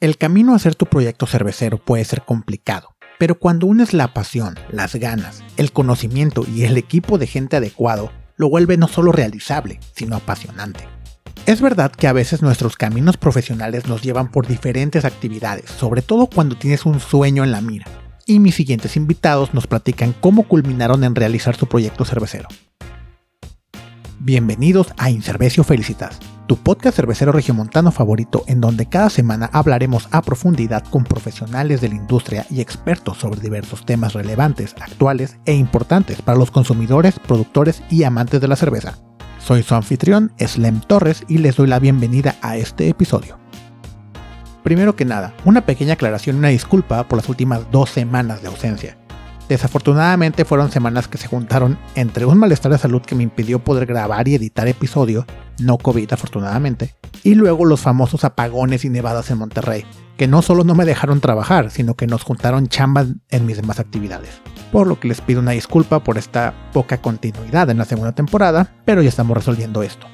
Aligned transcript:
El 0.00 0.16
camino 0.16 0.54
a 0.54 0.56
hacer 0.56 0.76
tu 0.76 0.86
proyecto 0.86 1.26
cervecero 1.26 1.76
puede 1.76 2.06
ser 2.06 2.22
complicado, 2.22 2.96
pero 3.18 3.38
cuando 3.38 3.66
unes 3.66 3.92
la 3.92 4.14
pasión, 4.14 4.58
las 4.70 4.94
ganas, 4.94 5.44
el 5.58 5.72
conocimiento 5.72 6.46
y 6.50 6.62
el 6.64 6.78
equipo 6.78 7.18
de 7.18 7.26
gente 7.26 7.58
adecuado, 7.58 8.10
lo 8.38 8.48
vuelve 8.48 8.78
no 8.78 8.88
solo 8.88 9.12
realizable, 9.12 9.78
sino 9.94 10.16
apasionante. 10.16 10.88
Es 11.44 11.60
verdad 11.60 11.92
que 11.92 12.06
a 12.06 12.14
veces 12.14 12.40
nuestros 12.40 12.76
caminos 12.76 13.18
profesionales 13.18 13.88
nos 13.88 14.00
llevan 14.00 14.30
por 14.30 14.46
diferentes 14.46 15.04
actividades, 15.04 15.68
sobre 15.68 16.00
todo 16.00 16.28
cuando 16.28 16.56
tienes 16.56 16.86
un 16.86 16.98
sueño 16.98 17.44
en 17.44 17.52
la 17.52 17.60
mira. 17.60 17.84
Y 18.24 18.38
mis 18.38 18.54
siguientes 18.54 18.96
invitados 18.96 19.52
nos 19.52 19.66
platican 19.66 20.14
cómo 20.18 20.48
culminaron 20.48 21.04
en 21.04 21.14
realizar 21.14 21.56
su 21.56 21.66
proyecto 21.66 22.06
cervecero. 22.06 22.48
Bienvenidos 24.18 24.94
a 24.96 25.10
Incervecio 25.10 25.62
Felicitas, 25.62 26.18
tu 26.50 26.56
podcast 26.56 26.96
cervecero 26.96 27.30
regiomontano 27.30 27.92
favorito 27.92 28.42
en 28.48 28.60
donde 28.60 28.86
cada 28.86 29.08
semana 29.08 29.48
hablaremos 29.52 30.08
a 30.10 30.20
profundidad 30.20 30.82
con 30.82 31.04
profesionales 31.04 31.80
de 31.80 31.90
la 31.90 31.94
industria 31.94 32.44
y 32.50 32.60
expertos 32.60 33.18
sobre 33.18 33.40
diversos 33.40 33.86
temas 33.86 34.14
relevantes, 34.14 34.74
actuales 34.80 35.38
e 35.46 35.52
importantes 35.54 36.22
para 36.22 36.36
los 36.36 36.50
consumidores, 36.50 37.20
productores 37.20 37.84
y 37.88 38.02
amantes 38.02 38.40
de 38.40 38.48
la 38.48 38.56
cerveza. 38.56 38.98
Soy 39.38 39.62
su 39.62 39.76
anfitrión, 39.76 40.32
Slem 40.44 40.80
Torres, 40.80 41.22
y 41.28 41.38
les 41.38 41.54
doy 41.54 41.68
la 41.68 41.78
bienvenida 41.78 42.34
a 42.42 42.56
este 42.56 42.88
episodio. 42.88 43.38
Primero 44.64 44.96
que 44.96 45.04
nada, 45.04 45.32
una 45.44 45.60
pequeña 45.60 45.92
aclaración 45.92 46.34
y 46.34 46.38
una 46.40 46.48
disculpa 46.48 47.06
por 47.06 47.16
las 47.16 47.28
últimas 47.28 47.70
dos 47.70 47.90
semanas 47.90 48.42
de 48.42 48.48
ausencia. 48.48 48.96
Desafortunadamente 49.48 50.44
fueron 50.44 50.72
semanas 50.72 51.06
que 51.06 51.18
se 51.18 51.28
juntaron 51.28 51.78
entre 51.94 52.24
un 52.24 52.38
malestar 52.38 52.72
de 52.72 52.78
salud 52.78 53.02
que 53.02 53.14
me 53.14 53.22
impidió 53.22 53.58
poder 53.58 53.86
grabar 53.86 54.26
y 54.26 54.34
editar 54.34 54.66
episodio, 54.66 55.26
no 55.60 55.78
COVID 55.78 56.12
afortunadamente, 56.12 56.94
y 57.22 57.34
luego 57.34 57.64
los 57.64 57.80
famosos 57.80 58.24
apagones 58.24 58.84
y 58.84 58.90
nevadas 58.90 59.30
en 59.30 59.38
Monterrey, 59.38 59.84
que 60.16 60.26
no 60.26 60.42
solo 60.42 60.64
no 60.64 60.74
me 60.74 60.84
dejaron 60.84 61.20
trabajar, 61.20 61.70
sino 61.70 61.94
que 61.94 62.06
nos 62.06 62.24
juntaron 62.24 62.68
chambas 62.68 63.08
en 63.30 63.46
mis 63.46 63.56
demás 63.56 63.80
actividades. 63.80 64.40
Por 64.72 64.86
lo 64.86 65.00
que 65.00 65.08
les 65.08 65.20
pido 65.20 65.40
una 65.40 65.52
disculpa 65.52 66.04
por 66.04 66.18
esta 66.18 66.54
poca 66.72 67.00
continuidad 67.00 67.70
en 67.70 67.78
la 67.78 67.84
segunda 67.84 68.12
temporada, 68.12 68.74
pero 68.84 69.02
ya 69.02 69.08
estamos 69.08 69.36
resolviendo 69.36 69.82
esto. 69.82 70.06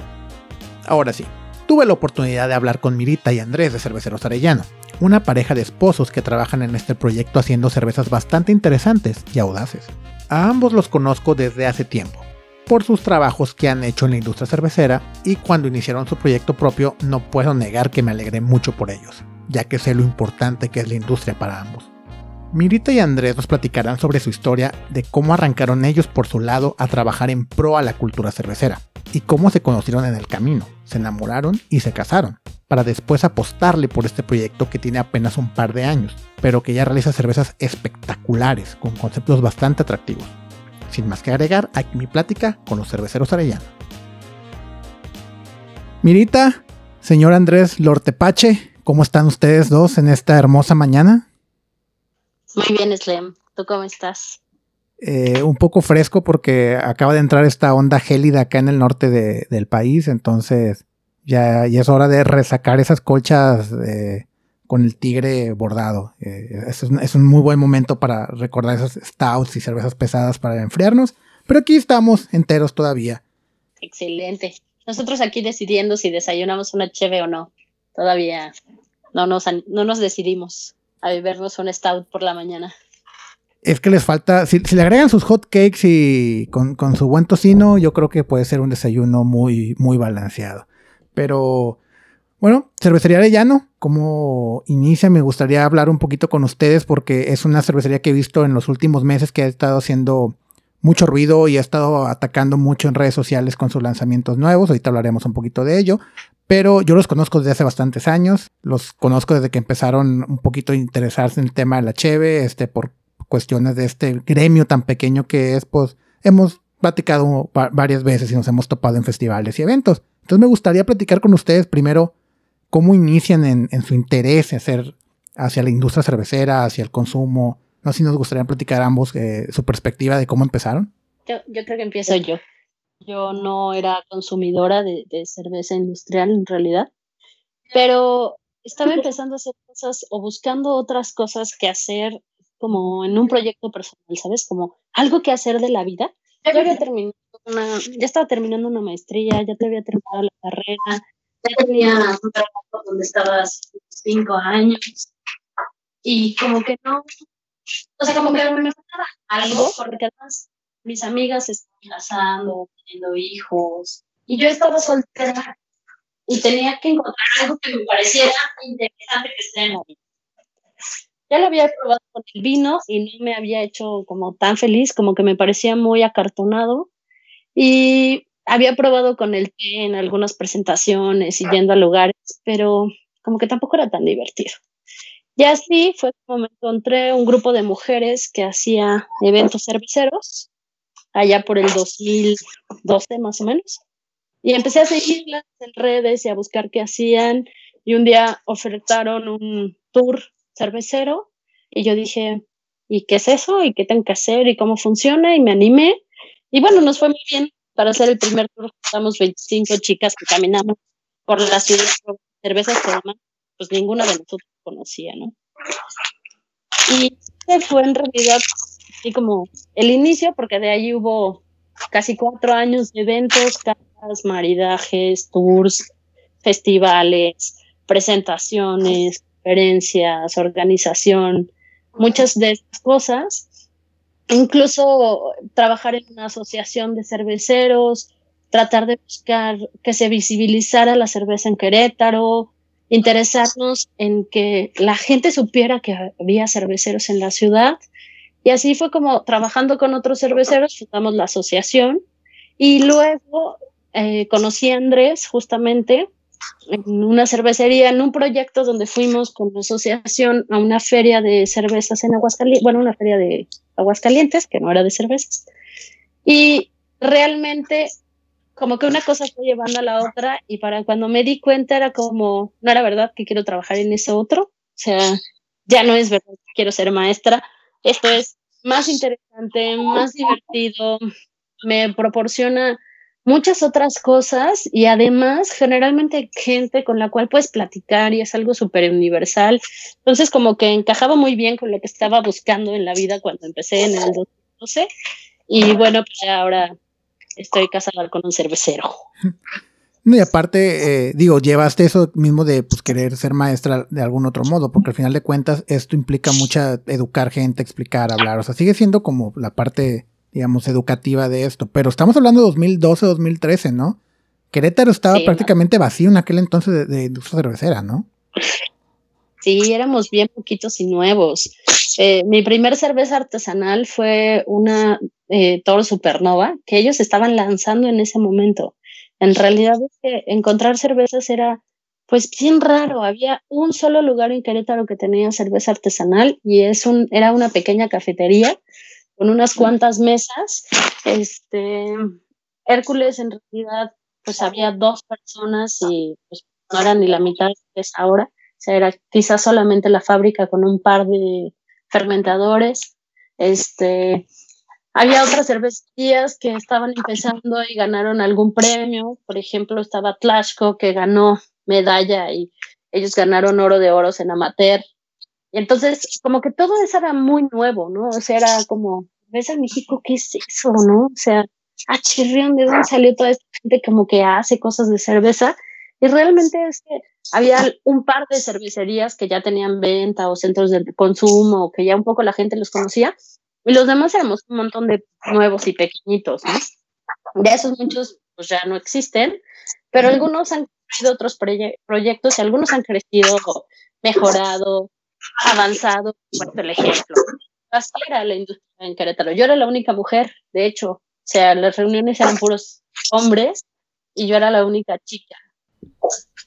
Ahora 0.86 1.12
sí, 1.12 1.24
tuve 1.67 1.86
la 1.86 1.92
oportunidad 1.92 2.48
de 2.48 2.55
hablar 2.55 2.80
con 2.80 2.97
Mirita 2.97 3.33
y 3.33 3.41
Andrés 3.41 3.72
de 3.72 3.80
Cerveceros 3.80 4.24
Arellano, 4.24 4.62
una 5.00 5.22
pareja 5.22 5.55
de 5.55 5.62
esposos 5.62 6.11
que 6.11 6.22
trabajan 6.22 6.62
en 6.62 6.74
este 6.74 6.94
proyecto 6.94 7.39
haciendo 7.39 7.70
cervezas 7.70 8.08
bastante 8.08 8.52
interesantes 8.52 9.24
y 9.34 9.39
audaces. 9.41 9.86
A 10.28 10.48
ambos 10.48 10.72
los 10.72 10.89
conozco 10.89 11.34
desde 11.34 11.67
hace 11.67 11.84
tiempo, 11.84 12.20
por 12.67 12.83
sus 12.83 13.03
trabajos 13.03 13.55
que 13.55 13.69
han 13.69 13.84
hecho 13.84 14.06
en 14.06 14.11
la 14.12 14.17
industria 14.19 14.47
cervecera 14.47 15.00
y 15.25 15.36
cuando 15.36 15.69
iniciaron 15.69 16.06
su 16.06 16.17
proyecto 16.17 16.55
propio 16.55 16.97
no 17.03 17.20
puedo 17.31 17.55
negar 17.55 17.91
que 17.91 18.03
me 18.03 18.11
alegré 18.11 18.41
mucho 18.41 18.73
por 18.73 18.91
ellos, 18.91 19.23
ya 19.48 19.64
que 19.64 19.78
sé 19.78 19.95
lo 19.95 20.03
importante 20.03 20.69
que 20.69 20.81
es 20.81 20.89
la 20.89 20.95
industria 20.95 21.39
para 21.39 21.61
ambos. 21.61 21.91
Mirita 22.53 22.92
y 22.92 23.00
Andrés 23.00 23.36
nos 23.36 23.47
platicarán 23.47 23.98
sobre 23.98 24.19
su 24.19 24.31
historia 24.31 24.73
de 24.91 25.03
cómo 25.05 25.34
arrancaron 25.34 25.84
ellos 25.84 26.06
por 26.06 26.27
su 26.27 26.41
lado 26.41 26.75
a 26.78 26.86
trabajar 26.86 27.31
en 27.31 27.47
pro 27.47 27.77
a 27.77 27.83
la 27.83 27.92
cultura 27.92 28.33
cervecera 28.33 28.80
y 29.12 29.20
cómo 29.20 29.51
se 29.51 29.62
conocieron 29.62 30.05
en 30.05 30.14
el 30.14 30.27
camino, 30.27 30.67
se 30.84 30.98
enamoraron 30.98 31.61
y 31.69 31.80
se 31.80 31.92
casaron, 31.92 32.41
para 32.67 32.83
después 32.83 33.25
apostarle 33.25 33.89
por 33.89 34.06
este 34.06 34.23
proyecto 34.23 34.69
que 34.69 34.78
tiene 34.78 34.98
apenas 34.98 35.39
un 35.39 35.51
par 35.51 35.73
de 35.73 35.84
años, 35.84 36.17
pero 36.41 36.62
que 36.62 36.75
ya 36.75 36.84
realiza 36.84 37.12
cervezas 37.12 37.55
espectaculares 37.58 38.77
con 38.80 38.97
conceptos 38.97 39.41
bastante 39.41 39.83
atractivos. 39.83 40.27
Sin 40.97 41.11
más 41.11 41.22
que 41.22 41.30
agregar, 41.30 41.69
aquí 41.75 41.94
mi 41.94 42.06
plática 42.06 42.58
con 42.66 42.78
los 42.78 42.89
cerveceros 42.89 43.30
Arellano. 43.30 43.61
Mirita, 46.00 46.64
señor 47.00 47.34
Andrés 47.34 47.78
Lortepache, 47.78 48.72
¿cómo 48.83 49.02
están 49.02 49.27
ustedes 49.27 49.69
dos 49.69 49.98
en 49.98 50.08
esta 50.08 50.39
hermosa 50.39 50.74
mañana? 50.74 51.28
Muy 52.55 52.78
bien, 52.78 52.97
Slem. 52.97 53.34
¿Tú 53.55 53.67
cómo 53.67 53.83
estás? 53.83 54.41
Eh, 54.97 55.42
un 55.42 55.56
poco 55.56 55.83
fresco 55.83 56.24
porque 56.24 56.78
acaba 56.83 57.12
de 57.12 57.20
entrar 57.20 57.44
esta 57.44 57.74
onda 57.74 58.01
gélida 58.01 58.40
acá 58.40 58.58
en 58.58 58.68
el 58.68 58.78
norte 58.78 59.11
del 59.11 59.67
país, 59.68 60.08
entonces 60.08 60.86
ya, 61.27 61.67
es 61.67 61.90
hora 61.90 62.08
de 62.08 62.24
resacar 62.24 62.80
esas 62.80 63.02
colchas 63.02 63.70
eh, 63.86 64.28
con 64.66 64.84
el 64.84 64.96
tigre 64.96 65.52
bordado. 65.52 66.14
Eh, 66.20 66.48
es, 66.68 66.82
un, 67.14 67.27
muy 67.27 67.40
buen 67.40 67.58
momento 67.58 67.98
para 67.98 68.27
recordar 68.27 68.77
esas 68.77 68.98
stouts 69.02 69.56
y 69.56 69.60
cervezas 69.60 69.94
pesadas 69.94 70.38
para 70.38 70.62
enfriarnos, 70.62 71.14
pero 71.46 71.60
aquí 71.60 71.77
estamos 71.77 72.28
enteros 72.32 72.74
todavía. 72.74 73.22
Excelente. 73.80 74.54
Nosotros 74.86 75.20
aquí 75.20 75.42
decidiendo 75.42 75.96
si 75.96 76.10
desayunamos 76.10 76.74
una 76.74 76.90
cheve 76.90 77.22
o 77.22 77.27
no. 77.27 77.52
Todavía 77.94 78.52
no 79.12 79.27
nos, 79.27 79.44
no 79.66 79.84
nos 79.84 79.98
decidimos 79.98 80.74
a 81.00 81.08
bebernos 81.10 81.58
un 81.58 81.72
stout 81.72 82.06
por 82.08 82.22
la 82.22 82.34
mañana 82.34 82.74
es 83.66 83.80
que 83.80 83.90
les 83.90 84.04
falta, 84.04 84.46
si, 84.46 84.60
le 84.60 84.83
agregan 84.83 85.08
sus 85.08 85.24
hot 85.24 85.46
cakes 85.46 85.80
y 85.83 86.46
con, 86.46 86.77
su 86.94 87.08
buen 87.08 87.24
tocino, 87.24 87.78
yo 87.78 87.92
creo 87.92 88.08
que 88.08 88.22
puede 88.22 88.44
ser 88.44 88.60
un 88.60 88.70
desayuno 88.70 89.24
muy, 89.24 89.74
muy 89.77 89.96
balanceado. 89.96 90.68
Pero 91.14 91.80
bueno, 92.39 92.70
Cervecería 92.80 93.19
Arellano, 93.19 93.69
como 93.79 94.63
inicia, 94.67 95.11
me 95.11 95.23
gustaría 95.23 95.64
hablar 95.64 95.89
un 95.89 95.98
poquito 95.98 96.29
con 96.29 96.45
ustedes 96.45 96.85
porque 96.85 97.33
es 97.33 97.45
una 97.45 97.63
cervecería 97.63 98.02
que 98.02 98.11
he 98.11 98.13
visto 98.13 98.45
en 98.45 98.55
los 98.55 98.69
últimos 98.69 99.05
meses 99.05 99.33
que 99.33 99.42
ha 99.42 99.47
estado 99.47 99.79
haciendo 99.79 100.36
mucho 100.83 101.07
ruido 101.07 101.48
y 101.48 101.57
ha 101.57 101.61
estado 101.61 102.07
atacando 102.07 102.58
mucho 102.58 102.89
en 102.89 102.95
redes 102.95 103.14
sociales 103.14 103.57
con 103.57 103.70
sus 103.70 103.83
lanzamientos 103.83 104.39
nuevos. 104.39 104.70
Ahorita 104.70 104.91
hablaremos 104.91 105.25
un 105.25 105.33
poquito 105.33 105.64
de 105.64 105.79
ello. 105.79 105.98
Pero 106.46 106.80
yo 106.80 106.95
los 106.95 107.08
conozco 107.08 107.39
desde 107.39 107.51
hace 107.51 107.64
bastantes 107.64 108.07
años. 108.07 108.51
Los 108.63 108.92
conozco 108.92 109.35
desde 109.35 109.51
que 109.51 109.58
empezaron 109.58 110.25
un 110.29 110.39
poquito 110.39 110.73
a 110.73 110.77
interesarse 110.77 111.41
en 111.41 111.46
el 111.46 111.52
tema 111.52 111.77
de 111.77 111.83
la 111.83 111.92
cheve, 111.92 112.45
este, 112.45 112.69
por 112.69 112.92
cuestiones 113.29 113.75
de 113.75 113.85
este 113.85 114.23
gremio 114.25 114.67
tan 114.67 114.83
pequeño 114.83 115.27
que 115.27 115.57
es, 115.57 115.64
pues 115.64 115.96
hemos 116.23 116.61
platicado 116.80 117.51
varias 117.73 118.05
veces 118.05 118.30
y 118.30 118.36
nos 118.36 118.46
hemos 118.46 118.69
topado 118.69 118.96
en 118.96 119.02
festivales 119.02 119.58
y 119.58 119.63
eventos. 119.63 120.02
Entonces 120.23 120.41
me 120.41 120.46
gustaría 120.46 120.86
platicar 120.86 121.20
con 121.20 121.35
ustedes 121.35 121.67
primero 121.67 122.14
cómo 122.70 122.94
inician 122.94 123.44
en, 123.44 123.82
su 123.82 123.94
interés 123.94 124.52
hacer 124.52 124.94
hacia 125.34 125.62
la 125.62 125.70
industria 125.70 126.02
cervecera, 126.02 126.64
hacia 126.64 126.82
el 126.82 126.90
consumo. 126.90 127.58
No 127.82 127.92
sé 127.92 127.98
si 127.98 128.04
nos 128.04 128.16
gustaría 128.16 128.44
platicar 128.44 128.82
ambos 128.82 129.14
eh, 129.14 129.46
su 129.52 129.64
perspectiva 129.64 130.19
de 130.19 130.26
cómo 130.26 130.44
empezaron. 130.44 130.93
Yo, 131.26 131.37
creo 131.46 131.76
que 131.76 131.82
empiezo 131.82 132.16
yo. 132.16 132.37
Yo 133.00 133.32
no 133.32 133.75
era 133.75 134.02
consumidora 134.08 134.82
de, 134.82 135.04
de 135.10 135.26
cerveza 135.26 135.75
industrial 135.75 136.31
en 136.31 136.46
realidad, 136.46 136.88
pero 137.75 138.37
estaba 138.64 138.94
empezando 138.94 139.34
a 139.34 139.37
hacer 139.37 139.54
cosas 139.66 140.06
o 140.10 140.20
buscando 140.20 140.75
otras 140.75 141.12
cosas 141.12 141.56
que 141.58 141.69
hacer 141.69 142.22
como 142.58 143.04
en 143.04 143.19
un 143.19 143.28
proyecto 143.28 143.70
personal, 143.70 144.16
¿sabes? 144.16 144.46
Como 144.46 144.76
algo 144.93 145.22
que 145.22 145.32
hacer 145.32 145.60
de 145.60 145.70
la 145.70 145.84
vida. 145.84 146.14
Ya 146.44 146.58
había 146.58 146.78
terminado 146.78 147.12
una, 147.44 147.78
ya 147.78 148.06
estaba 148.06 148.26
terminando 148.26 148.69
una 148.69 148.81
maestría, 148.81 149.43
ya 149.43 149.56
te 149.56 149.66
había 149.66 149.82
terminado 149.82 150.22
la 150.22 150.31
carrera, 150.43 151.06
tenía 151.56 151.94
un 152.23 152.32
trabajo 152.32 152.82
donde 152.84 153.05
estabas 153.05 153.73
cinco 153.88 154.34
años 154.34 155.12
y 156.02 156.34
como 156.37 156.62
que 156.62 156.79
no, 156.84 157.02
o 157.99 158.05
sea, 158.05 158.14
como 158.14 158.32
que 158.32 158.50
me 158.50 158.73
faltaba 158.73 159.06
algo, 159.29 159.70
porque 159.76 160.06
además 160.06 160.49
mis 160.84 161.02
amigas 161.02 161.49
estaban 161.49 161.81
casando, 161.90 162.69
teniendo 162.76 163.17
hijos, 163.17 164.05
y 164.26 164.38
yo 164.38 164.49
estaba 164.49 164.79
soltera 164.79 165.58
y 166.26 166.40
tenía 166.40 166.79
que 166.81 166.90
encontrar 166.90 167.26
algo 167.43 167.58
que 167.58 167.75
me 167.75 167.84
pareciera 167.84 168.32
interesante 168.62 169.28
que 169.28 169.46
esté 169.46 169.62
en 169.64 169.73
la 169.75 169.82
vida. 169.87 170.00
Ya 171.28 171.38
lo 171.40 171.46
había 171.46 171.73
probado 171.81 172.00
con 172.12 172.23
el 172.34 172.43
vino 172.43 172.78
y 172.87 173.19
no 173.19 173.25
me 173.25 173.34
había 173.34 173.62
hecho 173.62 174.05
como 174.06 174.34
tan 174.34 174.56
feliz, 174.56 174.93
como 174.93 175.14
que 175.14 175.25
me 175.25 175.37
parecía 175.37 175.75
muy 175.75 176.02
acartonado. 176.02 176.88
Y 177.55 178.28
había 178.46 178.75
probado 178.76 179.17
con 179.17 179.34
el 179.34 179.50
té 179.50 179.84
en 179.84 179.94
algunas 179.94 180.34
presentaciones 180.34 181.40
y 181.40 181.50
yendo 181.50 181.73
a 181.73 181.76
lugares, 181.76 182.14
pero 182.44 182.87
como 183.23 183.38
que 183.38 183.49
tampoco 183.49 183.76
era 183.76 183.90
tan 183.90 184.05
divertido. 184.05 184.52
Y 185.37 185.44
así 185.44 185.94
fue 185.98 186.12
como 186.25 186.38
me 186.38 186.48
encontré 186.50 187.12
un 187.12 187.26
grupo 187.26 187.52
de 187.52 187.62
mujeres 187.62 188.31
que 188.32 188.44
hacía 188.44 189.06
eventos 189.20 189.64
cerveceros, 189.64 190.50
allá 191.12 191.43
por 191.43 191.58
el 191.58 191.66
2012 191.66 193.19
más 193.19 193.40
o 193.40 193.44
menos. 193.44 193.81
Y 194.43 194.54
empecé 194.54 194.81
a 194.81 194.87
seguirlas 194.87 195.43
en 195.58 195.72
redes 195.75 196.25
y 196.25 196.28
a 196.28 196.34
buscar 196.34 196.70
qué 196.70 196.81
hacían. 196.81 197.46
Y 197.84 197.94
un 197.94 198.04
día 198.04 198.40
ofertaron 198.46 199.28
un 199.28 199.76
tour 199.90 200.22
cervecero 200.54 201.31
y 201.69 201.82
yo 201.82 201.94
dije, 201.94 202.43
¿y 202.88 203.04
qué 203.06 203.16
es 203.16 203.28
eso? 203.28 203.64
¿Y 203.64 203.75
qué 203.75 203.84
tengo 203.84 204.04
que 204.04 204.12
hacer? 204.12 204.46
¿Y 204.46 204.56
cómo 204.56 204.76
funciona? 204.76 205.37
Y 205.37 205.40
me 205.40 205.50
animé. 205.50 206.00
Y 206.50 206.60
bueno, 206.60 206.81
nos 206.81 206.98
fue 206.98 207.08
muy 207.08 207.20
bien 207.31 207.50
para 207.76 207.90
hacer 207.90 208.08
el 208.08 208.19
primer 208.19 208.49
tour. 208.49 208.73
Estamos 208.82 209.19
25 209.19 209.76
chicas 209.78 210.14
que 210.19 210.26
caminamos 210.26 210.76
por 211.25 211.40
la 211.40 211.61
ciudad 211.61 211.84
cervezas 212.43 212.81
que 212.81 212.90
además 212.90 213.17
pues 213.56 213.73
ninguna 213.73 214.05
de 214.05 214.12
nosotros 214.12 214.49
conocía, 214.62 215.12
¿no? 215.17 215.32
Y 217.00 217.17
fue 217.61 217.82
en 217.82 217.94
realidad 217.94 218.38
así 218.99 219.12
como 219.12 219.44
el 219.75 219.90
inicio, 219.90 220.34
porque 220.34 220.58
de 220.58 220.70
ahí 220.70 220.94
hubo 220.94 221.43
casi 221.90 222.17
cuatro 222.17 222.52
años 222.52 222.93
de 222.93 223.02
eventos, 223.02 223.58
casas, 223.58 224.25
maridajes, 224.25 225.31
tours, 225.31 225.90
festivales, 226.43 227.56
presentaciones, 227.87 229.20
conferencias, 229.20 230.37
organización, 230.38 231.50
muchas 231.94 232.34
de 232.38 232.52
estas 232.52 232.81
cosas. 232.81 233.49
Incluso 234.28 235.32
trabajar 235.55 235.94
en 235.94 236.05
una 236.11 236.26
asociación 236.26 236.94
de 236.94 237.05
cerveceros, 237.05 238.11
tratar 238.50 238.87
de 238.87 238.99
buscar 239.02 239.58
que 239.82 239.93
se 239.93 240.08
visibilizara 240.08 240.96
la 240.96 241.06
cerveza 241.06 241.49
en 241.49 241.56
Querétaro, 241.56 242.52
interesarnos 242.88 243.88
en 243.99 244.25
que 244.25 244.73
la 244.76 244.96
gente 244.96 245.31
supiera 245.31 245.81
que 245.81 245.96
había 246.20 246.46
cerveceros 246.46 247.08
en 247.08 247.20
la 247.20 247.31
ciudad. 247.31 247.78
Y 248.44 248.50
así 248.50 248.75
fue 248.75 248.90
como 248.90 249.23
trabajando 249.23 249.78
con 249.78 249.94
otros 249.94 250.20
cerveceros, 250.20 250.79
fundamos 250.79 251.14
la 251.14 251.25
asociación 251.25 252.00
y 252.58 252.82
luego 252.82 253.58
eh, 253.93 254.29
conocí 254.29 254.70
a 254.70 254.76
Andrés 254.76 255.26
justamente 255.26 256.08
en 256.69 257.05
una 257.05 257.26
cervecería, 257.26 257.90
en 257.90 258.00
un 258.00 258.12
proyecto 258.12 258.64
donde 258.64 258.87
fuimos 258.87 259.32
con 259.32 259.52
la 259.52 259.61
asociación 259.61 260.46
a 260.50 260.58
una 260.58 260.81
feria 260.81 261.20
de 261.20 261.46
cervezas 261.46 262.05
en 262.05 262.14
Aguascalientes, 262.14 262.62
bueno, 262.62 262.81
una 262.81 262.94
feria 262.94 263.17
de 263.17 263.49
Aguascalientes, 263.76 264.46
que 264.46 264.61
no 264.61 264.70
era 264.70 264.82
de 264.82 264.90
cervezas. 264.90 265.46
Y 266.25 266.70
realmente 267.00 267.88
como 268.56 268.78
que 268.78 268.87
una 268.87 269.02
cosa 269.02 269.26
fue 269.26 269.44
llevando 269.44 269.78
a 269.78 269.82
la 269.82 270.02
otra 270.02 270.40
y 270.49 270.58
para 270.58 270.82
cuando 270.82 271.08
me 271.08 271.23
di 271.23 271.40
cuenta 271.40 271.76
era 271.76 271.93
como, 271.93 272.55
no 272.62 272.70
era 272.70 272.82
verdad 272.82 273.12
que 273.14 273.26
quiero 273.26 273.44
trabajar 273.44 273.76
en 273.76 273.93
ese 273.93 274.12
otro, 274.12 274.44
o 274.44 274.50
sea, 274.75 274.99
ya 275.67 275.82
no 275.82 275.94
es 275.94 276.08
verdad 276.08 276.32
que 276.32 276.52
quiero 276.55 276.73
ser 276.73 276.90
maestra, 276.90 277.44
esto 277.82 278.08
es 278.08 278.38
más 278.64 278.88
interesante, 278.88 279.76
más 279.76 280.14
divertido, 280.14 280.99
me 281.64 281.93
proporciona 281.93 282.79
muchas 283.26 283.64
otras 283.64 283.99
cosas 283.99 284.69
y 284.73 284.87
además 284.87 285.50
generalmente 285.50 286.31
gente 286.32 286.84
con 286.84 286.99
la 286.99 287.11
cual 287.11 287.28
puedes 287.28 287.49
platicar 287.49 288.14
y 288.14 288.20
es 288.20 288.34
algo 288.37 288.55
súper 288.55 288.90
universal. 288.90 289.61
Entonces 289.99 290.31
como 290.31 290.56
que 290.56 290.73
encajaba 290.73 291.17
muy 291.17 291.34
bien 291.34 291.56
con 291.56 291.73
lo 291.73 291.81
que 291.81 291.87
estaba 291.87 292.23
buscando 292.23 292.75
en 292.75 292.84
la 292.84 292.94
vida 292.94 293.20
cuando 293.20 293.46
empecé 293.46 293.82
en 293.82 293.96
el 293.96 294.12
2012 294.12 294.88
y 295.49 295.73
bueno, 295.73 296.05
pues 296.05 296.31
ahora 296.31 296.76
estoy 297.34 297.69
casada 297.69 298.08
con 298.08 298.23
un 298.25 298.31
cervecero. 298.32 298.94
y 300.05 300.20
aparte, 300.20 301.08
eh, 301.08 301.12
digo, 301.17 301.40
llevaste 301.40 301.84
eso 301.84 302.12
mismo 302.14 302.44
de 302.44 302.62
pues, 302.62 302.81
querer 302.81 303.17
ser 303.17 303.34
maestra 303.34 303.88
de 303.90 304.02
algún 304.02 304.26
otro 304.26 304.44
modo, 304.44 304.70
porque 304.70 304.90
al 304.90 304.96
final 304.96 305.12
de 305.12 305.22
cuentas 305.22 305.64
esto 305.67 305.96
implica 305.96 306.31
mucha 306.31 306.81
educar 306.87 307.32
gente, 307.32 307.61
explicar, 307.61 308.12
hablar, 308.12 308.38
o 308.38 308.44
sea, 308.44 308.55
sigue 308.55 308.72
siendo 308.75 309.02
como 309.02 309.32
la 309.37 309.50
parte 309.50 310.06
digamos, 310.36 310.68
educativa 310.68 311.30
de 311.30 311.44
esto. 311.44 311.64
Pero 311.64 311.88
estamos 311.88 312.14
hablando 312.14 312.42
de 312.42 312.48
2012, 312.48 313.06
2013, 313.06 313.72
¿no? 313.72 313.98
Querétaro 314.50 314.90
estaba 314.90 315.18
prácticamente 315.24 315.78
vacío 315.78 316.10
en 316.10 316.18
aquel 316.18 316.38
entonces 316.38 316.86
de, 316.86 317.04
industria 317.04 317.40
cervecera, 317.40 317.80
¿no? 317.80 318.04
Sí, 319.40 319.72
éramos 319.72 320.10
bien 320.10 320.28
poquitos 320.34 320.78
y 320.78 320.88
nuevos. 320.88 321.56
Eh, 321.96 322.22
mi 322.26 322.42
primer 322.42 322.76
cerveza 322.76 323.16
artesanal 323.16 323.86
fue 323.86 324.44
una 324.46 325.00
eh, 325.30 325.62
Toro 325.64 325.82
Supernova 325.82 326.54
que 326.66 326.76
ellos 326.76 327.00
estaban 327.00 327.34
lanzando 327.34 327.88
en 327.88 327.98
ese 327.98 328.18
momento. 328.18 328.74
En 329.18 329.34
realidad 329.34 329.76
es 329.82 329.98
que 330.02 330.22
encontrar 330.26 330.76
cervezas 330.76 331.30
era 331.30 331.62
pues 332.04 332.28
bien 332.38 332.60
raro. 332.60 333.02
Había 333.02 333.42
un 333.48 333.72
solo 333.72 334.02
lugar 334.02 334.32
en 334.32 334.42
Querétaro 334.42 334.84
que 334.84 334.96
tenía 334.96 335.32
cerveza 335.32 335.70
artesanal 335.70 336.38
y 336.44 336.60
es 336.60 336.84
un, 336.84 337.08
era 337.10 337.32
una 337.32 337.48
pequeña 337.48 337.88
cafetería 337.88 338.60
con 339.16 339.30
unas 339.30 339.54
cuantas 339.54 339.98
mesas. 339.98 340.64
Este, 341.04 341.94
Hércules 342.64 343.18
en 343.18 343.30
realidad, 343.30 343.92
pues 344.24 344.42
había 344.42 344.72
dos 344.72 345.02
personas 345.04 345.78
y 345.88 346.16
pues, 346.28 346.44
no 346.72 346.80
era 346.80 346.94
ni 346.94 347.06
la 347.06 347.20
mitad 347.20 347.48
que 347.74 347.80
es 347.80 347.92
ahora. 347.96 348.24
O 348.24 348.58
sea, 348.58 348.76
era 348.76 348.92
quizás 349.10 349.42
solamente 349.42 349.88
la 349.88 350.00
fábrica 350.00 350.48
con 350.48 350.64
un 350.64 350.80
par 350.80 351.06
de 351.06 351.52
fermentadores. 351.88 352.96
Este, 353.38 354.26
había 354.92 355.24
otras 355.24 355.46
cervecerías 355.46 356.38
que 356.38 356.54
estaban 356.54 356.92
empezando 356.96 357.62
y 357.69 357.74
ganaron 357.74 358.20
algún 358.20 358.54
premio. 358.54 359.19
Por 359.26 359.38
ejemplo, 359.38 359.80
estaba 359.80 360.16
Tlashco 360.20 360.76
que 360.78 360.92
ganó 360.92 361.38
medalla 361.66 362.32
y 362.32 362.50
ellos 362.92 363.14
ganaron 363.14 363.60
oro 363.60 363.78
de 363.78 363.90
oros 363.90 364.20
en 364.20 364.30
amateur 364.30 364.80
entonces, 365.58 366.20
como 366.23 366.41
que 366.43 366.50
todo 366.50 366.75
eso 366.82 366.99
era 366.99 367.12
muy 367.12 367.49
nuevo, 367.50 367.88
¿no? 367.88 368.08
O 368.08 368.20
sea, 368.20 368.37
era 368.37 368.64
como, 368.67 369.06
ves 369.29 369.49
a 369.49 369.56
México, 369.56 370.03
¿qué 370.05 370.14
es 370.14 370.35
eso, 370.35 370.73
no? 370.87 371.06
O 371.06 371.17
sea, 371.17 371.44
ah, 371.88 371.99
chirrión, 371.99 372.56
¿de 372.56 372.67
dónde 372.67 372.85
salió 372.85 373.14
toda 373.14 373.31
esta 373.31 373.47
gente 373.62 373.81
como 373.85 374.06
que 374.06 374.23
hace 374.23 374.61
cosas 374.61 374.91
de 374.91 374.99
cerveza? 374.99 375.56
Y 375.99 376.08
realmente 376.08 376.58
es 376.69 376.82
que 376.82 377.00
había 377.32 377.73
un 377.85 378.05
par 378.05 378.26
de 378.29 378.38
cervecerías 378.38 379.17
que 379.17 379.29
ya 379.29 379.41
tenían 379.41 379.81
venta 379.81 380.29
o 380.29 380.37
centros 380.37 380.70
de 380.70 380.85
consumo, 380.94 381.73
que 381.75 381.87
ya 381.87 381.97
un 381.97 382.05
poco 382.05 382.23
la 382.23 382.35
gente 382.35 382.56
los 382.56 382.70
conocía, 382.70 383.17
y 383.64 383.73
los 383.73 383.87
demás 383.87 384.14
éramos 384.14 384.44
un 384.49 384.58
montón 384.58 384.87
de 384.88 385.05
nuevos 385.32 385.67
y 385.67 385.73
pequeñitos, 385.73 386.43
¿no? 386.44 387.43
De 387.43 387.50
esos 387.50 387.79
muchos 387.79 388.19
pues 388.35 388.49
ya 388.49 388.62
no 388.67 388.76
existen, 388.76 389.41
pero 389.91 390.08
algunos 390.08 390.53
han 390.53 390.67
crecido 390.87 391.14
otros 391.14 391.38
proyectos 391.38 392.38
y 392.38 392.43
algunos 392.43 392.73
han 392.75 392.82
crecido, 392.82 393.38
mejorado, 394.03 394.91
avanzado, 395.44 396.17
por 396.38 396.61
el 396.61 396.70
ejemplo. 396.70 397.17
Así 397.70 397.90
era 398.06 398.25
la 398.25 398.34
industria 398.34 398.64
en 398.78 398.96
Querétaro. 398.96 399.32
Yo 399.32 399.44
era 399.44 399.56
la 399.56 399.67
única 399.67 399.93
mujer, 399.93 400.32
de 400.52 400.67
hecho, 400.67 400.90
o 400.90 401.02
sea, 401.25 401.55
las 401.55 401.76
reuniones 401.76 402.20
eran 402.20 402.37
puros 402.37 402.82
hombres 403.12 403.64
y 404.14 404.28
yo 404.28 404.37
era 404.37 404.50
la 404.50 404.64
única 404.64 404.99
chica. 405.05 405.37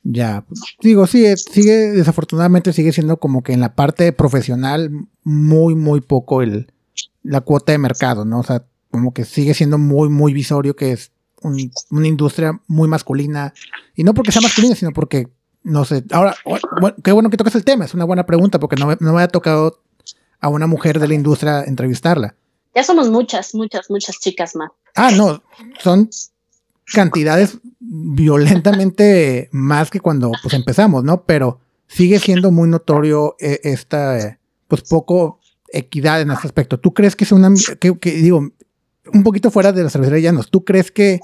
Ya, 0.04 0.46
digo, 0.82 1.06
sí, 1.08 1.26
sigue, 1.36 1.92
desafortunadamente 1.92 2.72
sigue 2.72 2.94
siendo 2.94 3.18
como 3.18 3.44
que 3.44 3.54
en 3.54 3.60
la 3.60 3.76
parte 3.76 4.14
profesional 4.14 4.90
muy, 5.24 5.76
muy 5.76 6.00
poco 6.02 6.42
el, 6.42 6.72
la 7.22 7.42
cuota 7.42 7.74
de 7.74 7.78
mercado, 7.78 8.24
¿no? 8.24 8.40
O 8.40 8.44
sea, 8.44 8.66
como 8.90 9.14
que 9.14 9.26
sigue 9.26 9.54
siendo 9.54 9.78
muy, 9.78 10.10
muy 10.10 10.34
visorio 10.34 10.76
que 10.76 10.94
es 10.94 11.12
una 11.42 12.08
industria 12.08 12.60
muy 12.68 12.88
masculina. 12.88 13.54
Y 13.96 14.04
no 14.04 14.14
porque 14.14 14.32
sea 14.32 14.42
masculina, 14.42 14.76
sino 14.76 14.92
porque 14.92 15.28
no 15.64 15.86
sé, 15.86 16.04
ahora, 16.12 16.36
qué 17.04 17.12
bueno 17.12 17.30
que 17.30 17.38
tocas 17.38 17.56
el 17.56 17.66
tema, 17.66 17.86
es 17.86 17.94
una 17.94 18.06
buena 18.06 18.26
pregunta 18.26 18.60
porque 18.60 18.76
no 18.76 18.88
me, 18.88 18.98
no 19.00 19.14
me 19.14 19.22
ha 19.22 19.28
tocado 19.28 19.82
a 20.40 20.50
una 20.50 20.68
mujer 20.68 21.00
de 21.00 21.08
la 21.08 21.14
industria 21.14 21.64
entrevistarla. 21.64 22.36
Ya 22.76 22.84
somos 22.84 23.10
muchas, 23.10 23.54
muchas, 23.56 23.90
muchas 23.90 24.20
chicas 24.20 24.56
más. 24.56 24.72
Ah, 24.96 25.12
no, 25.12 25.42
son 25.80 26.10
cantidades 26.94 27.58
violentamente 27.80 29.50
más 29.52 29.90
que 29.90 30.00
cuando 30.00 30.32
pues 30.42 30.54
empezamos, 30.54 31.04
¿no? 31.04 31.24
Pero 31.24 31.60
sigue 31.88 32.20
siendo 32.20 32.52
muy 32.52 32.70
notorio 32.70 33.36
eh, 33.40 33.60
esta, 33.64 34.40
pues 34.68 34.84
poco 34.84 35.40
equidad 35.72 36.22
en 36.22 36.32
este 36.32 36.48
aspecto. 36.48 36.80
¿Tú 36.80 36.94
crees 36.94 37.16
que 37.16 37.24
es 37.24 37.32
una, 37.32 37.52
que, 37.80 38.12
digo, 38.12 38.52
un 39.14 39.24
poquito 39.24 39.52
fuera 39.52 39.72
de 39.72 39.84
la 39.84 39.90
cervecería 39.90 40.30
llanos, 40.30 40.50
¿tú 40.50 40.64
crees 40.64 40.92
que 40.92 41.20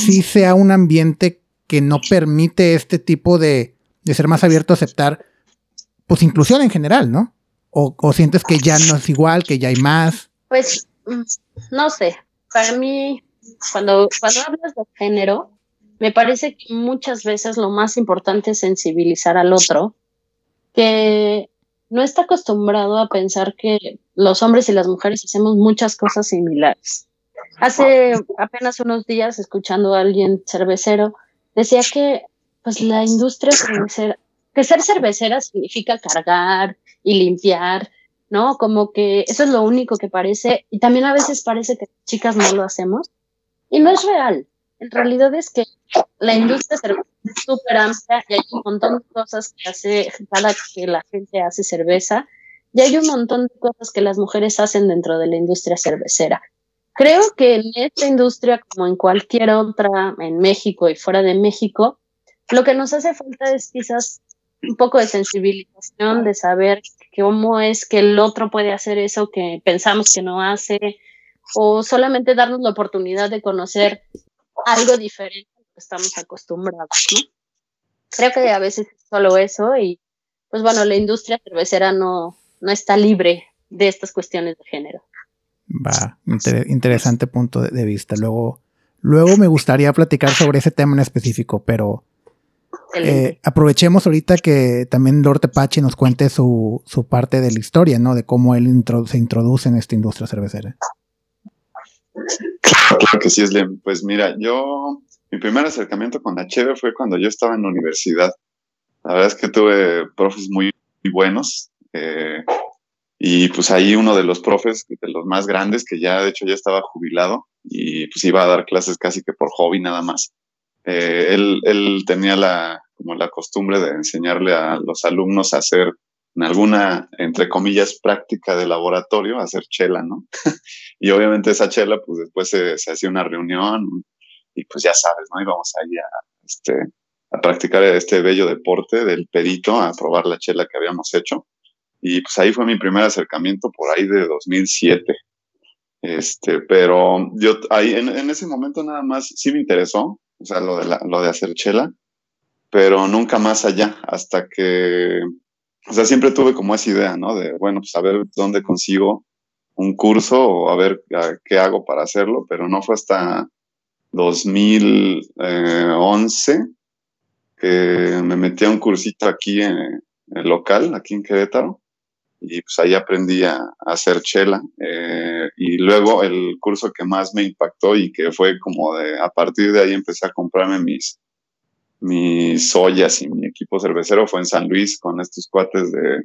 sí 0.00 0.22
sea 0.22 0.54
un 0.54 0.70
ambiente 0.70 1.41
que 1.72 1.80
no 1.80 2.02
permite 2.06 2.74
este 2.74 2.98
tipo 2.98 3.38
de, 3.38 3.78
de 4.02 4.12
ser 4.12 4.28
más 4.28 4.44
abierto 4.44 4.74
a 4.74 4.76
aceptar, 4.76 5.24
pues 6.06 6.22
inclusión 6.22 6.60
en 6.60 6.68
general, 6.68 7.10
¿no? 7.10 7.34
O, 7.70 8.12
sientes 8.12 8.42
que 8.44 8.58
ya 8.58 8.78
no 8.78 8.96
es 8.96 9.08
igual, 9.08 9.42
que 9.42 9.58
ya 9.58 9.68
hay 9.68 9.76
más? 9.76 10.28
Pues, 10.48 10.86
mm, 11.06 11.22
no 11.70 11.88
sé. 11.88 12.18
Para 12.52 12.76
mí, 12.76 13.24
cuando, 13.72 14.10
cuando 14.20 14.40
hablas 14.46 14.74
de 14.74 14.82
género, 14.96 15.50
me 15.98 16.12
parece 16.12 16.58
que 16.58 16.74
muchas 16.74 17.24
veces 17.24 17.56
lo 17.56 17.70
más 17.70 17.96
importante 17.96 18.50
es 18.50 18.58
sensibilizar 18.58 19.38
al 19.38 19.54
otro, 19.54 19.94
que 20.74 21.48
no 21.88 22.02
está 22.02 22.24
acostumbrado 22.24 22.98
a 22.98 23.08
pensar 23.08 23.54
que 23.56 23.98
los 24.14 24.42
hombres 24.42 24.68
y 24.68 24.72
las 24.72 24.88
mujeres 24.88 25.24
hacemos 25.24 25.56
muchas 25.56 25.96
cosas 25.96 26.26
similares. 26.26 27.08
Hace 27.56 28.12
apenas 28.36 28.78
unos 28.80 29.06
días, 29.06 29.38
escuchando 29.38 29.94
a 29.94 30.00
alguien 30.00 30.42
cervecero, 30.46 31.14
decía 31.54 31.80
que 31.92 32.22
pues 32.62 32.80
la 32.80 33.04
industria 33.04 33.52
cervecera, 33.52 34.18
que 34.54 34.64
ser 34.64 34.82
cervecera 34.82 35.40
significa 35.40 35.98
cargar 35.98 36.76
y 37.02 37.14
limpiar, 37.14 37.90
¿no? 38.30 38.56
Como 38.56 38.92
que 38.92 39.24
eso 39.26 39.44
es 39.44 39.50
lo 39.50 39.62
único 39.62 39.96
que 39.96 40.08
parece, 40.08 40.66
y 40.70 40.78
también 40.78 41.04
a 41.04 41.12
veces 41.12 41.42
parece 41.42 41.76
que 41.76 41.86
chicas 42.04 42.36
no 42.36 42.52
lo 42.52 42.62
hacemos, 42.62 43.10
y 43.68 43.80
no 43.80 43.90
es 43.90 44.04
real. 44.04 44.46
En 44.78 44.90
realidad 44.90 45.34
es 45.34 45.50
que 45.50 45.64
la 46.18 46.34
industria 46.34 46.78
cervecera 46.78 47.08
es 47.24 47.44
súper 47.44 47.76
amplia 47.76 48.24
y 48.28 48.34
hay 48.34 48.40
un 48.52 48.62
montón 48.64 48.98
de 48.98 49.04
cosas 49.12 49.54
que 49.56 49.68
hace 49.68 50.12
cada 50.30 50.54
que 50.74 50.86
la 50.86 51.04
gente 51.10 51.40
hace 51.40 51.64
cerveza, 51.64 52.28
y 52.72 52.80
hay 52.80 52.96
un 52.96 53.06
montón 53.06 53.48
de 53.48 53.58
cosas 53.58 53.90
que 53.92 54.00
las 54.00 54.18
mujeres 54.18 54.58
hacen 54.60 54.88
dentro 54.88 55.18
de 55.18 55.26
la 55.26 55.36
industria 55.36 55.76
cervecera. 55.76 56.40
Creo 56.94 57.22
que 57.36 57.56
en 57.56 57.72
esta 57.74 58.06
industria, 58.06 58.60
como 58.68 58.86
en 58.86 58.96
cualquier 58.96 59.50
otra, 59.50 60.14
en 60.18 60.38
México 60.38 60.88
y 60.88 60.96
fuera 60.96 61.22
de 61.22 61.34
México, 61.34 61.98
lo 62.50 62.64
que 62.64 62.74
nos 62.74 62.92
hace 62.92 63.14
falta 63.14 63.52
es 63.52 63.70
quizás 63.70 64.20
un 64.62 64.76
poco 64.76 64.98
de 64.98 65.06
sensibilización, 65.06 66.24
de 66.24 66.34
saber 66.34 66.82
cómo 67.16 67.60
es 67.60 67.86
que 67.86 67.98
el 67.98 68.18
otro 68.18 68.50
puede 68.50 68.72
hacer 68.72 68.98
eso 68.98 69.30
que 69.30 69.60
pensamos 69.64 70.12
que 70.14 70.22
no 70.22 70.42
hace, 70.42 70.98
o 71.54 71.82
solamente 71.82 72.34
darnos 72.34 72.60
la 72.60 72.70
oportunidad 72.70 73.30
de 73.30 73.42
conocer 73.42 74.02
algo 74.66 74.96
diferente 74.96 75.50
a 75.56 75.60
lo 75.60 75.66
que 75.66 75.78
estamos 75.78 76.16
acostumbrados, 76.18 77.06
¿no? 77.12 77.20
Creo 78.10 78.30
que 78.32 78.50
a 78.50 78.58
veces 78.58 78.88
es 78.88 79.08
solo 79.08 79.36
eso 79.38 79.76
y 79.76 79.98
pues 80.50 80.62
bueno, 80.62 80.84
la 80.84 80.96
industria 80.96 81.40
cervecera 81.42 81.92
no, 81.92 82.36
no 82.60 82.70
está 82.70 82.96
libre 82.98 83.46
de 83.70 83.88
estas 83.88 84.12
cuestiones 84.12 84.58
de 84.58 84.64
género. 84.64 85.02
Va, 85.74 86.18
interesante 86.66 87.26
punto 87.26 87.62
de, 87.62 87.84
vista. 87.84 88.14
Luego, 88.18 88.60
luego 89.00 89.36
me 89.38 89.46
gustaría 89.46 89.92
platicar 89.92 90.30
sobre 90.30 90.58
ese 90.58 90.70
tema 90.70 90.94
en 90.94 91.00
específico, 91.00 91.64
pero 91.64 92.04
eh, 92.94 93.38
aprovechemos 93.42 94.06
ahorita 94.06 94.36
que 94.36 94.86
también 94.90 95.22
Lord 95.22 95.40
Tepache 95.40 95.80
nos 95.80 95.96
cuente 95.96 96.28
su, 96.28 96.82
su, 96.84 97.06
parte 97.06 97.40
de 97.40 97.50
la 97.50 97.58
historia, 97.58 97.98
¿no? 97.98 98.14
De 98.14 98.24
cómo 98.24 98.54
él 98.54 98.84
se 99.06 99.16
introduce 99.16 99.68
en 99.68 99.76
esta 99.76 99.94
industria 99.94 100.26
cervecera. 100.26 100.76
Claro, 102.60 103.18
que 103.20 103.30
sí, 103.30 103.46
Slim. 103.46 103.80
Pues 103.80 104.04
mira, 104.04 104.36
yo, 104.38 105.00
mi 105.30 105.38
primer 105.38 105.64
acercamiento 105.64 106.22
con 106.22 106.34
la 106.34 106.46
cheve 106.46 106.76
fue 106.76 106.92
cuando 106.92 107.16
yo 107.16 107.28
estaba 107.28 107.54
en 107.54 107.62
la 107.62 107.68
universidad. 107.68 108.30
La 109.04 109.14
verdad 109.14 109.28
es 109.28 109.34
que 109.34 109.48
tuve 109.48 110.06
profes 110.14 110.48
muy, 110.50 110.70
muy 111.02 111.12
buenos. 111.12 111.70
Eh, 111.94 112.44
y 113.24 113.48
pues 113.50 113.70
ahí 113.70 113.94
uno 113.94 114.16
de 114.16 114.24
los 114.24 114.40
profes, 114.40 114.84
de 114.88 115.08
los 115.08 115.24
más 115.26 115.46
grandes, 115.46 115.84
que 115.84 116.00
ya 116.00 116.24
de 116.24 116.30
hecho 116.30 116.44
ya 116.44 116.54
estaba 116.54 116.82
jubilado 116.82 117.46
y 117.62 118.08
pues 118.08 118.24
iba 118.24 118.42
a 118.42 118.48
dar 118.48 118.64
clases 118.64 118.98
casi 118.98 119.22
que 119.22 119.32
por 119.32 119.48
hobby 119.52 119.80
nada 119.80 120.02
más. 120.02 120.32
Eh, 120.84 121.28
él, 121.28 121.60
él 121.62 122.02
tenía 122.04 122.34
la, 122.34 122.82
como 122.96 123.14
la 123.14 123.28
costumbre 123.28 123.78
de 123.78 123.90
enseñarle 123.90 124.54
a 124.54 124.74
los 124.84 125.04
alumnos 125.04 125.54
a 125.54 125.58
hacer 125.58 125.92
en 126.34 126.42
alguna, 126.42 127.08
entre 127.16 127.48
comillas, 127.48 128.00
práctica 128.02 128.56
de 128.56 128.66
laboratorio, 128.66 129.38
hacer 129.38 129.62
chela, 129.70 130.02
¿no? 130.02 130.24
y 130.98 131.10
obviamente 131.12 131.52
esa 131.52 131.68
chela, 131.68 132.00
pues 132.04 132.18
después 132.18 132.48
se, 132.48 132.76
se 132.76 132.90
hacía 132.90 133.08
una 133.08 133.22
reunión 133.22 133.86
y 134.52 134.64
pues 134.64 134.82
ya 134.82 134.94
sabes, 134.94 135.28
¿no? 135.32 135.40
Íbamos 135.40 135.72
ahí 135.80 135.96
a, 135.96 136.26
este, 136.44 136.74
a 137.30 137.40
practicar 137.40 137.84
este 137.84 138.20
bello 138.20 138.46
deporte 138.46 139.04
del 139.04 139.28
pedito, 139.28 139.80
a 139.80 139.92
probar 139.92 140.26
la 140.26 140.38
chela 140.38 140.66
que 140.66 140.76
habíamos 140.76 141.14
hecho. 141.14 141.46
Y 142.02 142.20
pues 142.20 142.36
ahí 142.38 142.52
fue 142.52 142.66
mi 142.66 142.76
primer 142.76 143.04
acercamiento 143.04 143.70
por 143.70 143.96
ahí 143.96 144.06
de 144.06 144.26
2007. 144.26 145.04
Este, 146.02 146.60
pero 146.60 147.30
yo 147.36 147.58
ahí 147.70 147.94
en, 147.94 148.08
en 148.08 148.28
ese 148.28 148.46
momento 148.46 148.82
nada 148.82 149.02
más 149.02 149.32
sí 149.36 149.52
me 149.52 149.60
interesó, 149.60 150.18
o 150.38 150.44
sea, 150.44 150.60
lo 150.60 150.78
de, 150.78 150.86
la, 150.86 151.00
lo 151.08 151.22
de 151.22 151.28
hacer 151.28 151.54
chela, 151.54 151.92
pero 152.70 153.06
nunca 153.06 153.38
más 153.38 153.64
allá, 153.64 153.96
hasta 154.02 154.48
que, 154.48 155.20
o 155.86 155.92
sea, 155.92 156.04
siempre 156.04 156.32
tuve 156.32 156.54
como 156.54 156.74
esa 156.74 156.90
idea, 156.90 157.16
¿no? 157.16 157.36
De, 157.36 157.56
bueno, 157.56 157.78
pues 157.80 157.94
a 157.94 158.00
ver 158.00 158.24
dónde 158.34 158.64
consigo 158.64 159.24
un 159.74 159.94
curso 159.94 160.44
o 160.44 160.70
a 160.70 160.76
ver 160.76 161.04
qué 161.44 161.58
hago 161.58 161.84
para 161.84 162.02
hacerlo, 162.02 162.46
pero 162.48 162.68
no 162.68 162.82
fue 162.82 162.94
hasta 162.94 163.46
2011 164.10 166.66
que 167.56 168.20
me 168.24 168.36
metí 168.36 168.64
a 168.64 168.70
un 168.70 168.78
cursito 168.78 169.28
aquí 169.28 169.62
en 169.62 170.02
el 170.34 170.48
local, 170.48 170.94
aquí 170.94 171.14
en 171.14 171.22
Querétaro, 171.22 171.81
y 172.42 172.60
pues 172.62 172.78
ahí 172.78 172.94
aprendí 172.94 173.44
a, 173.44 173.58
hacer 173.80 174.20
chela. 174.22 174.60
Eh, 174.78 175.48
y 175.56 175.78
luego 175.78 176.22
el 176.22 176.56
curso 176.60 176.92
que 176.92 177.04
más 177.04 177.34
me 177.34 177.42
impactó 177.42 177.96
y 177.96 178.12
que 178.12 178.32
fue 178.32 178.58
como 178.58 178.96
de, 178.96 179.18
a 179.20 179.28
partir 179.28 179.72
de 179.72 179.80
ahí 179.80 179.92
empecé 179.92 180.26
a 180.26 180.32
comprarme 180.32 180.80
mis, 180.80 181.18
mis 182.00 182.74
ollas 182.74 183.22
y 183.22 183.28
mi 183.28 183.46
equipo 183.46 183.78
cervecero 183.78 184.26
fue 184.26 184.40
en 184.40 184.46
San 184.46 184.68
Luis 184.68 184.98
con 184.98 185.20
estos 185.20 185.48
cuates 185.48 185.92
de, 185.92 186.22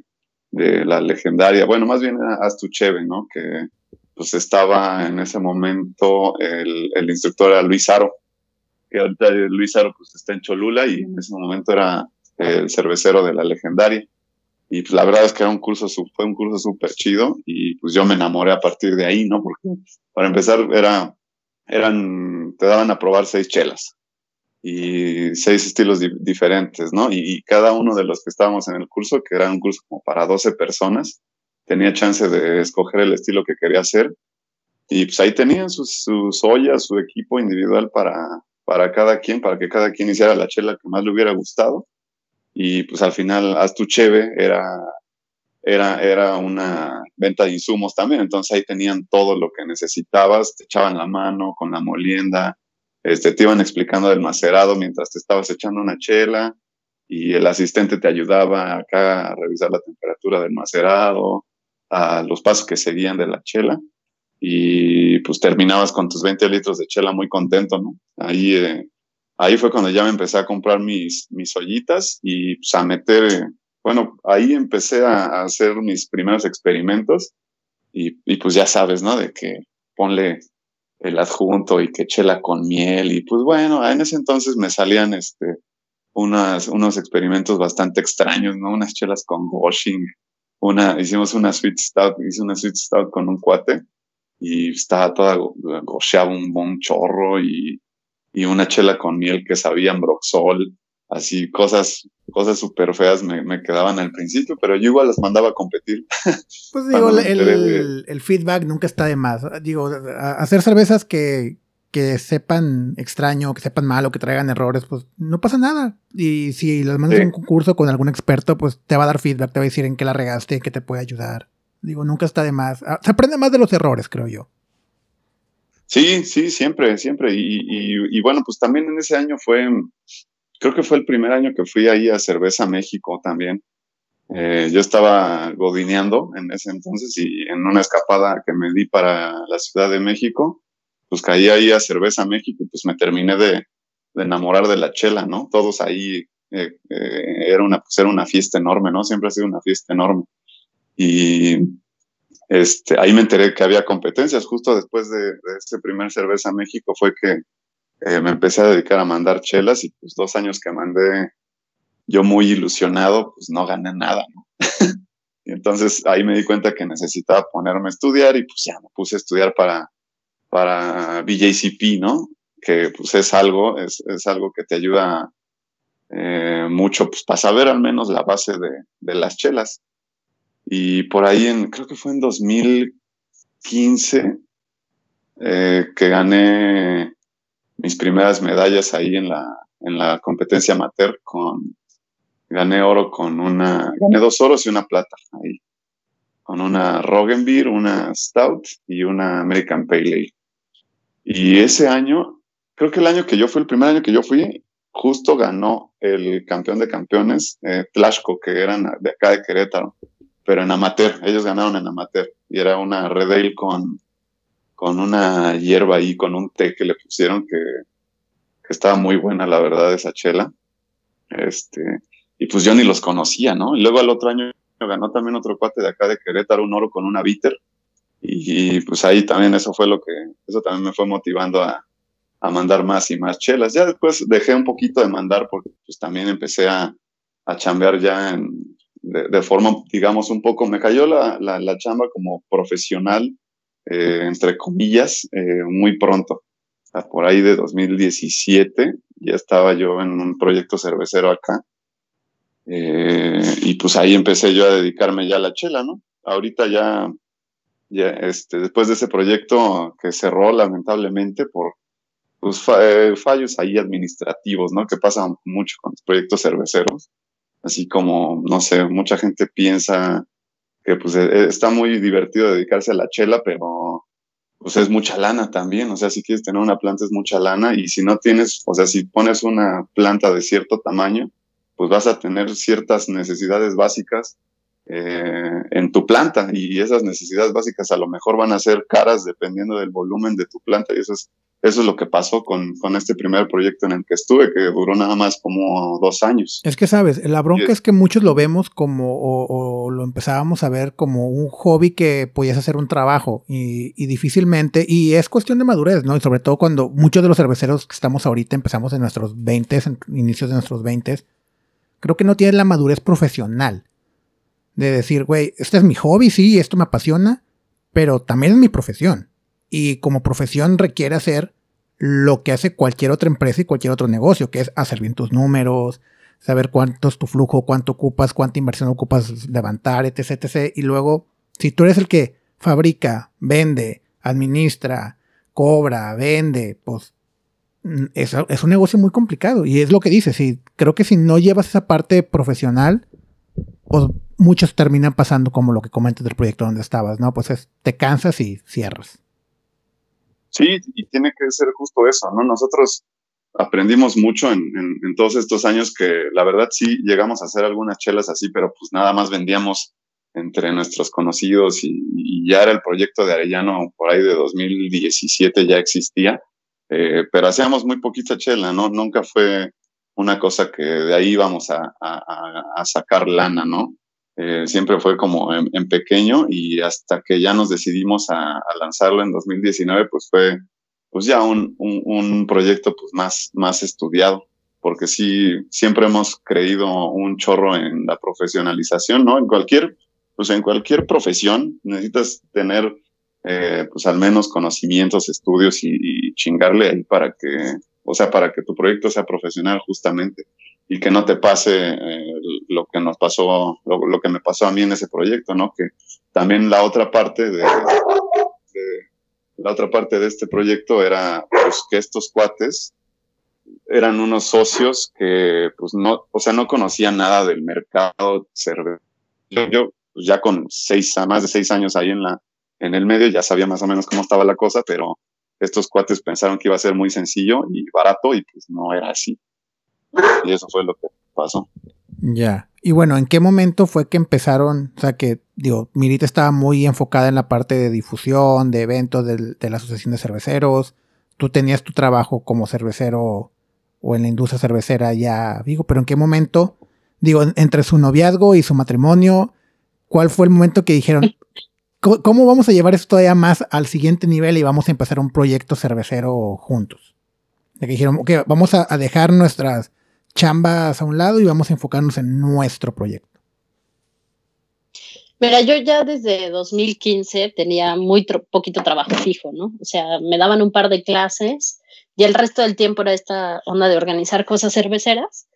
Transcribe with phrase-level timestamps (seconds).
[0.50, 3.26] de la legendaria, bueno, más bien Astucheve, ¿no?
[3.32, 3.66] Que
[4.14, 8.12] pues estaba en ese momento el, el instructor era Luis Aro,
[8.90, 12.04] que ahorita Luis Aro pues está en Cholula y en ese momento era
[12.38, 14.04] el cervecero de la legendaria.
[14.70, 17.76] Y pues la verdad es que era un curso, fue un curso súper chido y
[17.76, 19.42] pues yo me enamoré a partir de ahí, ¿no?
[19.42, 19.80] Porque
[20.12, 21.14] para empezar era,
[21.66, 23.96] eran, te daban a probar seis chelas
[24.62, 27.10] y seis estilos diferentes, ¿no?
[27.10, 30.02] Y, cada uno de los que estábamos en el curso, que era un curso como
[30.02, 31.22] para 12 personas,
[31.64, 34.14] tenía chance de escoger el estilo que quería hacer.
[34.90, 38.12] Y pues ahí tenían sus, sus ollas, su equipo individual para,
[38.64, 41.86] para cada quien, para que cada quien hiciera la chela que más le hubiera gustado
[42.60, 44.64] y pues al final Astucheve era,
[45.62, 50.64] era, era una venta de insumos también, entonces ahí tenían todo lo que necesitabas, te
[50.64, 52.58] echaban la mano con la molienda,
[53.04, 56.52] este, te iban explicando del macerado mientras te estabas echando una chela
[57.06, 61.44] y el asistente te ayudaba acá a revisar la temperatura del macerado,
[61.90, 63.78] a los pasos que seguían de la chela
[64.40, 67.94] y pues terminabas con tus 20 litros de chela muy contento, ¿no?
[68.16, 68.88] Ahí eh,
[69.38, 73.48] ahí fue cuando ya me empecé a comprar mis, mis ollitas y pues, a meter,
[73.82, 77.32] bueno, ahí empecé a, hacer mis primeros experimentos
[77.92, 79.16] y, y, pues ya sabes, ¿no?
[79.16, 79.60] De que
[79.96, 80.40] ponle
[81.00, 85.14] el adjunto y que chela con miel y pues bueno, en ese entonces me salían
[85.14, 85.46] este,
[86.12, 88.70] unas, unos experimentos bastante extraños, ¿no?
[88.70, 90.04] Unas chelas con washing,
[90.60, 93.82] una, hicimos una sweet stout, hice una sweet stout con un cuate
[94.40, 95.36] y estaba toda
[95.84, 97.80] gocheaba un, un chorro y
[98.32, 100.74] y una chela con miel que sabían broxol,
[101.08, 105.48] así cosas cosas súper feas me, me, quedaban al principio, pero yo igual las mandaba
[105.48, 106.06] a competir.
[106.72, 109.42] Pues digo, el, el, feedback nunca está de más.
[109.62, 109.90] Digo,
[110.38, 111.56] hacer cervezas que,
[111.90, 115.96] que sepan extraño, que sepan mal o que traigan errores, pues no pasa nada.
[116.12, 119.18] Y si las mandas a un concurso con algún experto, pues te va a dar
[119.18, 121.48] feedback, te va a decir en qué la regaste, en qué te puede ayudar.
[121.80, 122.82] Digo, nunca está de más.
[122.82, 124.50] Ah, se aprende más de los errores, creo yo.
[125.88, 127.34] Sí, sí, siempre, siempre.
[127.34, 127.60] Y,
[128.14, 129.66] y, bueno, pues también en ese año fue,
[130.60, 133.62] creo que fue el primer año que fui ahí a Cerveza México también.
[134.34, 139.32] Eh, yo estaba godineando en ese entonces y en una escapada que me di para
[139.48, 140.62] la Ciudad de México,
[141.08, 143.64] pues caí ahí a Cerveza México y pues me terminé de,
[144.12, 145.48] de enamorar de la chela, ¿no?
[145.50, 149.04] Todos ahí, eh, eh, era, una, pues era una fiesta enorme, ¿no?
[149.04, 150.24] Siempre ha sido una fiesta enorme.
[150.96, 151.56] Y
[152.48, 154.46] este, ahí me enteré que había competencias.
[154.46, 157.42] Justo después de, este primer Cerveza México fue que
[158.00, 161.32] eh, me empecé a dedicar a mandar chelas y pues dos años que mandé
[162.06, 164.46] yo muy ilusionado, pues no gané nada, ¿no?
[165.44, 168.88] y entonces ahí me di cuenta que necesitaba ponerme a estudiar y pues ya me
[168.94, 169.90] puse a estudiar para,
[170.48, 172.28] para BJCP, ¿no?
[172.62, 175.30] Que pues es algo, es, es algo que te ayuda
[176.10, 179.82] eh, mucho pues para saber al menos la base de, de las chelas.
[180.70, 184.36] Y por ahí, en, creo que fue en 2015,
[185.40, 187.14] eh, que gané
[187.78, 189.46] mis primeras medallas ahí en la,
[189.80, 191.74] en la competencia amateur con,
[192.50, 195.58] gané oro con una, gané dos oros y una plata ahí,
[196.42, 200.34] con una Roggenbeer, una Stout y una American Pale Ale.
[201.24, 202.42] Y ese año,
[202.74, 205.94] creo que el año que yo fui, el primer año que yo fui, justo ganó
[206.00, 209.96] el campeón de campeones, eh, Tlashco, que eran de acá de Querétaro,
[210.48, 214.00] pero en amateur, ellos ganaron en amateur, y era una Red Ale con,
[214.74, 217.58] con una hierba ahí, con un té que le pusieron que,
[218.62, 220.50] que estaba muy buena, la verdad, esa chela.
[221.28, 221.82] Este,
[222.38, 223.76] y pues yo ni los conocía, ¿no?
[223.76, 224.50] Y luego al otro año
[224.80, 227.54] ganó también otro cuate de acá de Querétaro, un oro con una bitter.
[228.22, 230.12] Y, pues ahí también eso fue lo que,
[230.46, 231.84] eso también me fue motivando a,
[232.40, 233.74] a, mandar más y más chelas.
[233.74, 236.96] Ya después dejé un poquito de mandar porque pues también empecé a,
[237.44, 242.06] a chambear ya en, de, forma, digamos, un poco, me cayó la, la, la chamba
[242.12, 243.30] como profesional,
[243.86, 246.42] eh, entre comillas, eh, muy pronto.
[247.10, 251.62] por ahí de 2017 ya estaba yo en un proyecto cervecero acá
[252.70, 256.02] eh, y pues ahí empecé yo a dedicarme ya a la chela, ¿no?
[256.22, 257.10] Ahorita ya,
[257.88, 261.72] ya este, después de ese proyecto que cerró lamentablemente por
[262.40, 264.86] pues, eh, fallos ahí administrativos, ¿no?
[264.86, 267.08] Que pasan mucho con los proyectos cerveceros.
[267.62, 270.26] Así como, no sé, mucha gente piensa
[270.84, 274.04] que pues e, está muy divertido dedicarse a la chela, pero
[274.58, 277.74] pues es mucha lana también, o sea, si quieres tener una planta es mucha lana
[277.74, 281.30] y si no tienes, o sea, si pones una planta de cierto tamaño,
[281.76, 284.36] pues vas a tener ciertas necesidades básicas
[284.86, 289.24] eh, en tu planta y esas necesidades básicas a lo mejor van a ser caras
[289.24, 292.76] dependiendo del volumen de tu planta y eso es, eso es lo que pasó con,
[292.76, 296.60] con este primer proyecto en el que estuve, que duró nada más como dos años.
[296.62, 300.68] Es que sabes, la bronca es, que muchos lo vemos como, o, lo empezábamos a
[300.68, 305.58] ver como un hobby que podías hacer un trabajo y, y, difícilmente, y es cuestión
[305.58, 306.16] de madurez, ¿no?
[306.16, 309.82] Y sobre todo cuando muchos de los cerveceros que estamos ahorita empezamos en nuestros 20,
[309.84, 311.24] en inicios de nuestros 20,
[311.98, 313.84] creo que no tiene la madurez profesional
[314.76, 317.42] de decir, güey, este es mi hobby, sí, esto me apasiona,
[317.92, 319.28] pero también es mi profesión.
[319.70, 321.54] Y como profesión requiere hacer
[321.98, 325.32] lo que hace cualquier otra empresa y cualquier otro negocio, que es hacer bien tus
[325.32, 326.00] números,
[326.38, 330.72] saber cuánto es tu flujo, cuánto ocupas, cuánta inversión ocupas levantar, etc, etc.
[330.74, 331.26] Y luego,
[331.58, 335.18] si tú eres el que fabrica, vende, administra,
[335.52, 337.14] cobra, vende, pues
[337.88, 339.64] Mm, es, es, un negocio muy complicado.
[339.64, 340.40] Y es lo que dices.
[340.40, 343.06] Y creo que si no llevas esa parte profesional,
[343.86, 344.04] pues
[344.36, 347.32] muchos terminan pasando como lo que comentas del proyecto donde estabas, ¿no?
[347.32, 349.20] Pues es, te cansas y cierras.
[350.50, 352.44] Sí, y tiene que ser justo eso, ¿no?
[352.44, 353.04] Nosotros
[353.54, 357.98] aprendimos mucho en, en, todos estos años que la verdad sí llegamos a hacer algunas
[357.98, 359.94] chelas así, pero pues nada más vendíamos
[360.34, 365.66] entre nuestros conocidos y, y ya era el proyecto de Arellano por ahí de 2017
[365.66, 366.40] ya existía
[366.90, 368.88] eh, pero hacíamos muy poquita chela, ¿no?
[368.88, 369.72] Nunca fue
[370.16, 373.94] una cosa que de ahí íbamos a, a, sacar lana, ¿no?
[374.40, 379.32] Eh, siempre fue como en, pequeño y hasta que ya nos decidimos a, lanzarlo en
[379.32, 380.58] 2019, pues fue
[381.10, 384.44] pues ya un, un, un, proyecto pues más, más estudiado,
[384.80, 389.38] porque sí, siempre hemos creído un chorro en la profesionalización, ¿no?
[389.38, 389.96] En cualquier,
[390.36, 392.94] pues en cualquier profesión necesitas tener
[393.42, 398.62] eh, pues al menos conocimientos, estudios y, chingarle ahí para que, o sea, para que
[398.62, 400.46] tu proyecto sea profesional justamente
[400.88, 402.37] y que no te pase eh,
[402.92, 405.72] que nos pasó, lo, que me pasó a mí en ese proyecto, ¿no?
[405.76, 405.88] Que
[406.32, 407.64] también la otra parte de,
[409.56, 412.94] la otra parte de este proyecto era pues que estos cuates
[413.86, 419.02] eran unos socios que pues no, o sea, no conocían nada del mercado cerveza.
[419.50, 422.40] Yo, yo pues ya con seis, más de seis años ahí en la,
[422.78, 425.18] en el medio, ya sabía más o menos cómo estaba la cosa, pero
[425.60, 429.10] estos cuates pensaron que iba a ser muy sencillo y barato y pues no era
[429.10, 429.38] así.
[430.44, 431.68] Y eso fue lo que pasó.
[432.18, 432.68] Ya.
[432.82, 434.92] Y bueno, ¿en qué momento fue que empezaron?
[434.96, 439.26] O sea, que, digo, Mirita estaba muy enfocada en la parte de difusión, de eventos
[439.26, 440.94] de, de la Asociación de Cerveceros.
[441.36, 443.52] Tú tenías tu trabajo como cervecero
[444.00, 446.76] o en la industria cervecera ya, digo, pero ¿en qué momento?
[447.20, 449.52] Digo, entre su noviazgo y su matrimonio,
[450.06, 451.34] ¿cuál fue el momento que dijeron,
[452.00, 455.30] ¿Cómo vamos a llevar esto todavía más al siguiente nivel y vamos a empezar un
[455.30, 457.16] proyecto cervecero juntos?
[457.74, 459.90] De que dijeron, ok, vamos a, dejar nuestras
[460.38, 463.40] chambas a un lado y vamos a enfocarnos en nuestro proyecto.
[465.40, 469.72] Mira, yo ya desde 2015 tenía muy poquito trabajo fijo, ¿no?
[469.80, 471.80] O sea, me daban un par de clases
[472.16, 475.48] y el resto del tiempo era esta onda de organizar cosas cerveceras.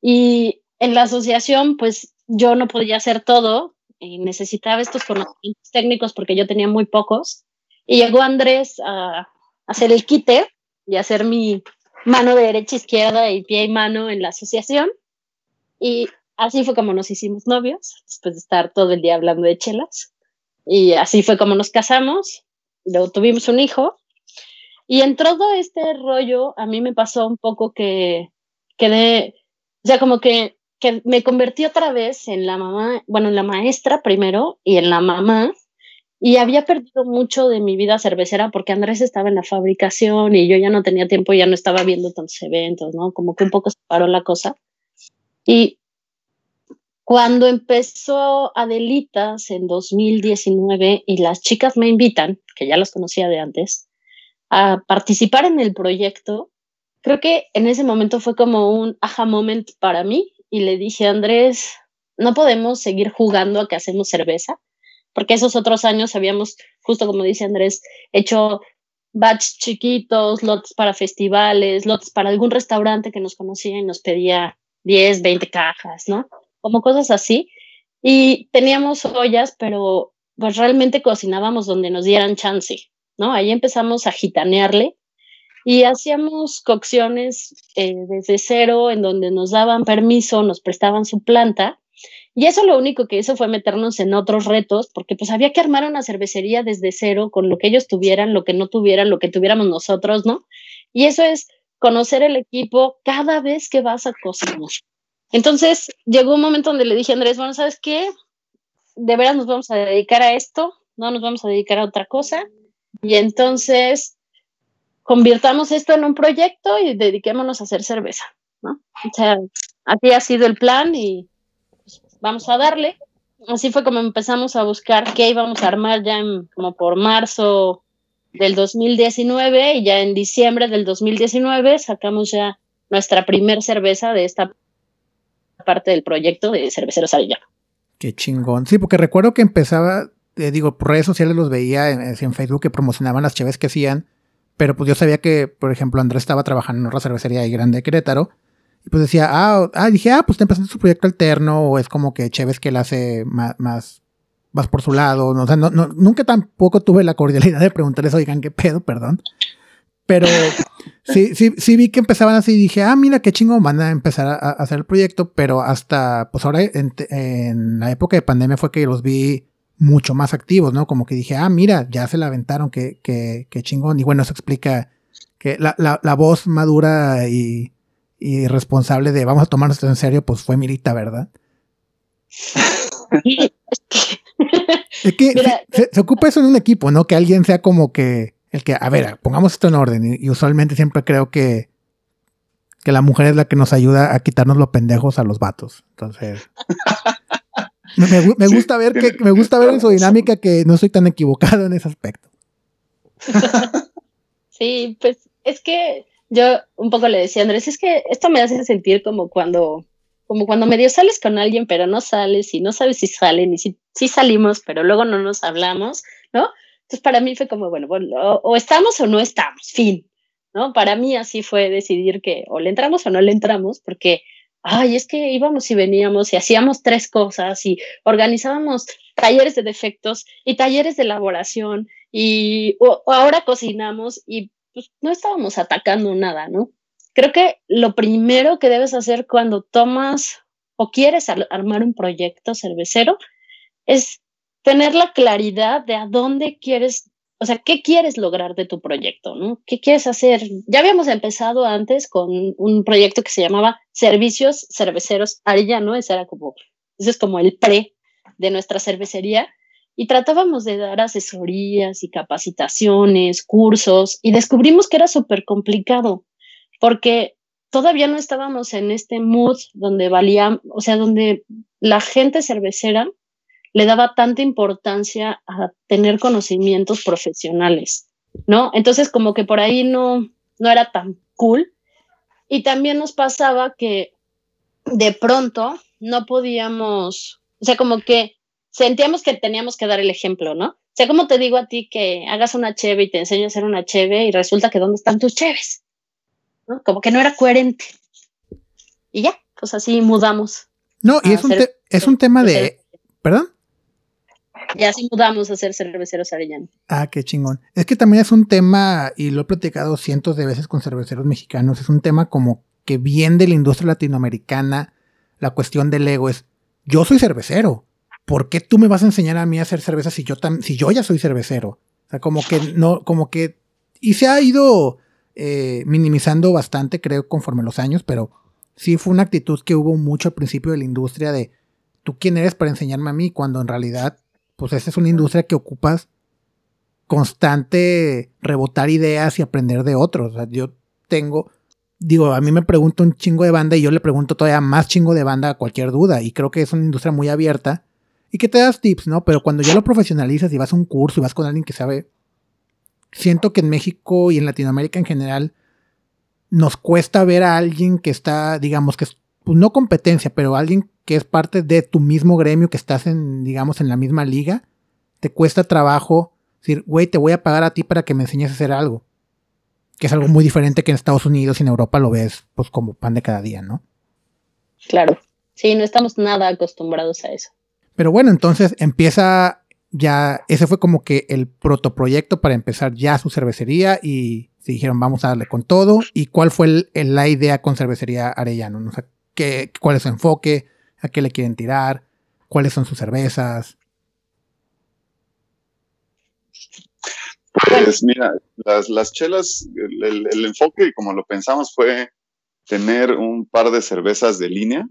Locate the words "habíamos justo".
66.16-67.06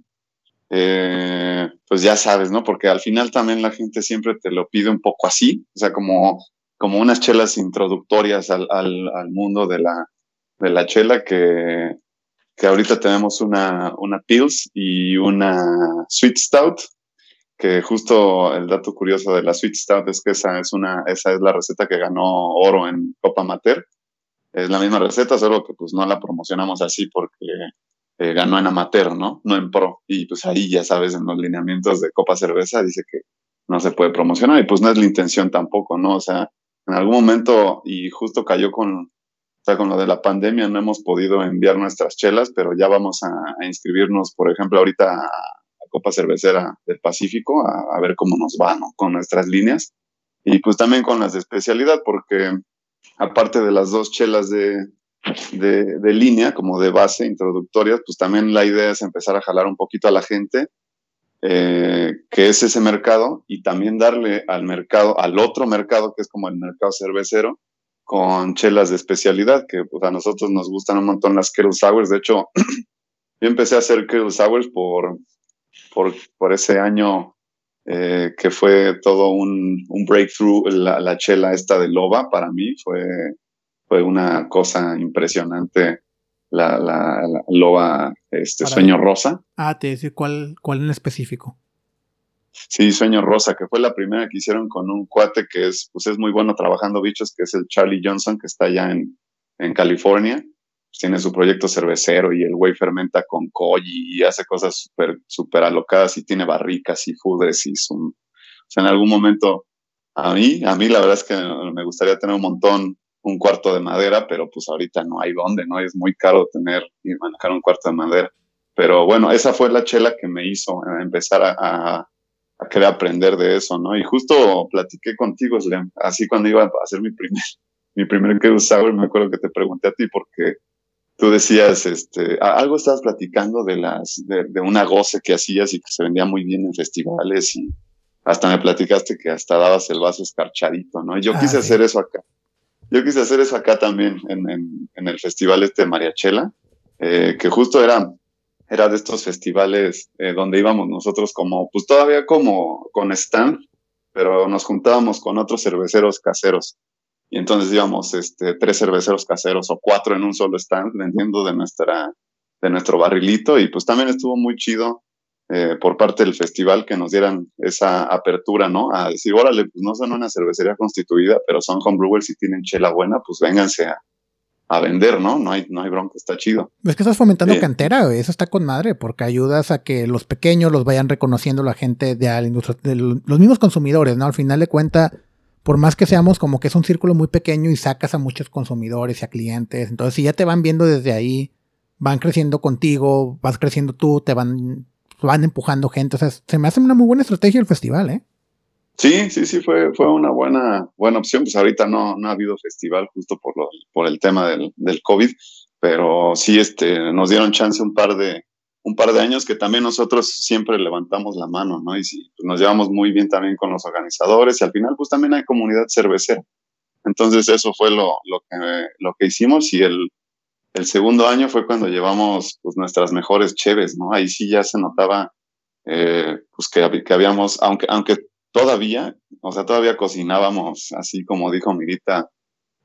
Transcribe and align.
Eh, 0.76 1.70
pues 1.88 2.02
ya 2.02 2.16
sabes, 2.16 2.50
¿no? 2.50 2.64
Porque 2.64 2.88
al 2.88 3.00
final 3.00 3.30
también 3.30 3.62
la 3.62 3.70
gente 3.70 4.02
siempre 4.02 4.34
te 4.42 4.50
lo 4.50 4.68
pide 4.70 4.90
un 4.90 5.00
poco 5.00 5.28
así, 5.28 5.68
o 5.76 5.80
sea, 5.80 5.94
como, 5.94 6.44
como 6.80 6.98
unas 6.98 7.20
chelas 7.20 7.60
introductorias 7.60 8.50
al, 8.50 8.68
al, 8.72 9.30
mundo 9.30 9.68
de 9.68 9.78
la, 9.78 10.08
de 10.58 10.70
la 10.72 10.88
chela 10.88 11.24
que, 11.24 11.96
que 12.56 12.66
ahorita 12.66 13.00
tenemos 13.00 13.40
una, 13.40 13.94
una 14.00 14.20
Pils 14.26 14.72
y 14.74 15.16
una 15.16 15.64
Sweet 16.10 16.38
Stout 16.38 16.82
que 17.56 17.84
justo 17.84 18.56
el 18.56 18.66
dato 18.66 18.96
curioso 18.96 19.36
de 19.36 19.44
la 19.44 19.54
Sweet 19.54 19.76
Stout 19.76 20.10
es 20.10 20.24
que 20.24 20.32
esa 20.32 20.58
es, 20.58 20.74
una, 20.74 21.04
esa 21.06 21.34
es 21.34 21.40
la 21.40 21.54
receta 21.54 21.86
que 21.86 22.00
ganó 22.00 22.48
oro 22.50 22.88
en 22.88 23.16
Copa 23.22 23.44
Amateur. 23.44 23.86
Es 24.52 24.72
la 24.72 24.80
misma 24.80 24.98
receta, 24.98 25.38
solo 25.38 25.64
que 25.64 25.76
pues 25.76 25.94
no 25.94 26.04
la 26.08 26.20
promocionamos 26.20 26.82
así 26.82 27.08
porque 27.14 27.46
eh, 28.20 28.34
ganó 28.34 28.60
en 28.60 28.68
amateur, 28.68 29.16
¿no? 29.16 29.42
No 29.44 29.56
en 29.56 29.72
pro. 29.72 30.02
Y 30.08 30.26
pues 30.28 30.46
ahí 30.46 30.70
ya 30.70 30.84
sabes, 30.84 31.14
en 31.16 31.26
los 31.26 31.38
lineamientos 31.38 32.02
de 32.02 32.12
Copa 32.12 32.36
Cerveza 32.36 32.84
dice 32.84 33.04
que 33.10 33.22
no 33.68 33.80
se 33.80 33.92
puede 33.92 34.12
promocionar 34.12 34.60
y 34.60 34.68
pues 34.68 34.82
no 34.82 34.90
es 34.90 34.98
la 34.98 35.06
intención 35.06 35.50
tampoco, 35.50 35.98
¿no? 35.98 36.18
O 36.18 36.22
sea, 36.22 36.50
en 36.86 36.94
algún 36.94 37.16
momento 37.16 37.82
y 37.86 38.10
justo 38.10 38.44
cayó 38.46 38.72
con, 38.72 38.94
o 38.94 39.64
sea, 39.64 39.78
con 39.78 39.90
lo 39.90 39.98
de 39.98 40.08
la 40.08 40.22
pandemia 40.22 40.68
no 40.68 40.80
hemos 40.80 41.02
podido 41.02 41.42
enviar 41.44 41.78
nuestras 41.78 42.16
chelas, 42.16 42.52
pero 42.56 42.72
ya 42.78 42.88
vamos 42.88 43.24
a, 43.24 43.30
a 43.60 43.66
inscribirnos, 43.66 44.34
por 44.36 44.52
ejemplo, 44.52 44.80
ahorita 44.80 45.14
a, 45.14 45.30
Copa 45.94 46.12
Cervecera 46.12 46.74
del 46.88 47.00
Pacífico 47.00 47.64
a, 47.68 48.02
ver 48.02 48.16
cómo 48.16 48.36
nos 48.36 48.58
va, 48.60 48.76
¿no? 48.76 48.94
Con 48.96 49.14
nuestras 49.14 49.48
líneas. 49.48 49.94
Y 50.44 50.58
pues 50.58 50.76
también 50.76 51.04
con 51.04 51.20
las 51.20 51.34
de 51.34 51.40
especialidad, 51.40 52.02
porque 52.04 52.52
aparte 53.20 53.62
de 53.62 53.72
las 53.72 53.92
dos 53.92 54.12
chelas 54.12 54.50
de, 55.52 56.14
línea, 56.14 56.54
como 56.54 56.80
de 56.80 56.90
base, 56.90 57.26
introductorias, 57.26 58.02
pues 58.06 58.18
también 58.18 58.54
la 58.54 58.66
idea 58.66 58.92
es 58.92 59.02
empezar 59.02 59.36
a 59.36 59.42
jalar 59.42 59.68
un 59.68 59.76
poquito 59.76 60.08
a 60.08 60.12
la 60.12 60.22
gente, 60.22 60.68
eh, 61.42 62.14
que 62.30 62.50
es 62.50 62.64
ese 62.64 62.80
mercado, 62.80 63.44
y 63.48 63.62
también 63.62 63.98
darle 63.98 64.44
al 64.48 64.64
mercado, 64.64 65.20
al 65.20 65.40
otro 65.40 65.66
mercado, 65.66 66.14
que 66.16 66.22
es 66.22 66.28
como 66.28 66.48
el 66.50 66.58
mercado 66.58 66.92
cervecero, 66.92 67.60
con 68.04 68.54
chelas 68.56 68.90
de 68.90 68.98
especialidad, 68.98 69.66
que 69.68 69.86
pues, 69.86 70.04
a 70.04 70.12
nosotros 70.12 70.52
nos 70.52 70.70
gustan 70.70 70.98
un 70.98 71.06
montón 71.06 71.36
las 71.36 71.52
Kettle 71.52 71.72
Sours. 71.72 72.10
De 72.10 72.18
hecho, 72.18 72.50
yo 73.42 73.48
empecé 73.48 73.76
a 73.76 73.80
hacer 73.80 74.08
Kettle 74.08 74.32
Sours 74.32 74.68
por, 74.68 75.18
por, 75.94 76.14
por 76.38 76.54
ese 76.54 76.80
año 76.80 77.34
eh, 77.86 78.32
que 78.38 78.50
fue 78.50 79.00
todo 79.02 79.32
un, 79.32 79.86
un 79.90 80.06
breakthrough, 80.06 80.68
la, 80.68 81.18
chela 81.18 81.52
esta 81.52 81.78
de 81.78 81.90
Loba 81.90 82.30
para 82.30 82.50
mí 82.50 82.76
fue, 82.82 83.04
fue 83.94 84.02
una 84.02 84.50
cosa 84.50 84.98
impresionante. 85.00 86.00
La, 86.50 86.80
la, 86.80 87.22
la 87.28 87.44
Loba 87.48 88.12
este, 88.32 88.66
Sueño 88.66 88.98
Rosa. 88.98 89.44
Ah, 89.56 89.78
te 89.78 89.90
decía, 89.90 90.12
¿cuál, 90.16 90.56
¿cuál 90.64 90.82
en 90.82 90.90
específico? 90.90 91.60
Sí, 92.52 92.92
Sueño 92.92 93.22
Rosa, 93.22 93.54
que 93.54 93.68
fue 93.68 93.80
la 93.80 93.94
primera 93.94 94.28
que 94.30 94.38
hicieron 94.38 94.68
con 94.68 94.90
un 94.90 95.06
cuate 95.06 95.46
que 95.48 95.68
es, 95.68 95.92
pues 95.94 96.08
es 96.08 96.18
muy 96.18 96.32
bueno 96.32 96.56
trabajando 96.56 97.04
bichos, 97.04 97.36
que 97.38 97.44
es 97.44 97.54
el 97.54 97.68
Charlie 97.68 98.02
Johnson, 98.04 98.40
que 98.40 98.48
está 98.48 98.66
allá 98.66 98.90
en, 98.90 99.16
en 99.60 99.74
California 99.76 100.44
tiene 101.00 101.18
su 101.18 101.32
proyecto 101.32 101.68
cervecero 101.68 102.34
y 102.34 102.44
el 102.44 102.56
güey 102.56 102.76
fermenta 102.76 103.24
con 103.28 103.50
koji 103.52 104.16
y 104.16 104.22
hace 104.22 104.46
cosas 104.46 104.76
súper 104.76 105.18
super 105.26 105.64
alocadas 105.64 106.20
y 106.20 106.24
tiene 106.24 106.46
barricas 106.46 107.08
y 107.08 107.16
fudres 107.16 107.66
y 107.66 107.76
su, 107.76 107.96
o 107.96 108.66
sea, 108.68 108.84
en 108.84 108.90
algún 108.90 109.10
momento 109.10 109.66
a 110.16 110.34
mí, 110.36 110.62
a 110.64 110.76
mí 110.76 110.88
la 110.90 111.00
verdad 111.00 111.16
es 111.16 111.24
que 111.24 111.36
me 111.74 111.84
gustaría 111.84 112.20
tener 112.20 112.36
un 112.36 112.42
montón, 112.42 112.98
un 113.24 113.38
cuarto 113.38 113.74
de 113.74 113.80
madera, 113.80 114.28
pero 114.28 114.50
pues 114.50 114.68
ahorita 114.70 115.04
no 115.04 115.22
hay 115.22 115.34
dónde, 115.34 115.66
¿no? 115.66 115.80
Es 115.80 115.96
muy 115.96 116.14
caro 116.14 116.48
tener 116.52 116.84
y 117.04 117.16
manejar 117.16 117.52
un 117.52 117.62
cuarto 117.62 117.90
de 117.90 117.96
madera. 117.96 118.32
Pero 118.76 119.06
bueno, 119.06 119.32
esa 119.32 119.54
fue 119.54 119.70
la 119.70 119.84
chela 119.84 120.16
que 120.20 120.28
me 120.28 120.48
hizo 120.48 120.82
empezar 121.00 121.42
a, 121.42 121.56
a, 121.58 122.08
a 122.60 122.70
querer 122.70 122.88
aprender 122.88 123.38
de 123.38 123.58
eso, 123.58 123.80
¿no? 123.80 123.96
Y 123.98 124.04
justo 124.04 124.68
platiqué 124.70 125.16
contigo, 125.16 125.60
Slim, 125.60 125.92
así 125.96 126.28
cuando 126.28 126.50
iba 126.50 126.64
a 126.64 126.72
hacer 126.84 127.02
mi 127.02 127.12
primer, 127.12 127.44
mi 127.96 128.06
primer 128.06 128.40
que 128.40 128.60
Sour, 128.60 128.94
me 128.94 129.06
acuerdo 129.06 129.32
que 129.32 129.38
te 129.38 129.50
pregunté 129.50 129.88
a 129.88 129.94
ti 129.94 130.08
porque 130.12 130.58
tú 131.18 131.30
decías, 131.30 131.86
este, 131.86 132.38
algo 132.42 132.76
estabas 132.76 133.02
platicando 133.02 133.64
de 133.64 133.78
las, 133.78 134.22
de, 134.26 134.46
de, 134.50 134.62
una 134.62 134.84
goce 134.84 135.22
que 135.24 135.34
hacías 135.34 135.74
y 135.74 135.80
que 135.80 135.92
se 135.92 136.04
vendía 136.04 136.26
muy 136.26 136.44
bien 136.44 136.66
en 136.66 136.74
festivales 136.74 137.56
y 137.56 137.70
hasta 138.26 138.50
me 138.50 138.62
platicaste 138.62 139.18
que 139.18 139.30
hasta 139.30 139.58
dabas 139.58 139.90
el 139.90 140.00
vaso 140.00 140.24
escarchadito, 140.24 141.04
¿no? 141.04 141.18
Y 141.18 141.22
yo 141.22 141.34
ah, 141.36 141.40
quise 141.40 141.58
hacer 141.58 141.82
eso 141.82 142.00
acá. 142.00 142.24
Yo 142.90 143.04
quise 143.04 143.22
hacer 143.22 143.40
eso 143.40 143.56
acá 143.56 143.80
también 143.80 144.22
en, 144.30 145.08
el 145.08 145.20
festival 145.20 145.64
este 145.64 145.84
de 145.84 145.88
Mariachela, 145.88 146.52
eh, 147.00 147.38
que 147.40 147.50
justo 147.50 147.84
era, 147.84 148.12
era 148.70 148.88
de 148.88 148.96
estos 148.96 149.24
festivales 149.24 150.10
eh, 150.18 150.34
donde 150.34 150.60
íbamos 150.60 150.88
nosotros 150.88 151.34
como, 151.34 151.70
pues 151.72 151.86
todavía 151.86 152.26
como 152.26 152.90
con 152.92 153.12
stand, 153.12 153.60
pero 154.12 154.48
nos 154.48 154.64
juntábamos 154.64 155.20
con 155.20 155.38
otros 155.38 155.64
cerveceros 155.64 156.20
caseros. 156.20 156.78
Y 157.30 157.40
entonces 157.40 157.74
íbamos 157.74 158.14
este, 158.14 158.56
tres 158.56 158.78
cerveceros 158.78 159.26
caseros 159.26 159.70
o 159.72 159.80
cuatro 159.82 160.16
en 160.16 160.24
un 160.24 160.34
solo 160.34 160.58
stand 160.58 160.92
vendiendo 160.94 161.44
de, 161.44 161.54
nuestra, 161.54 162.14
de 162.62 162.70
nuestro 162.70 163.00
barrilito 163.00 163.60
y 163.60 163.70
pues 163.70 163.86
también 163.86 164.10
estuvo 164.10 164.38
muy 164.38 164.56
chido 164.56 165.03
eh, 165.50 165.76
por 165.80 165.98
parte 165.98 166.24
del 166.24 166.34
festival 166.34 166.86
que 166.86 166.98
nos 166.98 167.12
dieran 167.12 167.48
esa 167.58 168.04
apertura, 168.04 168.70
¿no? 168.70 168.94
A 168.94 169.10
decir, 169.10 169.34
órale, 169.34 169.64
pues 169.66 169.82
no 169.84 169.94
son 169.94 170.12
una 170.14 170.30
cervecería 170.30 170.76
constituida, 170.76 171.38
pero 171.46 171.62
son 171.62 171.80
homebrewers 171.84 172.30
y 172.30 172.36
tienen 172.36 172.64
chela 172.64 172.92
buena, 172.92 173.18
pues 173.26 173.40
vénganse 173.42 173.86
a, 173.86 173.98
a 174.70 174.80
vender, 174.80 175.20
¿no? 175.20 175.38
No 175.38 175.52
hay, 175.52 175.66
no 175.70 175.82
hay 175.82 175.90
bronca, 175.90 176.14
está 176.16 176.38
chido. 176.38 176.72
Es 176.84 176.96
que 176.96 177.04
estás 177.04 177.18
fomentando 177.18 177.60
cantera, 177.60 178.12
eso 178.14 178.32
está 178.32 178.48
con 178.48 178.66
madre, 178.66 178.96
porque 178.96 179.26
ayudas 179.26 179.70
a 179.70 179.84
que 179.84 180.08
los 180.08 180.24
pequeños 180.24 180.72
los 180.72 180.86
vayan 180.86 181.10
reconociendo 181.10 181.62
la 181.62 181.74
gente 181.74 182.16
de 182.16 182.28
la 182.28 182.42
industria, 182.42 182.78
de 182.82 182.96
los 182.96 183.40
mismos 183.40 183.60
consumidores, 183.60 184.18
¿no? 184.18 184.26
Al 184.26 184.34
final 184.34 184.60
de 184.60 184.68
cuentas 184.68 185.12
por 185.64 185.78
más 185.78 185.96
que 185.96 186.06
seamos 186.06 186.40
como 186.40 186.60
que 186.60 186.68
es 186.68 186.76
un 186.76 186.84
círculo 186.84 187.16
muy 187.16 187.28
pequeño 187.28 187.72
y 187.72 187.78
sacas 187.78 188.14
a 188.14 188.18
muchos 188.18 188.50
consumidores 188.50 189.22
y 189.22 189.26
a 189.26 189.30
clientes, 189.30 189.90
entonces 189.90 190.14
si 190.14 190.24
ya 190.24 190.34
te 190.34 190.46
van 190.46 190.62
viendo 190.62 190.86
desde 190.86 191.14
ahí, 191.14 191.52
van 191.98 192.20
creciendo 192.20 192.60
contigo, 192.60 193.40
vas 193.42 193.58
creciendo 193.58 193.94
tú, 193.94 194.20
te 194.20 194.34
van, 194.34 194.86
van 195.28 195.44
empujando 195.44 195.90
gente, 195.90 196.16
o 196.16 196.20
sea, 196.20 196.30
se 196.30 196.58
me 196.58 196.68
hace 196.68 196.80
una 196.80 196.94
muy 196.94 197.08
buena 197.08 197.22
estrategia 197.22 197.60
el 197.60 197.66
festival, 197.66 198.10
¿eh? 198.10 198.22
Sí, 198.98 199.30
sí, 199.30 199.46
sí, 199.46 199.62
fue, 199.62 199.94
fue 199.94 200.12
una 200.12 200.30
buena, 200.30 200.88
buena 200.98 201.20
opción. 201.20 201.44
Pues 201.44 201.56
ahorita 201.56 201.88
no, 201.88 202.16
no 202.18 202.28
ha 202.30 202.32
habido 202.32 202.56
festival 202.58 203.08
justo 203.14 203.40
por, 203.42 203.58
lo, 203.58 203.68
por 203.92 204.08
el 204.08 204.20
tema 204.20 204.48
del, 204.50 204.72
del 204.76 205.02
COVID, 205.02 205.32
pero 205.80 206.36
sí 206.36 206.60
este, 206.60 207.12
nos 207.12 207.30
dieron 207.30 207.52
chance 207.52 207.82
un 207.82 207.94
par 207.94 208.16
de, 208.16 208.44
un 208.84 208.96
par 208.96 209.12
de 209.14 209.22
años 209.22 209.46
que 209.46 209.56
también 209.56 209.84
nosotros 209.84 210.28
siempre 210.28 210.78
levantamos 210.78 211.36
la 211.36 211.48
mano, 211.48 211.82
¿no? 211.84 211.98
Y 211.98 212.04
si, 212.04 212.30
pues, 212.38 212.46
nos 212.46 212.60
llevamos 212.60 212.90
muy 212.90 213.12
bien 213.12 213.30
también 213.30 213.56
con 213.56 213.72
los 213.72 213.86
organizadores 213.86 214.62
y 214.62 214.64
al 214.64 214.72
final 214.72 214.94
pues 214.96 215.10
también 215.10 215.34
hay 215.34 215.44
comunidad 215.44 215.86
cervecera. 215.88 216.44
Entonces 217.06 217.50
eso 217.50 217.74
fue 217.74 217.90
lo, 217.90 218.20
lo, 218.26 218.40
que, 218.42 218.58
lo 219.00 219.16
que 219.18 219.26
hicimos 219.28 219.74
y 219.74 219.82
el, 219.82 220.10
el 220.74 220.86
segundo 220.86 221.28
año 221.28 221.50
fue 221.50 221.66
cuando 221.66 221.88
llevamos 221.88 222.60
pues, 222.62 222.76
nuestras 222.78 223.12
mejores 223.12 223.54
cheves, 223.54 223.98
¿no? 223.98 224.12
Ahí 224.12 224.28
sí 224.28 224.50
ya 224.50 224.64
se 224.64 224.80
notaba 224.80 225.32
eh, 225.86 226.40
pues 226.56 226.68
que, 226.70 227.04
que, 227.04 227.14
habíamos, 227.14 227.62
aunque, 227.62 227.86
aunque 227.90 228.18
todavía, 228.52 229.16
o 229.42 229.52
sea, 229.52 229.66
todavía 229.66 229.98
cocinábamos 229.98 230.90
así 230.98 231.26
como 231.26 231.52
dijo 231.52 231.74
Mirita, 231.74 232.30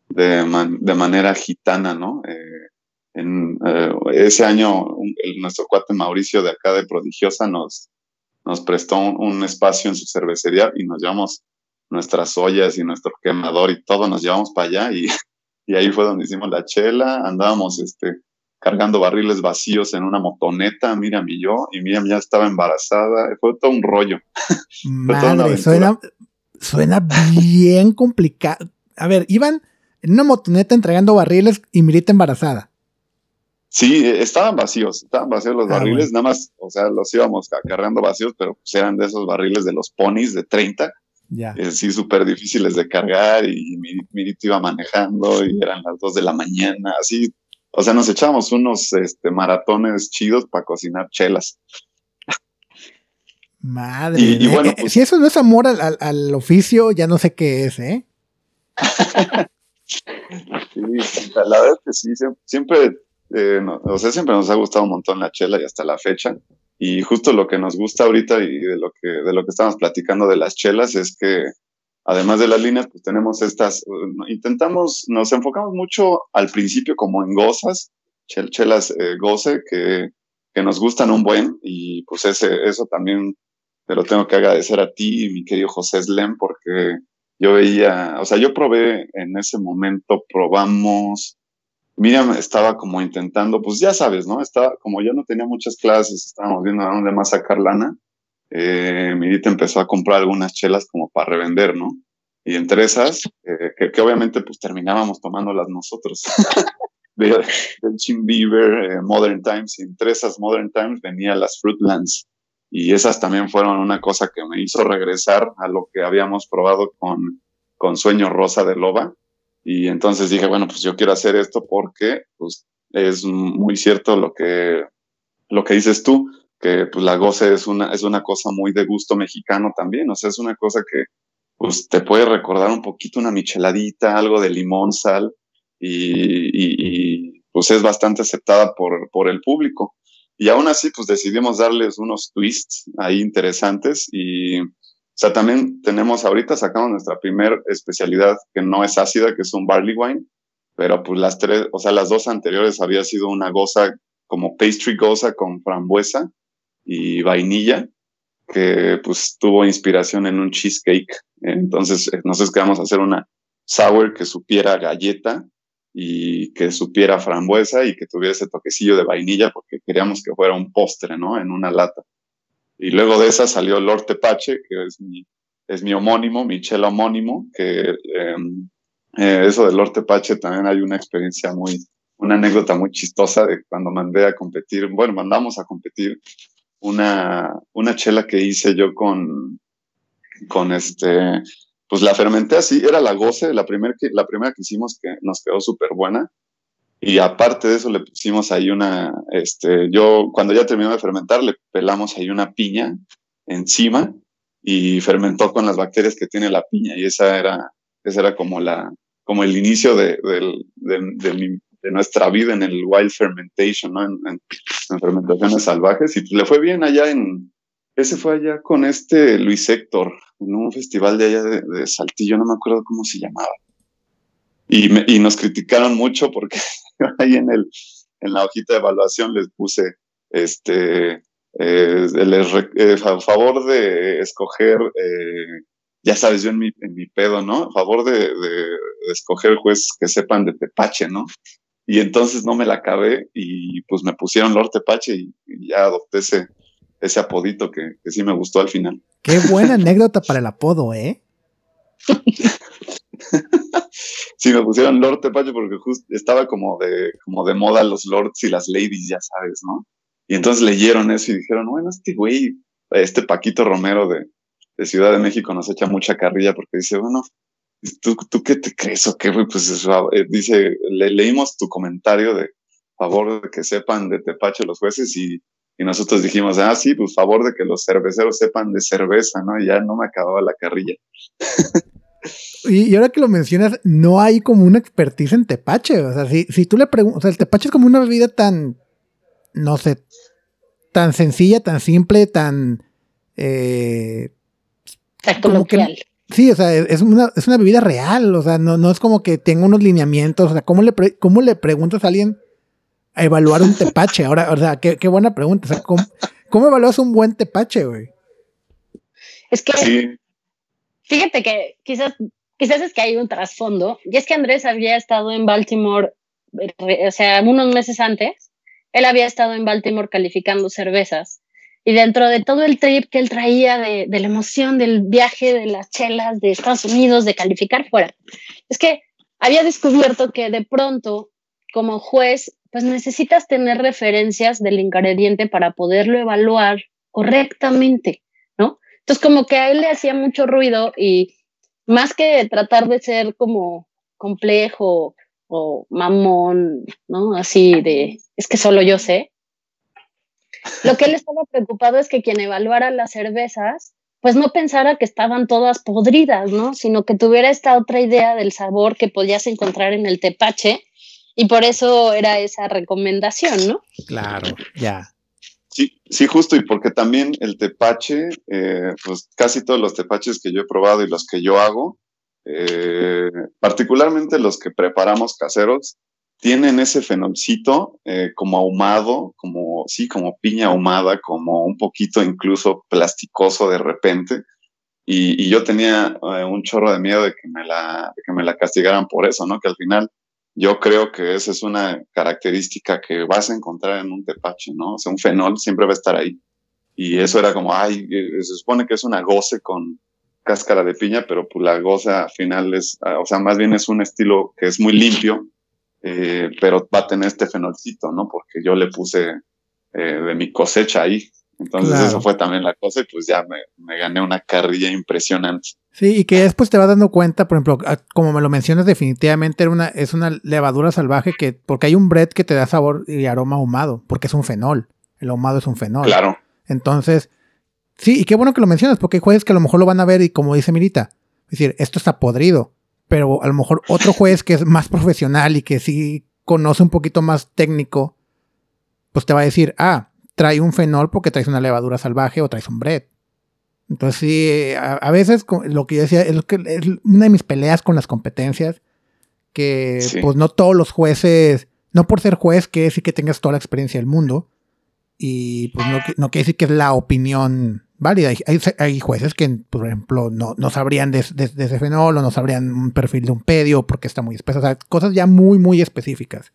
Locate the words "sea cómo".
300.52-300.82, 305.72-306.04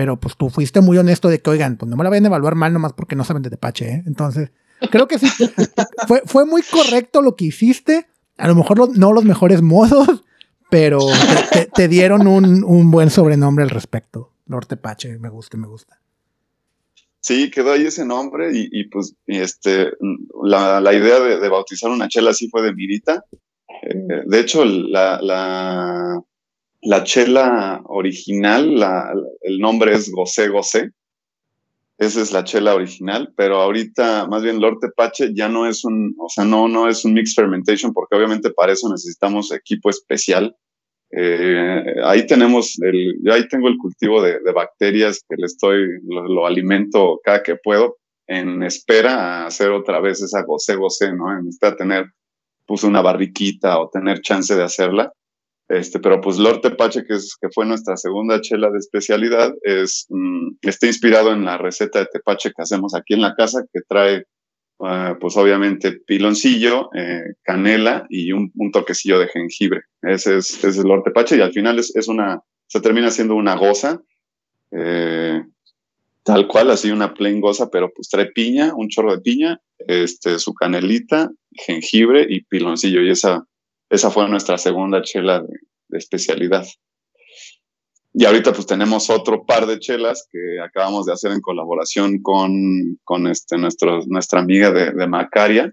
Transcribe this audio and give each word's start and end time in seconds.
Pero 0.00 0.18
pues 0.18 0.34
tú 0.34 0.48
fuiste 0.48 0.80
muy 0.80 0.96
honesto 0.96 1.28
de 1.28 1.42
que, 1.42 1.50
oigan, 1.50 1.76
pues 1.76 1.90
no 1.90 1.94
me 1.94 2.04
la 2.04 2.08
vayan 2.08 2.24
a 2.24 2.28
evaluar 2.28 2.54
mal 2.54 2.72
nomás 2.72 2.94
porque 2.94 3.16
no 3.16 3.22
saben 3.22 3.42
de 3.42 3.50
Tepache, 3.50 3.86
¿eh? 3.86 4.02
Entonces, 4.06 4.50
creo 4.90 5.06
que 5.06 5.18
sí. 5.18 5.26
fue, 6.08 6.22
fue 6.24 6.46
muy 6.46 6.62
correcto 6.62 7.20
lo 7.20 7.36
que 7.36 7.44
hiciste. 7.44 8.06
A 8.38 8.48
lo 8.48 8.54
mejor 8.54 8.96
no 8.96 9.12
los 9.12 9.26
mejores 9.26 9.60
modos, 9.60 10.24
pero 10.70 11.00
te, 11.74 11.86
dieron 11.86 12.26
un, 12.26 12.64
un, 12.64 12.90
buen 12.90 13.10
sobrenombre 13.10 13.62
al 13.62 13.68
respecto. 13.68 14.32
Lord 14.46 14.68
Tepache, 14.68 15.18
me 15.18 15.28
gusta, 15.28 15.58
me 15.58 15.66
gusta. 15.66 16.00
Sí, 17.20 17.50
quedó 17.50 17.72
ahí 17.72 17.84
ese 17.84 18.06
nombre 18.06 18.52
y, 18.54 18.84
pues 18.84 19.14
este, 19.26 19.90
la, 20.42 20.94
idea 20.94 21.20
de, 21.20 21.48
bautizar 21.50 21.90
una 21.90 22.08
chela 22.08 22.30
así 22.30 22.48
fue 22.48 22.62
de 22.62 22.72
Mirita. 22.72 23.22
Eh, 23.82 24.22
de 24.24 24.40
hecho, 24.40 24.64
la, 24.64 25.20
la, 25.20 26.22
chela 27.04 27.82
original, 27.86 28.82
el 29.42 29.58
nombre 29.58 29.94
es 29.94 30.10
Gosé 30.10 30.48
Gosé. 30.48 30.90
Esa 31.98 32.22
es 32.22 32.32
la 32.32 32.44
chela 32.44 32.74
original, 32.74 33.34
pero 33.36 33.60
ahorita 33.60 34.26
más 34.26 34.42
bien 34.42 34.60
Lord 34.60 34.78
Tepache 34.80 35.34
ya 35.34 35.50
no 35.50 35.66
es 35.66 35.84
un, 35.84 36.14
o 36.18 36.30
sea, 36.30 36.44
no, 36.44 36.66
no 36.66 36.88
es 36.88 37.04
un 37.04 37.12
mix 37.12 37.34
fermentation 37.34 37.92
porque 37.92 38.16
obviamente 38.16 38.50
para 38.50 38.72
eso 38.72 38.90
necesitamos 38.90 39.52
equipo 39.52 39.90
especial 39.90 40.56
eh, 41.12 41.96
ahí 42.04 42.26
tenemos, 42.26 42.78
el, 42.80 43.16
yo 43.22 43.32
ahí 43.32 43.48
tengo 43.48 43.68
el 43.68 43.76
cultivo 43.78 44.22
de, 44.22 44.38
bacterias 44.52 45.24
que 45.28 45.36
le 45.36 45.46
estoy, 45.46 45.86
lo, 46.04 46.46
alimento 46.46 47.20
cada 47.24 47.42
que 47.42 47.56
puedo 47.56 47.96
en 48.26 48.62
espera 48.62 49.42
a 49.42 49.46
hacer 49.46 49.70
otra 49.70 50.00
vez 50.00 50.22
esa 50.22 50.44
goce 50.44 50.76
goce, 50.76 51.12
¿no? 51.12 51.36
En 51.36 51.48
espera 51.48 51.76
tener, 51.76 52.06
pues 52.64 52.84
una 52.84 53.02
barriquita 53.02 53.80
o 53.80 53.90
tener 53.90 54.20
chance 54.20 54.54
de 54.54 54.62
hacerla. 54.62 55.12
Este, 55.70 56.00
pero 56.00 56.20
pues 56.20 56.36
Lord 56.36 56.60
Tepache, 56.60 57.04
que, 57.04 57.14
es, 57.14 57.36
que 57.40 57.48
fue 57.54 57.64
nuestra 57.64 57.96
segunda 57.96 58.40
chela 58.40 58.70
de 58.70 58.78
especialidad, 58.78 59.54
es, 59.62 60.06
mm, 60.10 60.56
está 60.62 60.86
inspirado 60.86 61.32
en 61.32 61.44
la 61.44 61.56
receta 61.58 62.00
de 62.00 62.06
tepache 62.12 62.50
que 62.50 62.62
hacemos 62.62 62.94
aquí 62.94 63.14
en 63.14 63.22
la 63.22 63.34
casa, 63.34 63.64
que 63.72 63.80
trae 63.88 64.24
Ah, 64.82 65.18
pues 65.20 65.36
obviamente 65.36 65.92
piloncillo, 65.92 66.88
eh, 66.94 67.34
canela 67.42 68.06
y 68.08 68.32
un, 68.32 68.50
toquecillo 68.72 69.18
de 69.18 69.28
jengibre. 69.28 69.82
Ese 70.00 70.38
es, 70.38 70.64
el 70.64 70.90
ortepache 70.90 71.36
y 71.36 71.42
al 71.42 71.52
final 71.52 71.78
es, 71.78 72.08
una, 72.08 72.40
se 72.66 72.80
termina 72.80 73.10
siendo 73.10 73.34
una 73.34 73.56
goza, 73.56 74.00
eh, 74.70 75.42
tal 76.22 76.48
cual, 76.48 76.70
así 76.70 76.90
una 76.90 77.12
plain 77.12 77.42
goza, 77.42 77.68
pero 77.70 77.92
pues 77.94 78.08
trae 78.08 78.30
piña, 78.32 78.72
un 78.74 78.88
chorro 78.88 79.14
de 79.14 79.20
piña, 79.20 79.60
este, 79.86 80.38
su 80.38 80.54
canelita, 80.54 81.30
jengibre 81.52 82.26
y 82.26 82.42
piloncillo. 82.44 83.02
Y 83.02 83.10
esa, 83.10 83.44
esa 83.90 84.10
fue 84.10 84.28
nuestra 84.28 84.56
segunda 84.56 85.02
chela 85.02 85.40
de 85.88 85.98
especialidad. 85.98 86.66
Y 88.12 88.24
ahorita 88.24 88.52
pues 88.52 88.66
tenemos 88.66 89.08
otro 89.10 89.44
par 89.44 89.66
de 89.66 89.78
chelas 89.78 90.26
que 90.30 90.60
acabamos 90.64 91.06
de 91.06 91.12
hacer 91.12 91.30
en 91.32 91.40
colaboración 91.40 92.20
con, 92.22 92.98
con 93.04 93.26
este, 93.26 93.56
nuestro, 93.56 94.00
nuestra 94.06 94.40
amiga 94.40 94.70
de, 94.72 95.06
Macaria, 95.06 95.72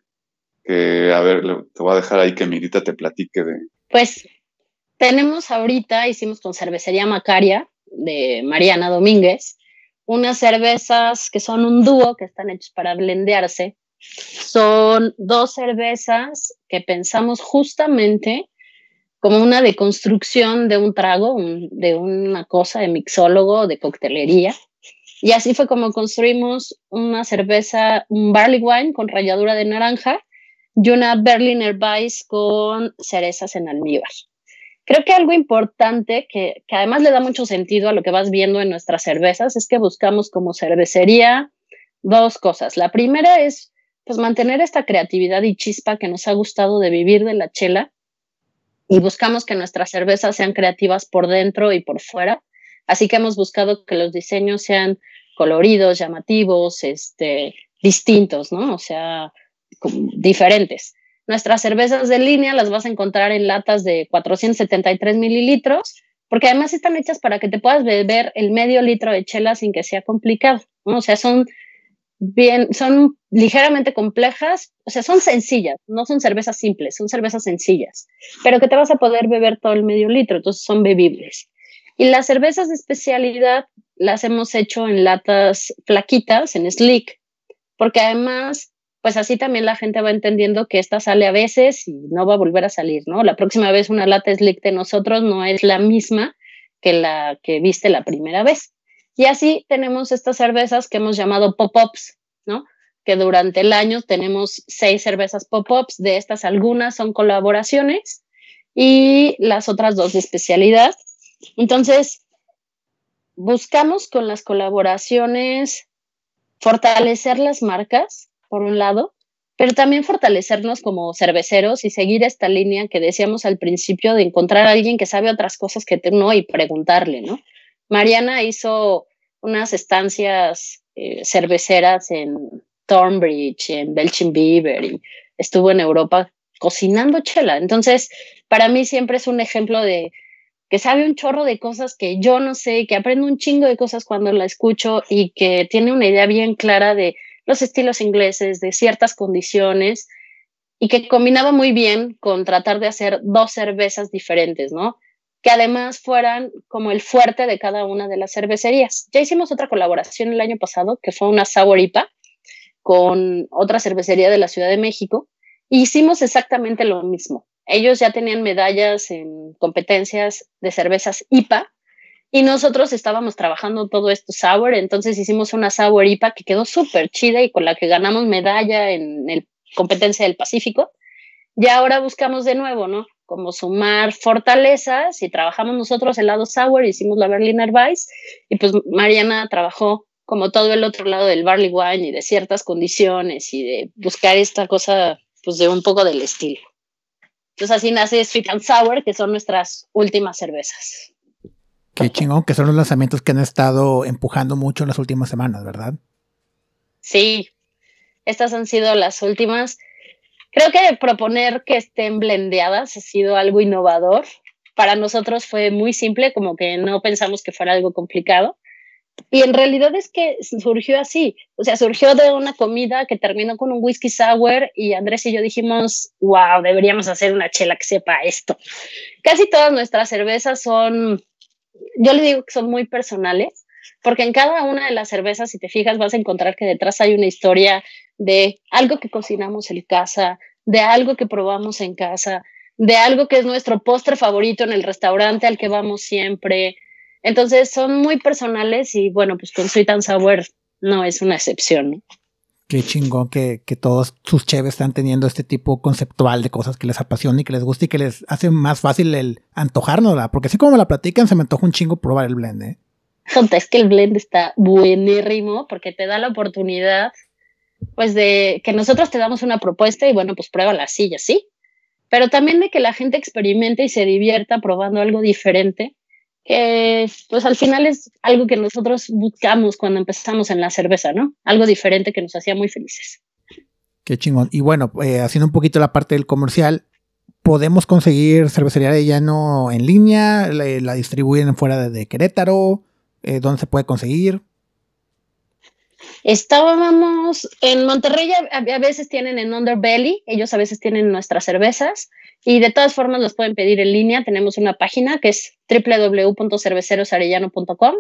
que 0.63 1.13
a 1.13 1.21
ver, 1.21 1.43
te 1.73 1.83
voy 1.83 1.93
a 1.93 1.95
dejar 1.95 2.19
ahí 2.19 2.35
que 2.35 2.45
Mirita 2.45 2.83
te 2.83 2.93
platique 2.93 3.43
de... 3.43 3.53
Pues 3.89 4.27
tenemos 4.97 5.49
ahorita, 5.49 6.07
hicimos 6.07 6.41
con 6.41 6.53
Cervecería 6.53 7.05
Macaria 7.05 7.67
de 7.85 8.43
Mariana 8.43 8.89
Domínguez, 8.89 9.57
unas 10.05 10.37
cervezas 10.37 11.29
que 11.29 11.39
son 11.39 11.65
un 11.65 11.83
dúo, 11.83 12.15
que 12.15 12.25
están 12.25 12.49
hechos 12.49 12.71
para 12.71 12.95
blendearse. 12.95 13.77
Son 13.99 15.13
dos 15.17 15.53
cervezas 15.53 16.57
que 16.67 16.81
pensamos 16.81 17.41
justamente 17.41 18.49
como 19.19 19.39
una 19.41 19.61
deconstrucción 19.61 20.69
de 20.69 20.77
un 20.77 20.93
trago, 20.93 21.37
de 21.39 21.95
una 21.95 22.45
cosa 22.45 22.79
de 22.79 22.87
mixólogo, 22.87 23.67
de 23.67 23.79
coctelería. 23.79 24.55
Y 25.21 25.31
así 25.31 25.55
fue 25.55 25.67
como 25.67 25.91
construimos 25.91 26.79
una 26.89 27.23
cerveza, 27.23 28.05
un 28.09 28.33
barley 28.33 28.61
wine 28.61 28.93
con 28.93 29.07
ralladura 29.07 29.55
de 29.55 29.65
naranja 29.65 30.19
y 30.75 30.91
una 30.91 31.15
Berliner 31.15 31.75
Weiss 31.81 32.23
con 32.27 32.93
cerezas 32.99 33.55
en 33.55 33.67
almíbar. 33.67 34.11
Creo 34.85 35.03
que 35.03 35.13
algo 35.13 35.33
importante 35.33 36.27
que, 36.29 36.63
que, 36.67 36.75
además 36.75 37.01
le 37.01 37.11
da 37.11 37.19
mucho 37.19 37.45
sentido 37.45 37.89
a 37.89 37.93
lo 37.93 38.03
que 38.03 38.11
vas 38.11 38.29
viendo 38.29 38.61
en 38.61 38.69
nuestras 38.69 39.03
cervezas 39.03 39.55
es 39.55 39.67
que 39.67 39.79
buscamos 39.79 40.29
como 40.29 40.53
cervecería 40.53 41.51
dos 42.03 42.37
cosas. 42.37 42.77
La 42.77 42.91
primera 42.91 43.41
es 43.41 43.73
pues 44.07 44.17
mantener 44.17 44.61
esta 44.61 44.85
creatividad 44.85 45.43
y 45.43 45.55
chispa 45.55 45.97
que 45.97 46.07
nos 46.07 46.27
ha 46.27 46.33
gustado 46.33 46.79
de 46.79 46.89
vivir 46.89 47.25
de 47.25 47.33
la 47.33 47.51
chela 47.51 47.91
y 48.87 48.99
buscamos 48.99 49.45
que 49.45 49.55
nuestras 49.55 49.89
cervezas 49.89 50.35
sean 50.37 50.53
creativas 50.53 51.05
por 51.05 51.27
dentro 51.27 51.73
y 51.73 51.81
por 51.81 51.99
fuera. 51.99 52.41
Así 52.87 53.09
que 53.09 53.17
hemos 53.17 53.35
buscado 53.35 53.83
que 53.83 53.95
los 53.95 54.13
diseños 54.13 54.63
sean 54.63 54.97
coloridos, 55.35 55.99
llamativos, 55.99 56.83
este, 56.85 57.53
distintos, 57.83 58.53
¿no? 58.53 58.75
O 58.75 58.79
sea, 58.79 59.33
diferentes. 59.83 60.95
Nuestras 61.27 61.61
cervezas 61.61 62.07
de 62.07 62.19
línea 62.19 62.53
las 62.53 62.69
vas 62.69 62.85
a 62.85 62.89
encontrar 62.89 63.33
en 63.33 63.47
latas 63.47 63.83
de 63.83 64.07
473 64.09 65.17
mililitros, 65.17 66.01
porque 66.29 66.47
además 66.47 66.73
están 66.73 66.95
hechas 66.95 67.19
para 67.19 67.39
que 67.39 67.49
te 67.49 67.59
puedas 67.59 67.83
beber 67.83 68.31
el 68.35 68.51
medio 68.51 68.81
litro 68.81 69.11
de 69.11 69.25
chela 69.25 69.55
sin 69.55 69.73
que 69.73 69.83
sea 69.83 70.01
complicado, 70.01 70.61
¿no? 70.85 70.99
O 70.99 71.01
sea, 71.01 71.17
son 71.17 71.45
bien, 72.19 72.73
son 72.73 73.17
ligeramente 73.29 73.93
complejas, 73.93 74.73
o 74.85 74.89
sea, 74.89 75.03
son 75.03 75.21
sencillas, 75.21 75.77
no 75.87 76.05
son 76.05 76.19
cervezas 76.19 76.57
simples, 76.57 76.95
son 76.95 77.09
cervezas 77.09 77.43
sencillas, 77.43 78.07
pero 78.43 78.59
que 78.59 78.67
te 78.67 78.75
vas 78.75 78.91
a 78.91 78.95
poder 78.95 79.27
beber 79.27 79.59
todo 79.59 79.73
el 79.73 79.83
medio 79.83 80.09
litro, 80.09 80.37
entonces 80.37 80.63
son 80.63 80.83
bebibles. 80.83 81.49
Y 81.97 82.05
las 82.05 82.27
cervezas 82.27 82.69
de 82.69 82.75
especialidad 82.75 83.65
las 83.95 84.23
hemos 84.23 84.53
hecho 84.55 84.87
en 84.87 85.03
latas 85.03 85.73
flaquitas, 85.85 86.55
en 86.55 86.69
slick, 86.71 87.19
porque 87.77 87.99
además, 87.99 88.71
pues 89.01 89.17
así 89.17 89.37
también 89.37 89.65
la 89.65 89.75
gente 89.75 90.01
va 90.01 90.11
entendiendo 90.11 90.67
que 90.67 90.79
esta 90.79 90.99
sale 90.99 91.25
a 91.25 91.31
veces 91.31 91.87
y 91.87 91.93
no 92.09 92.25
va 92.25 92.35
a 92.35 92.37
volver 92.37 92.65
a 92.65 92.69
salir, 92.69 93.03
¿no? 93.07 93.23
La 93.23 93.35
próxima 93.35 93.71
vez 93.71 93.89
una 93.89 94.05
lata 94.05 94.33
slick 94.33 94.61
de 94.61 94.71
nosotros 94.71 95.23
no 95.23 95.43
es 95.43 95.63
la 95.63 95.79
misma 95.79 96.35
que 96.81 96.93
la 96.93 97.39
que 97.41 97.59
viste 97.59 97.89
la 97.89 98.03
primera 98.03 98.43
vez. 98.43 98.73
Y 99.17 99.25
así 99.25 99.65
tenemos 99.67 100.11
estas 100.11 100.37
cervezas 100.37 100.87
que 100.87 100.97
hemos 100.97 101.17
llamado 101.17 101.55
pop-ups, 101.55 102.17
¿no? 102.45 102.65
Que 103.03 103.15
durante 103.15 103.61
el 103.61 103.73
año 103.73 104.03
tenemos 104.03 104.63
seis 104.67 105.01
cervezas 105.01 105.45
pop-ups, 105.45 105.97
de 105.97 106.17
estas 106.17 106.45
algunas 106.45 106.95
son 106.95 107.13
colaboraciones 107.13 108.23
y 108.75 109.35
las 109.39 109.69
otras 109.69 109.95
dos 109.95 110.13
de 110.13 110.19
especialidad. 110.19 110.95
Entonces, 111.55 112.25
buscamos 113.35 114.07
con 114.07 114.27
las 114.27 114.43
colaboraciones 114.43 115.87
fortalecer 116.61 117.39
las 117.39 117.63
marcas, 117.63 118.29
por 118.49 118.61
un 118.61 118.77
lado, 118.77 119.15
pero 119.57 119.73
también 119.73 120.03
fortalecernos 120.03 120.81
como 120.81 121.15
cerveceros 121.15 121.83
y 121.85 121.89
seguir 121.89 122.23
esta 122.23 122.49
línea 122.49 122.87
que 122.87 122.99
decíamos 122.99 123.45
al 123.45 123.57
principio 123.57 124.13
de 124.13 124.21
encontrar 124.21 124.67
a 124.67 124.71
alguien 124.71 124.97
que 124.97 125.07
sabe 125.07 125.31
otras 125.31 125.57
cosas 125.57 125.85
que 125.85 125.99
no 126.11 126.33
y 126.33 126.43
preguntarle, 126.43 127.21
¿no? 127.21 127.39
Mariana 127.89 128.43
hizo 128.43 129.07
unas 129.41 129.73
estancias 129.73 130.83
eh, 130.95 131.21
cerveceras 131.23 132.11
en 132.11 132.63
Thornbridge, 132.85 133.69
en 133.69 133.93
Belching 133.93 134.33
Beaver, 134.33 134.83
y 134.83 135.01
estuvo 135.37 135.71
en 135.71 135.79
Europa 135.79 136.31
cocinando 136.59 137.21
chela. 137.21 137.57
Entonces, 137.57 138.09
para 138.47 138.67
mí 138.67 138.85
siempre 138.85 139.17
es 139.17 139.27
un 139.27 139.39
ejemplo 139.39 139.81
de 139.81 140.11
que 140.69 140.79
sabe 140.79 141.05
un 141.05 141.15
chorro 141.15 141.45
de 141.45 141.59
cosas 141.59 141.95
que 141.95 142.19
yo 142.19 142.39
no 142.39 142.55
sé, 142.55 142.87
que 142.87 142.95
aprendo 142.95 143.25
un 143.25 143.37
chingo 143.37 143.67
de 143.67 143.77
cosas 143.77 144.03
cuando 144.03 144.33
la 144.33 144.45
escucho 144.45 145.03
y 145.09 145.31
que 145.31 145.65
tiene 145.69 145.93
una 145.93 146.07
idea 146.07 146.25
bien 146.25 146.55
clara 146.55 146.93
de 146.93 147.15
los 147.45 147.61
estilos 147.61 148.01
ingleses, 148.01 148.59
de 148.59 148.73
ciertas 148.73 149.15
condiciones 149.15 150.07
y 150.79 150.89
que 150.89 151.07
combinaba 151.07 151.51
muy 151.51 151.71
bien 151.71 152.17
con 152.19 152.43
tratar 152.43 152.79
de 152.79 152.87
hacer 152.87 153.21
dos 153.23 153.51
cervezas 153.51 154.11
diferentes, 154.11 154.73
¿no? 154.73 154.97
Que 155.47 155.51
además 155.53 155.99
fueran 155.99 156.51
como 156.67 156.91
el 156.91 156.99
fuerte 156.99 157.47
de 157.47 157.57
cada 157.57 157.85
una 157.85 158.09
de 158.09 158.17
las 158.17 158.33
cervecerías. 158.33 159.07
Ya 159.13 159.21
hicimos 159.21 159.49
otra 159.49 159.69
colaboración 159.69 160.33
el 160.33 160.41
año 160.41 160.57
pasado, 160.57 160.99
que 161.01 161.13
fue 161.13 161.29
una 161.29 161.45
Sour 161.45 161.79
IPA 161.79 162.09
con 162.81 163.47
otra 163.49 163.79
cervecería 163.79 164.29
de 164.29 164.39
la 164.39 164.49
Ciudad 164.49 164.67
de 164.67 164.75
México. 164.75 165.29
E 165.69 165.77
hicimos 165.77 166.21
exactamente 166.21 166.83
lo 166.83 167.01
mismo. 167.03 167.47
Ellos 167.65 167.99
ya 167.99 168.11
tenían 168.11 168.43
medallas 168.43 169.09
en 169.09 169.53
competencias 169.53 170.49
de 170.59 170.69
cervezas 170.69 171.25
IPA 171.29 171.71
y 172.29 172.43
nosotros 172.43 172.91
estábamos 172.91 173.37
trabajando 173.37 173.87
todo 173.87 174.09
esto 174.09 174.33
sour, 174.33 174.73
entonces 174.73 175.17
hicimos 175.17 175.53
una 175.53 175.69
sour 175.69 176.05
IPA 176.05 176.31
que 176.31 176.43
quedó 176.43 176.65
súper 176.65 177.07
chida 177.07 177.41
y 177.41 177.51
con 177.51 177.63
la 177.63 177.75
que 177.75 177.87
ganamos 177.87 178.25
medalla 178.25 178.91
en 178.91 179.29
el 179.29 179.47
competencia 179.77 180.25
del 180.25 180.35
Pacífico. 180.35 180.91
Y 181.55 181.67
ahora 181.67 182.01
buscamos 182.01 182.43
de 182.43 182.55
nuevo, 182.55 182.89
¿no? 182.89 183.07
Como 183.27 183.51
sumar 183.51 184.13
fortalezas 184.13 185.21
y 185.21 185.29
trabajamos 185.29 185.75
nosotros 185.75 186.17
el 186.17 186.25
lado 186.25 186.47
sour, 186.47 186.85
hicimos 186.85 187.17
la 187.19 187.27
Berliner 187.27 187.69
Weiss 187.71 188.07
y 188.49 188.57
pues 188.57 188.71
Mariana 188.89 189.47
trabajó 189.49 190.07
como 190.25 190.49
todo 190.49 190.73
el 190.73 190.83
otro 190.83 191.05
lado 191.05 191.27
del 191.27 191.43
barley 191.43 191.69
wine 191.71 192.07
y 192.07 192.11
de 192.11 192.21
ciertas 192.21 192.63
condiciones 192.63 193.53
y 193.53 193.63
de 193.63 193.91
buscar 193.95 194.37
esta 194.37 194.67
cosa 194.67 195.19
pues 195.43 195.57
de 195.57 195.69
un 195.69 195.83
poco 195.83 196.03
del 196.03 196.21
estilo. 196.21 196.61
Entonces 197.51 197.77
así 197.77 197.91
nace 197.91 198.23
Sweet 198.23 198.49
and 198.49 198.61
Sour, 198.61 199.03
que 199.03 199.13
son 199.13 199.31
nuestras 199.31 199.87
últimas 199.91 200.37
cervezas. 200.37 201.13
Qué 201.93 202.09
chingón, 202.09 202.43
que 202.43 202.53
son 202.53 202.67
los 202.67 202.75
lanzamientos 202.75 203.21
que 203.21 203.31
han 203.31 203.39
estado 203.39 204.05
empujando 204.05 204.55
mucho 204.55 204.83
en 204.83 204.89
las 204.89 204.99
últimas 204.99 205.29
semanas, 205.29 205.65
¿verdad? 205.65 205.95
Sí, 207.01 207.49
estas 208.25 208.53
han 208.53 208.67
sido 208.67 208.93
las 208.95 209.21
últimas. 209.21 209.79
Creo 210.57 210.71
que 210.71 210.97
proponer 210.97 211.63
que 211.65 211.77
estén 211.77 212.17
blendeadas 212.17 212.97
ha 212.97 213.01
sido 213.01 213.35
algo 213.35 213.61
innovador. 213.61 214.25
Para 214.75 214.95
nosotros 214.95 215.45
fue 215.45 215.69
muy 215.69 215.93
simple, 215.93 216.33
como 216.33 216.55
que 216.55 216.77
no 216.77 216.99
pensamos 217.03 217.43
que 217.43 217.51
fuera 217.51 217.73
algo 217.73 217.93
complicado. 217.93 218.57
Y 219.29 219.43
en 219.43 219.53
realidad 219.53 219.93
es 219.93 220.09
que 220.09 220.37
surgió 220.41 220.99
así, 220.99 221.35
o 221.55 221.63
sea, 221.63 221.77
surgió 221.77 222.15
de 222.15 222.31
una 222.31 222.53
comida 222.53 223.05
que 223.05 223.17
terminó 223.17 223.55
con 223.55 223.71
un 223.71 223.79
whisky 223.81 224.09
sour 224.09 224.71
y 224.73 224.93
Andrés 224.93 225.27
y 225.27 225.33
yo 225.33 225.41
dijimos, 225.41 226.13
wow, 226.19 226.63
deberíamos 226.63 227.07
hacer 227.07 227.33
una 227.33 227.51
chela 227.51 227.75
que 227.75 227.83
sepa 227.83 228.21
esto. 228.23 228.57
Casi 229.21 229.47
todas 229.49 229.71
nuestras 229.71 230.09
cervezas 230.09 230.61
son, 230.63 231.21
yo 231.99 232.13
le 232.13 232.21
digo 232.23 232.43
que 232.43 232.51
son 232.51 232.69
muy 232.69 232.85
personales, 232.87 233.66
porque 234.03 234.23
en 234.23 234.33
cada 234.33 234.63
una 234.63 234.87
de 234.87 234.93
las 234.93 235.09
cervezas, 235.09 235.51
si 235.51 235.59
te 235.59 235.69
fijas, 235.69 235.97
vas 235.97 236.13
a 236.13 236.17
encontrar 236.17 236.55
que 236.55 236.65
detrás 236.65 237.01
hay 237.01 237.13
una 237.13 237.25
historia 237.25 237.83
de 238.17 238.59
algo 238.71 238.99
que 238.99 239.09
cocinamos 239.09 239.71
en 239.71 239.81
casa, 239.81 240.39
de 240.65 240.79
algo 240.79 241.15
que 241.15 241.27
probamos 241.27 241.81
en 241.81 241.95
casa, 241.95 242.43
de 242.77 242.95
algo 242.95 243.27
que 243.27 243.39
es 243.39 243.45
nuestro 243.45 243.79
postre 243.83 244.15
favorito 244.15 244.63
en 244.63 244.71
el 244.71 244.83
restaurante 244.83 245.47
al 245.47 245.57
que 245.57 245.67
vamos 245.67 246.01
siempre. 246.01 246.75
Entonces 247.23 247.71
son 247.71 248.01
muy 248.01 248.19
personales 248.19 248.93
y 248.95 249.09
bueno, 249.09 249.37
pues 249.37 249.51
con 249.51 249.67
Sweet 249.67 249.89
and 249.89 250.01
Sour 250.03 250.45
no 250.81 251.03
es 251.03 251.21
una 251.21 251.35
excepción. 251.35 252.03
Qué 252.67 252.83
chingón 252.83 253.29
que, 253.29 253.63
que, 253.65 253.77
todos 253.77 254.13
sus 254.23 254.45
cheves 254.45 254.73
están 254.73 254.91
teniendo 254.91 255.25
este 255.25 255.45
tipo 255.45 255.81
conceptual 255.81 256.43
de 256.43 256.49
cosas 256.49 256.75
que 256.75 256.85
les 256.85 256.99
apasiona 256.99 257.39
y 257.39 257.43
que 257.45 257.53
les 257.53 257.63
gusta 257.63 257.85
y 257.85 257.87
que 257.87 257.97
les 257.97 258.25
hace 258.27 258.49
más 258.49 258.81
fácil 258.81 259.15
el 259.15 259.39
antojárnosla. 259.53 260.31
Porque 260.31 260.47
así 260.47 260.57
como 260.57 260.73
me 260.73 260.77
la 260.77 260.87
platican, 260.87 261.29
se 261.29 261.35
me 261.35 261.43
antoja 261.43 261.65
un 261.65 261.71
chingo 261.71 261.95
probar 262.01 262.25
el 262.25 262.35
blend, 262.35 262.63
¿eh? 262.63 262.77
Es 263.51 263.69
que 263.69 263.77
el 263.77 263.89
blend 263.89 264.15
está 264.17 264.53
buenérrimo 264.55 265.67
porque 265.67 265.91
te 265.91 266.07
da 266.07 266.17
la 266.17 266.29
oportunidad 266.29 267.11
pues 267.95 268.13
de 268.13 268.61
que 268.63 268.73
nosotros 268.73 269.11
te 269.11 269.17
damos 269.17 269.43
una 269.43 269.59
propuesta 269.59 270.07
y 270.07 270.13
bueno, 270.13 270.35
pues 270.35 270.49
prueba 270.49 270.73
la 270.73 270.87
silla, 270.87 271.17
¿sí? 271.19 271.47
Pero 272.09 272.29
también 272.29 272.59
de 272.59 272.69
que 272.69 272.79
la 272.79 272.93
gente 272.93 273.17
experimente 273.17 273.83
y 273.83 273.89
se 273.89 274.05
divierta 274.05 274.59
probando 274.59 275.01
algo 275.01 275.21
diferente, 275.21 275.95
que 276.43 277.09
pues 277.29 277.45
al 277.45 277.55
final 277.55 277.85
es 277.85 278.09
algo 278.21 278.47
que 278.47 278.55
nosotros 278.55 279.07
buscamos 279.09 279.77
cuando 279.77 279.99
empezamos 279.99 280.49
en 280.49 280.61
la 280.61 280.69
cerveza, 280.69 281.11
¿no? 281.11 281.33
Algo 281.43 281.65
diferente 281.65 282.13
que 282.13 282.21
nos 282.21 282.35
hacía 282.35 282.55
muy 282.55 282.69
felices. 282.69 283.21
Qué 284.03 284.17
chingón. 284.17 284.47
Y 284.51 284.61
bueno, 284.61 284.91
eh, 285.03 285.19
haciendo 285.19 285.47
un 285.47 285.51
poquito 285.51 285.79
la 285.79 285.91
parte 285.91 286.15
del 286.15 286.25
comercial, 286.25 286.85
¿podemos 287.43 287.85
conseguir 287.85 288.49
cervecería 288.49 288.91
de 288.91 289.05
llano 289.05 289.69
en 289.71 289.85
línea? 289.85 290.47
¿La, 290.47 290.93
distribuyen 290.93 291.55
fuera 291.57 291.77
de, 291.77 291.89
de 291.89 292.07
Querétaro? 292.07 292.86
Eh, 293.27 293.39
¿Dónde 293.41 293.59
se 293.59 293.67
puede 293.67 293.85
conseguir? 293.85 294.41
Estábamos 296.23 297.49
en 297.59 297.85
Monterrey, 297.85 298.31
a, 298.31 298.79
veces 298.79 299.09
tienen 299.09 299.37
en 299.37 299.53
Underbelly, 299.53 300.23
ellos 300.25 300.53
a 300.53 300.57
veces 300.57 300.79
tienen 300.79 301.11
nuestras 301.11 301.43
cervezas 301.43 302.09
y 302.45 302.61
de 302.61 302.71
todas 302.71 302.93
formas 302.93 303.19
los 303.19 303.35
pueden 303.35 303.53
pedir 303.53 303.81
en 303.81 303.91
línea. 303.91 304.23
Tenemos 304.23 304.57
una 304.57 304.75
página 304.75 305.19
que 305.19 305.27
es 305.27 305.57
www.cervecerosarellano.com. 305.69 307.95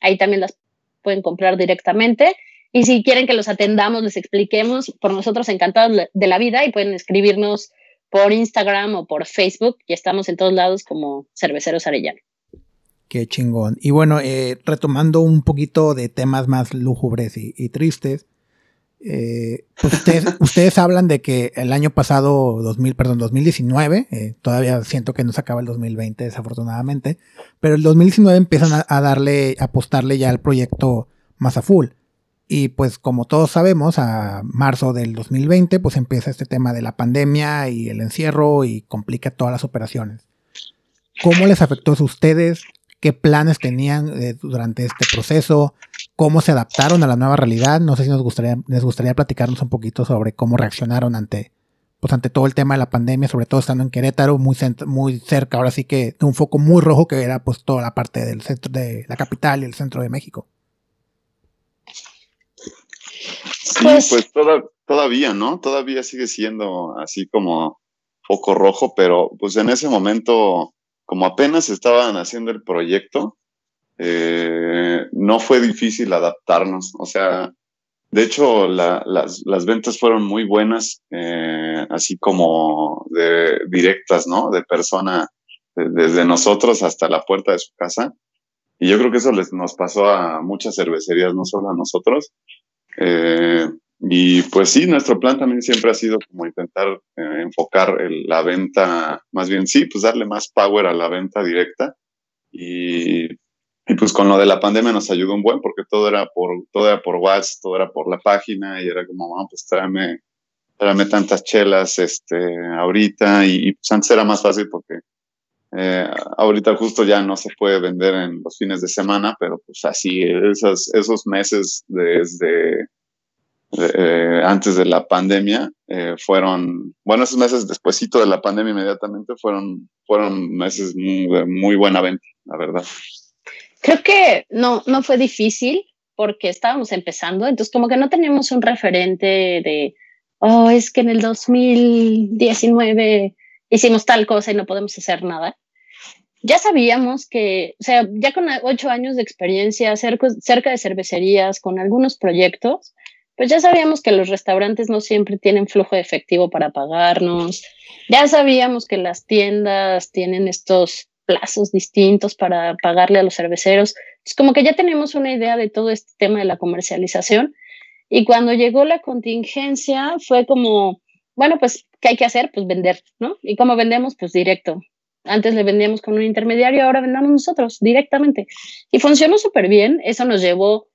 Ahí 0.00 0.18
también 0.18 0.40
las 0.40 0.58
pueden 1.02 1.22
comprar 1.22 1.56
directamente. 1.56 2.34
Y 2.72 2.82
si 2.82 3.04
quieren 3.04 3.28
que 3.28 3.34
los 3.34 3.46
atendamos, 3.46 4.02
les 4.02 4.16
expliquemos, 4.16 4.92
por 5.00 5.12
nosotros 5.12 5.48
encantados 5.48 6.08
de 6.12 6.26
la 6.26 6.38
vida 6.38 6.64
y 6.64 6.72
pueden 6.72 6.94
escribirnos 6.94 7.70
por 8.10 8.32
Instagram 8.32 8.96
o 8.96 9.06
por 9.06 9.24
Facebook 9.26 9.78
y 9.86 9.92
estamos 9.92 10.28
en 10.28 10.36
todos 10.36 10.52
lados 10.52 10.82
como 10.82 11.28
Cerveceros 11.32 11.86
Arellano. 11.86 12.18
Qué 13.08 13.26
chingón. 13.26 13.76
Y 13.80 13.90
bueno, 13.90 14.18
eh, 14.20 14.58
retomando 14.64 15.20
un 15.20 15.42
poquito 15.42 15.94
de 15.94 16.08
temas 16.08 16.48
más 16.48 16.74
lúgubres 16.74 17.36
y, 17.36 17.68
tristes, 17.68 18.26
eh, 19.00 19.66
pues 19.80 19.92
ustedes, 19.92 20.24
ustedes 20.40 20.78
hablan 20.78 21.06
de 21.08 21.20
que 21.20 21.52
el 21.54 21.72
año 21.72 21.90
pasado, 21.90 22.62
2000, 22.62 22.94
perdón, 22.94 23.18
2019, 23.18 24.08
eh, 24.10 24.34
todavía 24.40 24.82
siento 24.84 25.12
que 25.12 25.24
no 25.24 25.32
se 25.32 25.40
acaba 25.40 25.60
el 25.60 25.66
2020 25.66 26.24
desafortunadamente, 26.24 27.18
pero 27.60 27.74
el 27.74 27.82
2019 27.82 28.36
empiezan 28.36 28.72
a, 28.72 28.86
a 28.88 29.00
darle, 29.00 29.56
a 29.60 29.64
apostarle 29.64 30.18
ya 30.18 30.30
al 30.30 30.40
proyecto 30.40 31.08
más 31.36 31.56
a 31.56 31.62
full. 31.62 31.88
Y 32.46 32.68
pues 32.68 32.98
como 32.98 33.24
todos 33.24 33.50
sabemos, 33.50 33.98
a 33.98 34.42
marzo 34.44 34.92
del 34.92 35.14
2020 35.14 35.80
pues 35.80 35.96
empieza 35.96 36.30
este 36.30 36.46
tema 36.46 36.72
de 36.72 36.82
la 36.82 36.96
pandemia 36.96 37.68
y 37.68 37.88
el 37.88 38.00
encierro 38.00 38.64
y 38.64 38.82
complica 38.82 39.30
todas 39.30 39.52
las 39.52 39.64
operaciones. 39.64 40.26
¿Cómo 41.22 41.46
les 41.46 41.62
afectó 41.62 41.92
a 41.92 42.02
ustedes? 42.02 42.64
¿Qué 43.04 43.12
planes 43.12 43.58
tenían 43.58 44.18
eh, 44.18 44.34
durante 44.40 44.86
este 44.86 45.04
proceso? 45.12 45.74
¿Cómo 46.16 46.40
se 46.40 46.52
adaptaron 46.52 47.02
a 47.02 47.06
la 47.06 47.16
nueva 47.16 47.36
realidad? 47.36 47.78
No 47.78 47.96
sé 47.96 48.04
si 48.04 48.08
nos 48.08 48.22
gustaría, 48.22 48.56
les 48.66 48.82
gustaría 48.82 49.12
platicarnos 49.12 49.60
un 49.60 49.68
poquito 49.68 50.06
sobre 50.06 50.32
cómo 50.32 50.56
reaccionaron 50.56 51.14
ante, 51.14 51.52
pues 52.00 52.14
ante 52.14 52.30
todo 52.30 52.46
el 52.46 52.54
tema 52.54 52.72
de 52.72 52.78
la 52.78 52.88
pandemia, 52.88 53.28
sobre 53.28 53.44
todo 53.44 53.60
estando 53.60 53.84
en 53.84 53.90
Querétaro, 53.90 54.38
muy, 54.38 54.56
muy 54.86 55.20
cerca, 55.20 55.58
ahora 55.58 55.70
sí 55.70 55.84
que 55.84 56.16
de 56.18 56.24
un 56.24 56.32
foco 56.32 56.56
muy 56.56 56.80
rojo 56.80 57.06
que 57.06 57.22
era 57.22 57.44
pues 57.44 57.62
toda 57.62 57.82
la 57.82 57.92
parte 57.92 58.24
del 58.24 58.40
centro 58.40 58.72
de 58.72 59.04
la 59.06 59.16
capital 59.16 59.60
y 59.60 59.66
el 59.66 59.74
centro 59.74 60.00
de 60.00 60.08
México. 60.08 60.46
Sí, 63.64 63.82
pues, 63.82 64.08
pues 64.08 64.32
todavía, 64.86 65.34
¿no? 65.34 65.60
Todavía 65.60 66.02
sigue 66.02 66.26
siendo 66.26 66.96
así 66.98 67.26
como 67.26 67.82
foco 68.22 68.54
rojo, 68.54 68.94
pero 68.96 69.30
pues 69.38 69.56
en 69.56 69.68
ese 69.68 69.90
momento, 69.90 70.72
como 71.04 71.26
apenas 71.26 71.68
estaban 71.68 72.16
haciendo 72.16 72.50
el 72.50 72.62
proyecto, 72.62 73.36
eh, 73.98 75.06
no 75.12 75.38
fue 75.38 75.60
difícil 75.60 76.12
adaptarnos. 76.12 76.92
O 76.98 77.06
sea, 77.06 77.52
de 78.10 78.22
hecho, 78.22 78.68
las, 78.68 79.42
las, 79.44 79.66
ventas 79.66 79.98
fueron 79.98 80.24
muy 80.24 80.44
buenas, 80.44 81.02
eh, 81.10 81.86
así 81.90 82.16
como 82.16 83.06
de, 83.10 83.58
directas, 83.68 84.26
¿no? 84.26 84.50
De 84.50 84.62
persona, 84.62 85.26
desde 85.74 86.24
nosotros 86.24 86.82
hasta 86.82 87.08
la 87.08 87.22
puerta 87.22 87.52
de 87.52 87.58
su 87.58 87.74
casa. 87.76 88.12
Y 88.78 88.88
yo 88.88 88.98
creo 88.98 89.10
que 89.10 89.18
eso 89.18 89.32
les, 89.32 89.52
nos 89.52 89.74
pasó 89.74 90.06
a 90.06 90.42
muchas 90.42 90.76
cervecerías, 90.76 91.34
no 91.34 91.44
solo 91.44 91.70
a 91.70 91.76
nosotros. 91.76 92.32
Eh, 92.98 93.68
y 94.00 94.42
pues 94.42 94.70
sí, 94.70 94.86
nuestro 94.86 95.18
plan 95.18 95.38
también 95.38 95.62
siempre 95.62 95.90
ha 95.90 95.94
sido 95.94 96.18
como 96.28 96.46
intentar 96.46 96.88
eh, 97.16 97.42
enfocar 97.42 97.96
la 98.26 98.42
venta, 98.42 99.22
más 99.32 99.48
bien 99.48 99.66
sí, 99.66 99.86
pues 99.86 100.02
darle 100.02 100.26
más 100.26 100.48
power 100.48 100.86
a 100.86 100.92
la 100.92 101.08
venta 101.08 101.42
directa. 101.42 101.94
Y, 102.50 103.24
y, 103.24 103.94
pues 103.98 104.12
con 104.12 104.28
lo 104.28 104.38
de 104.38 104.46
la 104.46 104.60
pandemia 104.60 104.92
nos 104.92 105.10
ayudó 105.10 105.34
un 105.34 105.42
buen 105.42 105.60
porque 105.60 105.82
todo 105.88 106.08
era 106.08 106.26
por, 106.26 106.50
todo 106.72 106.88
era 106.88 107.02
por 107.02 107.16
WhatsApp, 107.16 107.62
todo 107.62 107.76
era 107.76 107.90
por 107.90 108.08
la 108.08 108.18
página 108.18 108.82
y 108.82 108.88
era 108.88 109.06
como, 109.06 109.30
vamos, 109.30 109.48
pues 109.50 109.66
tráeme, 109.66 110.20
tráeme 110.76 111.06
tantas 111.06 111.42
chelas 111.42 111.98
este, 111.98 112.36
ahorita. 112.78 113.46
Y, 113.46 113.68
y 113.68 113.72
pues 113.72 113.90
antes 113.90 114.10
era 114.10 114.24
más 114.24 114.42
fácil 114.42 114.68
porque 114.70 115.00
eh, 115.76 116.08
ahorita 116.36 116.76
justo 116.76 117.02
ya 117.04 117.20
no 117.22 117.36
se 117.36 117.50
puede 117.58 117.80
vender 117.80 118.14
en 118.14 118.42
los 118.44 118.56
fines 118.56 118.80
de 118.80 118.88
semana, 118.88 119.34
pero 119.40 119.60
pues 119.66 119.84
así, 119.84 120.22
esos, 120.22 120.92
esos 120.94 121.26
meses 121.26 121.84
desde 121.88 122.86
eh, 123.78 124.42
antes 124.44 124.76
de 124.76 124.84
la 124.84 125.06
pandemia 125.06 125.70
eh, 125.88 126.14
fueron, 126.18 126.94
bueno, 127.04 127.24
esos 127.24 127.38
meses 127.38 127.66
despuesito 127.66 128.20
de 128.20 128.26
la 128.26 128.40
pandemia 128.40 128.72
inmediatamente 128.72 129.34
fueron, 129.40 129.88
fueron 130.06 130.54
meses 130.54 130.94
muy, 130.96 131.26
de 131.26 131.46
muy 131.46 131.76
buena 131.76 132.00
venta, 132.00 132.24
la 132.44 132.56
verdad. 132.56 132.84
Creo 133.80 134.02
que 134.02 134.46
no, 134.50 134.82
no 134.86 135.02
fue 135.02 135.18
difícil 135.18 135.84
porque 136.14 136.48
estábamos 136.48 136.92
empezando, 136.92 137.46
entonces 137.46 137.72
como 137.72 137.88
que 137.88 137.96
no 137.96 138.08
teníamos 138.08 138.52
un 138.52 138.62
referente 138.62 139.26
de, 139.26 139.94
oh, 140.38 140.70
es 140.70 140.92
que 140.92 141.00
en 141.00 141.10
el 141.10 141.20
2019 141.20 143.34
hicimos 143.70 144.04
tal 144.04 144.26
cosa 144.26 144.52
y 144.52 144.54
no 144.54 144.66
podemos 144.66 144.96
hacer 144.96 145.24
nada 145.24 145.56
ya 146.46 146.58
sabíamos 146.58 147.26
que, 147.26 147.74
o 147.80 147.82
sea, 147.82 148.06
ya 148.12 148.32
con 148.32 148.44
ocho 148.64 148.90
años 148.90 149.16
de 149.16 149.22
experiencia 149.22 149.96
cerca, 149.96 150.28
cerca 150.40 150.70
de 150.70 150.76
cervecerías, 150.76 151.58
con 151.58 151.78
algunos 151.78 152.18
proyectos, 152.18 152.94
pues 153.36 153.50
ya 153.50 153.60
sabíamos 153.60 154.00
que 154.00 154.12
los 154.12 154.28
restaurantes 154.28 154.88
no 154.88 155.00
siempre 155.00 155.38
tienen 155.38 155.66
flujo 155.66 155.96
de 155.96 156.02
efectivo 156.02 156.50
para 156.50 156.70
pagarnos, 156.70 157.62
ya 158.08 158.26
sabíamos 158.28 158.86
que 158.86 158.96
las 158.96 159.24
tiendas 159.26 160.10
tienen 160.10 160.48
estos 160.48 161.08
plazos 161.24 161.72
distintos 161.72 162.34
para 162.34 162.76
pagarle 162.82 163.18
a 163.18 163.22
los 163.22 163.34
cerveceros. 163.34 163.94
Es 164.24 164.34
como 164.34 164.52
que 164.52 164.62
ya 164.62 164.74
tenemos 164.74 165.14
una 165.14 165.32
idea 165.32 165.56
de 165.56 165.70
todo 165.70 165.90
este 165.90 166.12
tema 166.18 166.38
de 166.38 166.44
la 166.44 166.58
comercialización. 166.58 167.54
Y 168.08 168.24
cuando 168.24 168.52
llegó 168.52 168.84
la 168.84 169.00
contingencia 169.00 170.16
fue 170.24 170.46
como, 170.46 171.00
bueno, 171.34 171.58
pues, 171.58 171.86
¿qué 172.00 172.08
hay 172.08 172.16
que 172.16 172.24
hacer? 172.24 172.50
Pues 172.52 172.66
vender, 172.66 173.02
¿no? 173.18 173.36
¿Y 173.42 173.56
cómo 173.56 173.76
vendemos? 173.76 174.16
Pues 174.16 174.32
directo. 174.32 174.80
Antes 175.24 175.54
le 175.54 175.62
vendíamos 175.62 176.02
con 176.02 176.14
un 176.14 176.22
intermediario, 176.22 176.84
ahora 176.84 177.00
vendamos 177.00 177.30
nosotros 177.30 177.78
directamente. 177.80 178.46
Y 178.90 179.00
funcionó 179.00 179.38
súper 179.38 179.68
bien. 179.68 180.00
Eso 180.04 180.26
nos 180.26 180.42
llevó 180.42 180.88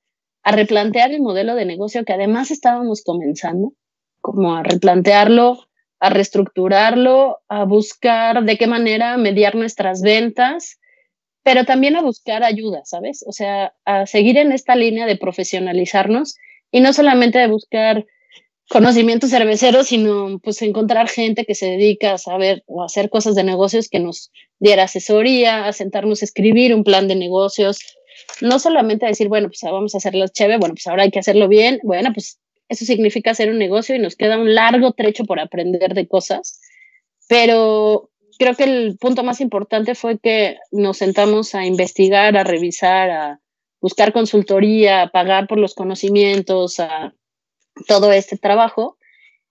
a 0.43 0.51
replantear 0.51 1.11
el 1.11 1.21
modelo 1.21 1.55
de 1.55 1.65
negocio 1.65 2.05
que 2.05 2.13
además 2.13 2.51
estábamos 2.51 3.03
comenzando, 3.03 3.73
como 4.21 4.55
a 4.55 4.63
replantearlo, 4.63 5.67
a 5.99 6.09
reestructurarlo, 6.09 7.39
a 7.49 7.65
buscar 7.65 8.43
de 8.43 8.57
qué 8.57 8.67
manera 8.67 9.17
mediar 9.17 9.55
nuestras 9.55 10.01
ventas, 10.01 10.79
pero 11.43 11.65
también 11.65 11.95
a 11.95 12.01
buscar 12.01 12.43
ayuda, 12.43 12.81
¿sabes? 12.85 13.23
O 13.27 13.31
sea, 13.31 13.73
a 13.85 14.05
seguir 14.05 14.37
en 14.37 14.51
esta 14.51 14.75
línea 14.75 15.05
de 15.05 15.17
profesionalizarnos 15.17 16.37
y 16.71 16.79
no 16.81 16.93
solamente 16.93 17.39
de 17.39 17.47
buscar 17.47 18.05
conocimiento 18.69 19.27
cervecero, 19.27 19.83
sino 19.83 20.39
pues 20.39 20.61
encontrar 20.61 21.09
gente 21.09 21.45
que 21.45 21.55
se 21.55 21.65
dedica 21.65 22.13
a 22.13 22.17
saber 22.17 22.63
o 22.67 22.83
hacer 22.83 23.09
cosas 23.09 23.35
de 23.35 23.43
negocios 23.43 23.89
que 23.89 23.99
nos 23.99 24.31
diera 24.59 24.83
asesoría, 24.83 25.65
a 25.65 25.73
sentarnos 25.73 26.21
a 26.21 26.25
escribir 26.25 26.75
un 26.75 26.83
plan 26.83 27.07
de 27.07 27.15
negocios, 27.15 27.79
no 28.41 28.59
solamente 28.59 29.05
decir, 29.05 29.27
bueno, 29.27 29.47
pues 29.47 29.59
vamos 29.63 29.95
a 29.95 29.97
hacerlo 29.97 30.27
chévere, 30.27 30.57
bueno, 30.57 30.75
pues 30.75 30.87
ahora 30.87 31.03
hay 31.03 31.11
que 31.11 31.19
hacerlo 31.19 31.47
bien, 31.47 31.79
bueno, 31.83 32.11
pues 32.13 32.39
eso 32.67 32.85
significa 32.85 33.31
hacer 33.31 33.49
un 33.49 33.57
negocio 33.57 33.95
y 33.95 33.99
nos 33.99 34.15
queda 34.15 34.37
un 34.37 34.53
largo 34.53 34.91
trecho 34.93 35.25
por 35.25 35.39
aprender 35.39 35.93
de 35.93 36.07
cosas, 36.07 36.61
pero 37.27 38.09
creo 38.37 38.55
que 38.55 38.63
el 38.63 38.97
punto 38.97 39.23
más 39.23 39.41
importante 39.41 39.95
fue 39.95 40.19
que 40.19 40.57
nos 40.71 40.97
sentamos 40.97 41.55
a 41.55 41.65
investigar, 41.65 42.37
a 42.37 42.43
revisar, 42.43 43.09
a 43.09 43.39
buscar 43.81 44.13
consultoría, 44.13 45.03
a 45.03 45.09
pagar 45.09 45.47
por 45.47 45.57
los 45.57 45.73
conocimientos, 45.73 46.79
a 46.79 47.13
todo 47.87 48.11
este 48.11 48.37
trabajo 48.37 48.97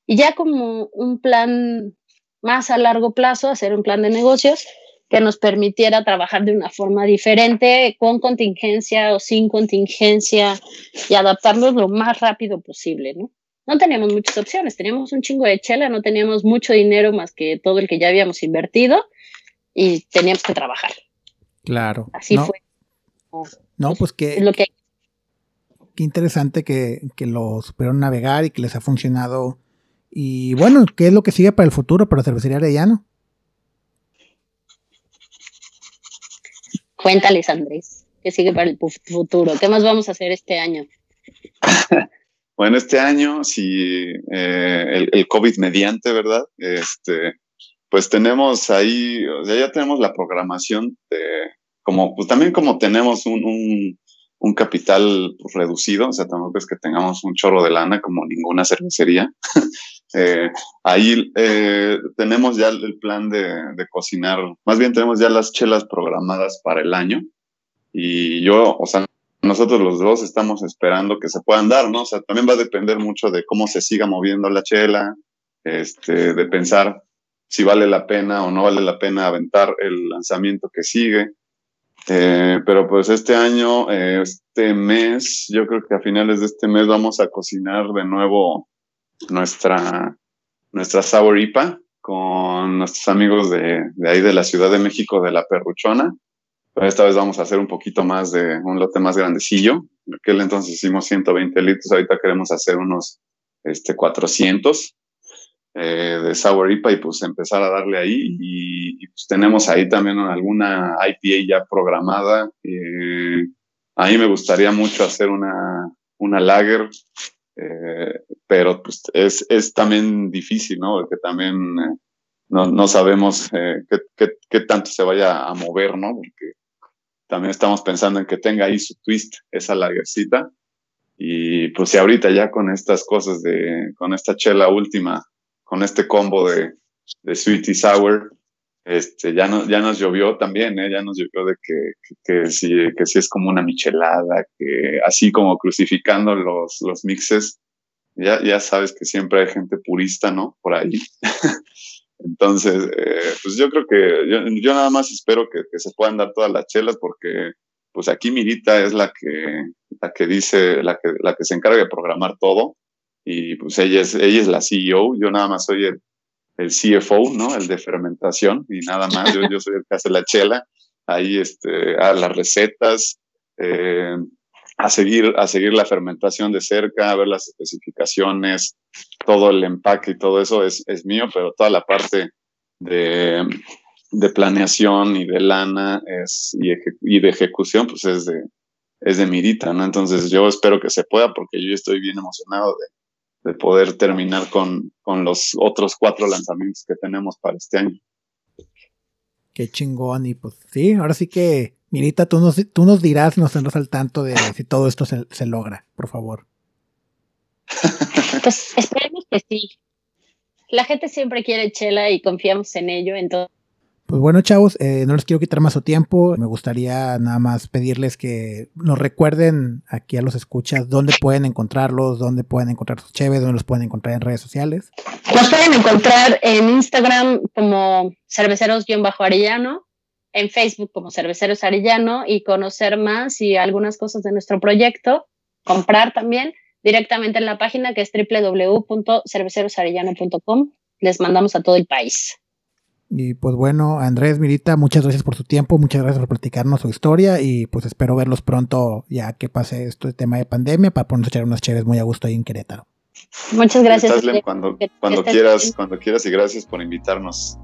y 0.06 0.16
ya 0.16 0.32
como 0.34 0.88
un 0.92 1.20
plan 1.20 1.94
más 2.40 2.70
a 2.70 2.78
largo 2.78 3.12
plazo, 3.12 3.48
hacer 3.48 3.74
un 3.74 3.82
plan 3.82 4.02
de 4.02 4.10
negocios 4.10 4.66
que 5.08 5.20
nos 5.20 5.38
permitiera 5.38 6.04
trabajar 6.04 6.44
de 6.44 6.52
una 6.52 6.70
forma 6.70 7.04
diferente, 7.04 7.96
con 7.98 8.20
contingencia 8.20 9.14
o 9.14 9.20
sin 9.20 9.48
contingencia 9.48 10.60
y 11.08 11.14
adaptarnos 11.14 11.74
lo 11.74 11.88
más 11.88 12.20
rápido 12.20 12.60
posible, 12.60 13.14
¿no? 13.14 13.30
No 13.66 13.76
teníamos 13.76 14.12
muchas 14.12 14.38
opciones, 14.38 14.76
teníamos 14.76 15.12
un 15.12 15.20
chingo 15.20 15.44
de 15.44 15.58
chela, 15.58 15.88
no 15.90 16.00
teníamos 16.00 16.42
mucho 16.42 16.72
dinero 16.72 17.12
más 17.12 17.32
que 17.32 17.60
todo 17.62 17.78
el 17.78 17.86
que 17.86 17.98
ya 17.98 18.08
habíamos 18.08 18.42
invertido 18.42 19.04
y 19.74 20.00
teníamos 20.10 20.42
que 20.42 20.54
trabajar. 20.54 20.92
Claro. 21.64 22.08
Así 22.14 22.38
fue. 22.38 22.62
No, 23.76 23.94
pues 23.94 24.14
que, 24.14 24.40
lo 24.40 24.52
que 24.52 24.68
qué 25.98 26.04
interesante 26.04 26.62
que, 26.62 27.00
lo 27.26 27.60
supieron 27.60 27.98
navegar 27.98 28.44
y 28.44 28.50
que 28.50 28.62
les 28.62 28.76
ha 28.76 28.80
funcionado. 28.80 29.58
Y 30.08 30.54
bueno, 30.54 30.86
¿qué 30.94 31.08
es 31.08 31.12
lo 31.12 31.24
que 31.24 31.32
sigue 31.32 31.50
para 31.50 31.64
el 31.64 31.72
futuro 31.72 32.08
para 32.08 32.22
Cervecería 32.22 32.58
Arellano? 32.58 33.04
Cuéntales, 37.00 37.48
Andrés, 37.48 38.06
¿qué 38.22 38.30
sigue 38.30 38.52
para 38.52 38.70
el 38.70 38.78
futuro? 38.78 39.52
¿Qué 39.58 39.68
más 39.68 39.84
vamos 39.84 40.08
a 40.08 40.12
hacer 40.12 40.32
este 40.32 40.58
año? 40.58 40.84
bueno, 42.56 42.76
este 42.76 42.98
año, 42.98 43.44
si 43.44 44.04
eh, 44.32 45.06
el, 45.12 45.28
COVID 45.28 45.58
mediante, 45.58 46.12
¿verdad? 46.12 46.44
Este, 46.58 47.34
pues 47.88 48.08
tenemos 48.08 48.68
ahí, 48.70 49.24
o 49.26 49.44
sea, 49.44 49.58
ya 49.58 49.72
tenemos 49.72 50.00
la 50.00 50.12
programación 50.12 50.98
de, 51.10 51.18
como, 51.82 52.14
pues 52.14 52.28
también 52.28 52.52
como 52.52 52.78
tenemos 52.78 53.26
un 53.26 53.98
un 54.40 54.54
capital 54.54 55.34
pues, 55.40 55.54
reducido, 55.54 56.08
o 56.08 56.12
sea, 56.12 56.26
tampoco 56.26 56.58
es 56.58 56.66
que 56.66 56.76
tengamos 56.76 57.24
un 57.24 57.34
chorro 57.34 57.62
de 57.62 57.70
lana 57.70 58.00
como 58.00 58.24
ninguna 58.26 58.64
cervecería. 58.64 59.30
Eh, 60.14 60.50
ahí 60.84 61.30
eh, 61.36 61.98
tenemos 62.16 62.56
ya 62.56 62.68
el 62.68 62.98
plan 62.98 63.28
de, 63.28 63.86
cocinar, 63.90 64.38
más 64.64 64.78
bien 64.78 64.92
tenemos 64.92 65.20
ya 65.20 65.28
las 65.28 65.52
chelas 65.52 65.84
programadas 65.84 66.60
para 66.64 66.80
el 66.80 66.94
año 66.94 67.22
y 67.92 68.42
yo, 68.42 68.76
o 68.78 68.86
sea, 68.86 69.04
nosotros 69.42 69.80
los 69.80 69.98
dos 69.98 70.22
estamos 70.22 70.62
esperando 70.62 71.18
que 71.18 71.28
se 71.28 71.40
puedan 71.42 71.68
dar, 71.68 71.90
¿no? 71.90 72.02
O 72.02 72.06
sea, 72.06 72.22
también 72.22 72.48
va 72.48 72.54
a 72.54 72.64
depender 72.64 72.98
mucho 72.98 73.30
de 73.30 73.44
cómo 73.44 73.66
se 73.66 73.80
siga 73.80 74.06
moviendo 74.06 74.48
la 74.50 74.62
chela, 74.62 75.14
este, 75.64 76.34
de 76.34 76.46
pensar 76.46 77.02
si 77.46 77.64
vale 77.64 77.86
la 77.86 78.06
pena 78.06 78.44
o 78.44 78.50
no 78.50 78.64
vale 78.64 78.80
la 78.80 78.98
pena 78.98 79.26
aventar 79.26 79.74
el 79.78 80.08
lanzamiento 80.08 80.70
que 80.72 80.82
sigue. 80.82 81.32
Eh, 82.08 82.60
pero 82.64 82.88
pues 82.88 83.08
este 83.08 83.34
año, 83.34 83.90
este 83.90 84.74
mes, 84.74 85.46
yo 85.48 85.66
creo 85.66 85.82
que 85.86 85.94
a 85.94 86.00
finales 86.00 86.40
de 86.40 86.46
este 86.46 86.68
mes 86.68 86.86
vamos 86.86 87.20
a 87.20 87.28
cocinar 87.28 87.88
de 87.88 88.04
nuevo 88.04 88.68
nuestra, 89.30 90.16
nuestra 90.72 91.02
Sour 91.02 91.38
IPA 91.38 91.78
con 92.00 92.78
nuestros 92.78 93.08
amigos 93.08 93.50
de, 93.50 93.82
ahí 94.06 94.20
de 94.20 94.32
la 94.32 94.44
Ciudad 94.44 94.70
de 94.70 94.78
México, 94.78 95.20
de 95.20 95.32
La 95.32 95.44
Perruchona. 95.46 96.14
Esta 96.76 97.04
vez 97.04 97.16
vamos 97.16 97.38
a 97.38 97.42
hacer 97.42 97.58
un 97.58 97.66
poquito 97.66 98.04
más 98.04 98.30
de 98.32 98.60
un 98.62 98.78
lote 98.78 99.00
más 99.00 99.16
grandecillo. 99.16 99.84
En 100.06 100.14
aquel 100.14 100.40
entonces 100.40 100.74
hicimos 100.74 101.06
120 101.06 101.60
litros, 101.60 101.90
ahorita 101.90 102.18
queremos 102.22 102.52
hacer 102.52 102.76
unos 102.76 103.20
este, 103.64 103.96
400 103.96 104.96
eh, 105.74 106.20
de 106.24 106.34
Sour 106.34 106.70
IPA 106.72 106.92
y 106.92 106.96
pues 106.96 107.22
empezar 107.22 107.62
a 107.62 107.70
darle 107.70 107.98
ahí. 107.98 108.36
Y, 108.40 109.06
pues 109.08 109.26
tenemos 109.28 109.68
ahí 109.68 109.88
también 109.88 110.18
alguna 110.18 110.96
IPA 111.06 111.46
ya 111.46 111.64
programada. 111.68 112.48
Eh, 112.62 113.44
a 113.96 114.08
mí 114.08 114.18
me 114.18 114.26
gustaría 114.26 114.70
mucho 114.70 115.04
hacer 115.04 115.28
una, 115.28 115.90
una 116.18 116.40
lager, 116.40 116.88
eh, 117.58 118.20
pero 118.46 118.82
pues 118.82 119.02
es, 119.12 119.44
es, 119.48 119.74
también 119.74 120.30
difícil, 120.30 120.78
¿no? 120.78 121.00
Porque 121.00 121.16
también 121.22 121.74
no, 122.48 122.66
no, 122.66 122.88
sabemos 122.88 123.50
qué, 123.50 123.98
qué, 124.16 124.30
qué, 124.48 124.60
tanto 124.60 124.90
se 124.90 125.02
vaya 125.02 125.44
a 125.44 125.54
mover, 125.54 125.98
¿no? 125.98 126.14
Porque 126.14 126.52
también 127.26 127.50
estamos 127.50 127.82
pensando 127.82 128.20
en 128.20 128.26
que 128.26 128.38
tenga 128.38 128.66
ahí 128.66 128.78
su 128.78 128.94
twist 129.02 129.34
esa 129.50 129.74
lagercita. 129.74 130.48
Y 131.16 131.68
pues 131.70 131.90
si 131.90 131.98
ahorita 131.98 132.30
ya 132.30 132.50
con 132.50 132.70
estas 132.70 133.04
cosas 133.04 133.42
de, 133.42 133.92
con 133.96 134.14
esta 134.14 134.36
chela 134.36 134.68
última 134.68 135.24
con 135.68 135.82
este 135.82 136.08
combo 136.08 136.50
de, 136.50 136.72
de 137.22 137.34
sweet 137.34 137.68
y 137.68 137.74
sour, 137.74 138.32
este, 138.88 139.34
ya, 139.34 139.46
no, 139.46 139.68
ya 139.68 139.80
nos 139.80 139.98
llovió 139.98 140.38
también, 140.38 140.78
¿eh? 140.78 140.90
ya 140.90 141.02
nos 141.02 141.18
llovió 141.18 141.44
de 141.46 141.56
que, 141.62 141.92
que, 142.02 142.14
que, 142.24 142.50
sí, 142.50 142.70
que 142.96 143.04
sí 143.04 143.18
es 143.18 143.28
como 143.28 143.50
una 143.50 143.60
michelada, 143.60 144.46
que 144.58 144.98
así 145.04 145.30
como 145.30 145.58
crucificando 145.58 146.34
los, 146.34 146.78
los 146.80 147.04
mixes, 147.04 147.60
ya, 148.16 148.42
ya 148.42 148.58
sabes 148.60 148.94
que 148.98 149.04
siempre 149.04 149.42
hay 149.42 149.48
gente 149.48 149.76
purista, 149.84 150.30
¿no? 150.30 150.56
Por 150.62 150.74
ahí. 150.74 150.92
Entonces, 152.18 152.90
eh, 152.96 153.34
pues 153.42 153.56
yo 153.58 153.68
creo 153.68 153.84
que 153.86 154.30
yo, 154.30 154.40
yo, 154.62 154.72
nada 154.72 154.88
más 154.88 155.10
espero 155.10 155.50
que, 155.52 155.60
que 155.70 155.78
se 155.78 155.90
puedan 155.94 156.16
dar 156.16 156.32
todas 156.32 156.50
las 156.50 156.66
chelas 156.66 156.96
porque 156.98 157.52
pues 157.92 158.08
aquí 158.08 158.30
Mirita 158.30 158.82
es 158.82 158.94
la 158.94 159.12
que, 159.12 159.64
la 160.00 160.12
que 160.12 160.26
dice, 160.26 160.82
la 160.82 160.94
que, 160.94 161.12
la 161.20 161.34
que 161.34 161.44
se 161.44 161.54
encarga 161.54 161.76
de 161.76 161.88
programar 161.88 162.38
todo 162.40 162.76
y 163.22 163.56
pues 163.56 163.78
ella 163.78 164.00
es, 164.00 164.14
ella 164.14 164.40
es 164.40 164.48
la 164.48 164.62
CEO, 164.62 165.14
yo 165.20 165.30
nada 165.30 165.48
más 165.48 165.66
soy 165.66 165.84
el, 165.84 166.00
el 166.58 166.70
CFO, 166.70 167.32
¿no? 167.32 167.54
El 167.54 167.66
de 167.68 167.78
fermentación 167.78 168.66
y 168.68 168.80
nada 168.80 169.08
más, 169.08 169.32
yo, 169.32 169.42
yo 169.48 169.60
soy 169.60 169.76
el 169.76 169.84
que 169.88 169.94
hace 169.94 170.10
la 170.10 170.24
chela, 170.24 170.64
ahí 171.06 171.38
este, 171.38 171.96
a 171.96 172.12
las 172.12 172.36
recetas, 172.36 173.18
eh, 173.56 174.16
a, 174.76 174.90
seguir, 174.90 175.32
a 175.36 175.46
seguir 175.46 175.72
la 175.72 175.84
fermentación 175.84 176.52
de 176.52 176.60
cerca, 176.60 177.10
a 177.10 177.16
ver 177.16 177.28
las 177.28 177.48
especificaciones, 177.48 178.76
todo 179.24 179.50
el 179.50 179.64
empaque 179.64 180.12
y 180.12 180.18
todo 180.18 180.40
eso 180.40 180.64
es, 180.64 180.82
es 180.86 181.06
mío, 181.06 181.26
pero 181.32 181.52
toda 181.56 181.70
la 181.70 181.82
parte 181.82 182.30
de, 182.80 183.46
de 184.10 184.28
planeación 184.30 185.16
y 185.16 185.26
de 185.26 185.40
lana 185.40 186.02
es, 186.06 186.56
y, 186.60 186.72
y 187.02 187.20
de 187.20 187.28
ejecución, 187.28 187.86
pues 187.86 188.04
es 188.04 188.26
de, 188.26 188.42
es 189.00 189.16
de 189.16 189.26
Mirita, 189.26 189.72
¿no? 189.72 189.84
Entonces 189.84 190.28
yo 190.28 190.48
espero 190.48 190.80
que 190.80 190.90
se 190.90 191.04
pueda 191.04 191.32
porque 191.32 191.64
yo 191.64 191.72
estoy 191.72 192.00
bien 192.00 192.18
emocionado 192.18 192.76
de, 192.78 192.97
de 193.48 193.54
poder 193.54 193.94
terminar 193.94 194.50
con, 194.50 194.92
con 195.00 195.24
los 195.24 195.52
otros 195.58 195.96
cuatro 195.96 196.26
lanzamientos 196.26 196.84
que 196.86 196.94
tenemos 196.96 197.38
para 197.38 197.56
este 197.56 197.78
año. 197.78 197.98
Qué 199.54 199.70
chingón, 199.70 200.26
y 200.26 200.34
pues 200.34 200.54
sí, 200.70 200.92
ahora 200.92 201.14
sí 201.14 201.26
que, 201.26 201.78
Mirita, 201.88 202.26
tú 202.26 202.40
nos, 202.40 202.56
tú 202.74 202.84
nos 202.84 203.00
dirás, 203.00 203.38
nos 203.38 203.52
tendrás 203.52 203.76
al 203.76 203.88
tanto 203.88 204.22
de 204.22 204.36
si 204.54 204.64
todo 204.64 204.86
esto 204.86 205.06
se, 205.06 205.26
se 205.30 205.46
logra, 205.46 205.86
por 205.96 206.08
favor. 206.08 206.46
Pues 208.42 208.76
esperemos 208.76 209.24
que 209.30 209.40
sí. 209.48 209.78
La 210.68 210.84
gente 210.84 211.08
siempre 211.08 211.42
quiere 211.42 211.72
chela 211.72 212.10
y 212.10 212.20
confiamos 212.20 212.76
en 212.76 212.90
ello, 212.90 213.16
entonces 213.16 213.57
pues 214.08 214.20
bueno, 214.22 214.40
chavos, 214.40 214.78
eh, 214.80 215.04
no 215.06 215.14
les 215.14 215.26
quiero 215.26 215.38
quitar 215.38 215.60
más 215.60 215.74
su 215.74 215.82
tiempo. 215.82 216.34
Me 216.38 216.46
gustaría 216.46 217.18
nada 217.18 217.38
más 217.38 217.68
pedirles 217.68 218.16
que 218.16 218.70
nos 218.74 218.98
recuerden 218.98 219.82
aquí 219.86 220.16
a 220.16 220.22
los 220.22 220.34
escuchas 220.34 220.88
dónde 220.88 221.12
pueden 221.20 221.44
encontrarlos, 221.44 222.18
dónde 222.18 222.42
pueden 222.42 222.70
encontrar 222.70 223.00
sus 223.00 223.12
cheves, 223.12 223.40
dónde 223.40 223.52
los 223.52 223.64
pueden 223.64 223.84
encontrar 223.84 224.14
en 224.14 224.22
redes 224.22 224.40
sociales. 224.40 224.92
Nos 225.34 225.50
pueden 225.50 225.74
encontrar 225.74 226.40
en 226.40 226.70
Instagram 226.70 227.42
como 227.54 228.14
cerveceros-arellano, 228.26 229.86
en 230.32 230.48
Facebook 230.48 230.90
como 230.90 231.10
cerveceros 231.10 231.62
arellano 231.62 232.24
y 232.26 232.44
conocer 232.44 232.96
más 232.96 233.42
y 233.42 233.56
algunas 233.56 233.98
cosas 233.98 234.22
de 234.22 234.32
nuestro 234.32 234.58
proyecto, 234.58 235.26
comprar 235.64 236.14
también 236.14 236.54
directamente 236.82 237.40
en 237.40 237.44
la 237.44 237.58
página 237.58 237.92
que 237.92 238.00
es 238.00 238.10
www.cervecerosarellano.com. 238.10 240.72
Les 240.98 241.20
mandamos 241.20 241.54
a 241.54 241.62
todo 241.62 241.76
el 241.76 241.84
país. 241.84 242.38
Y 243.10 243.34
pues 243.34 243.54
bueno, 243.54 244.00
Andrés, 244.00 244.38
Mirita, 244.38 244.76
muchas 244.76 245.02
gracias 245.02 245.22
por 245.22 245.34
su 245.34 245.44
tiempo, 245.44 245.78
muchas 245.78 246.02
gracias 246.02 246.18
por 246.18 246.28
platicarnos 246.28 246.82
su 246.82 246.88
historia 246.88 247.40
y 247.40 247.66
pues 247.66 247.86
espero 247.86 248.14
verlos 248.14 248.42
pronto 248.42 249.04
ya 249.08 249.32
que 249.32 249.48
pase 249.48 249.86
este 249.86 250.12
tema 250.12 250.36
de 250.36 250.44
pandemia 250.44 250.90
para 250.90 251.08
ponernos 251.08 251.28
a 251.28 251.30
echar 251.30 251.44
unas 251.44 251.60
chéves 251.62 251.86
muy 251.86 251.98
a 251.98 252.02
gusto 252.02 252.26
ahí 252.26 252.34
en 252.34 252.44
Querétaro. 252.44 252.86
Muchas 253.52 253.82
gracias. 253.82 254.22
cuando, 254.44 254.78
cuando 255.00 255.24
quieras, 255.24 255.72
cuando 255.74 255.98
quieras 255.98 256.24
y 256.26 256.30
gracias 256.30 256.66
por 256.66 256.82
invitarnos. 256.82 257.58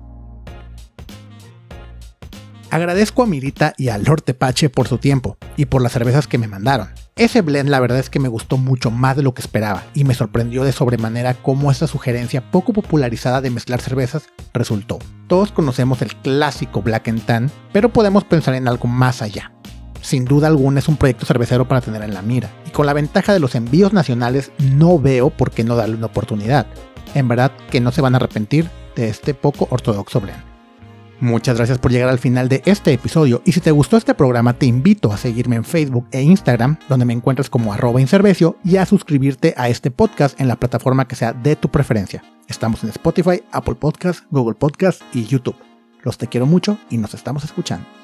Agradezco 2.74 3.22
a 3.22 3.26
Mirita 3.26 3.72
y 3.78 3.90
a 3.90 3.98
Lord 3.98 4.22
Tepache 4.22 4.68
por 4.68 4.88
su 4.88 4.98
tiempo 4.98 5.36
y 5.56 5.66
por 5.66 5.80
las 5.80 5.92
cervezas 5.92 6.26
que 6.26 6.38
me 6.38 6.48
mandaron. 6.48 6.88
Ese 7.14 7.40
blend 7.40 7.68
la 7.68 7.78
verdad 7.78 8.00
es 8.00 8.10
que 8.10 8.18
me 8.18 8.26
gustó 8.26 8.56
mucho 8.56 8.90
más 8.90 9.16
de 9.16 9.22
lo 9.22 9.32
que 9.32 9.42
esperaba 9.42 9.84
y 9.94 10.02
me 10.02 10.14
sorprendió 10.14 10.64
de 10.64 10.72
sobremanera 10.72 11.34
cómo 11.34 11.70
esta 11.70 11.86
sugerencia 11.86 12.50
poco 12.50 12.72
popularizada 12.72 13.40
de 13.40 13.50
mezclar 13.50 13.80
cervezas 13.80 14.24
resultó. 14.52 14.98
Todos 15.28 15.52
conocemos 15.52 16.02
el 16.02 16.16
clásico 16.16 16.82
Black 16.82 17.06
and 17.06 17.24
Tan, 17.24 17.48
pero 17.72 17.92
podemos 17.92 18.24
pensar 18.24 18.56
en 18.56 18.66
algo 18.66 18.88
más 18.88 19.22
allá. 19.22 19.52
Sin 20.00 20.24
duda 20.24 20.48
alguna 20.48 20.80
es 20.80 20.88
un 20.88 20.96
proyecto 20.96 21.26
cervecero 21.26 21.68
para 21.68 21.80
tener 21.80 22.02
en 22.02 22.12
la 22.12 22.22
mira, 22.22 22.50
y 22.66 22.70
con 22.70 22.86
la 22.86 22.92
ventaja 22.92 23.32
de 23.32 23.38
los 23.38 23.54
envíos 23.54 23.92
nacionales 23.92 24.50
no 24.58 24.98
veo 24.98 25.30
por 25.30 25.52
qué 25.52 25.62
no 25.62 25.76
darle 25.76 25.94
una 25.94 26.06
oportunidad. 26.06 26.66
En 27.14 27.28
verdad 27.28 27.52
que 27.70 27.80
no 27.80 27.92
se 27.92 28.00
van 28.00 28.14
a 28.14 28.16
arrepentir 28.16 28.68
de 28.96 29.10
este 29.10 29.32
poco 29.32 29.68
ortodoxo 29.70 30.20
blend. 30.20 30.53
Muchas 31.20 31.56
gracias 31.56 31.78
por 31.78 31.92
llegar 31.92 32.08
al 32.08 32.18
final 32.18 32.48
de 32.48 32.62
este 32.66 32.92
episodio 32.92 33.40
y 33.44 33.52
si 33.52 33.60
te 33.60 33.70
gustó 33.70 33.96
este 33.96 34.14
programa 34.14 34.54
te 34.54 34.66
invito 34.66 35.12
a 35.12 35.16
seguirme 35.16 35.56
en 35.56 35.64
Facebook 35.64 36.06
e 36.10 36.22
Instagram, 36.22 36.76
donde 36.88 37.06
me 37.06 37.12
encuentras 37.12 37.48
como 37.48 37.72
arroba 37.72 38.00
inservecio 38.00 38.56
y 38.64 38.76
a 38.76 38.86
suscribirte 38.86 39.54
a 39.56 39.68
este 39.68 39.90
podcast 39.90 40.38
en 40.40 40.48
la 40.48 40.56
plataforma 40.56 41.06
que 41.06 41.16
sea 41.16 41.32
de 41.32 41.56
tu 41.56 41.70
preferencia. 41.70 42.22
Estamos 42.48 42.82
en 42.84 42.90
Spotify, 42.90 43.42
Apple 43.52 43.76
Podcasts, 43.76 44.24
Google 44.30 44.54
Podcasts 44.54 45.04
y 45.14 45.24
YouTube. 45.24 45.56
Los 46.02 46.18
te 46.18 46.26
quiero 46.26 46.46
mucho 46.46 46.78
y 46.90 46.98
nos 46.98 47.14
estamos 47.14 47.44
escuchando. 47.44 48.03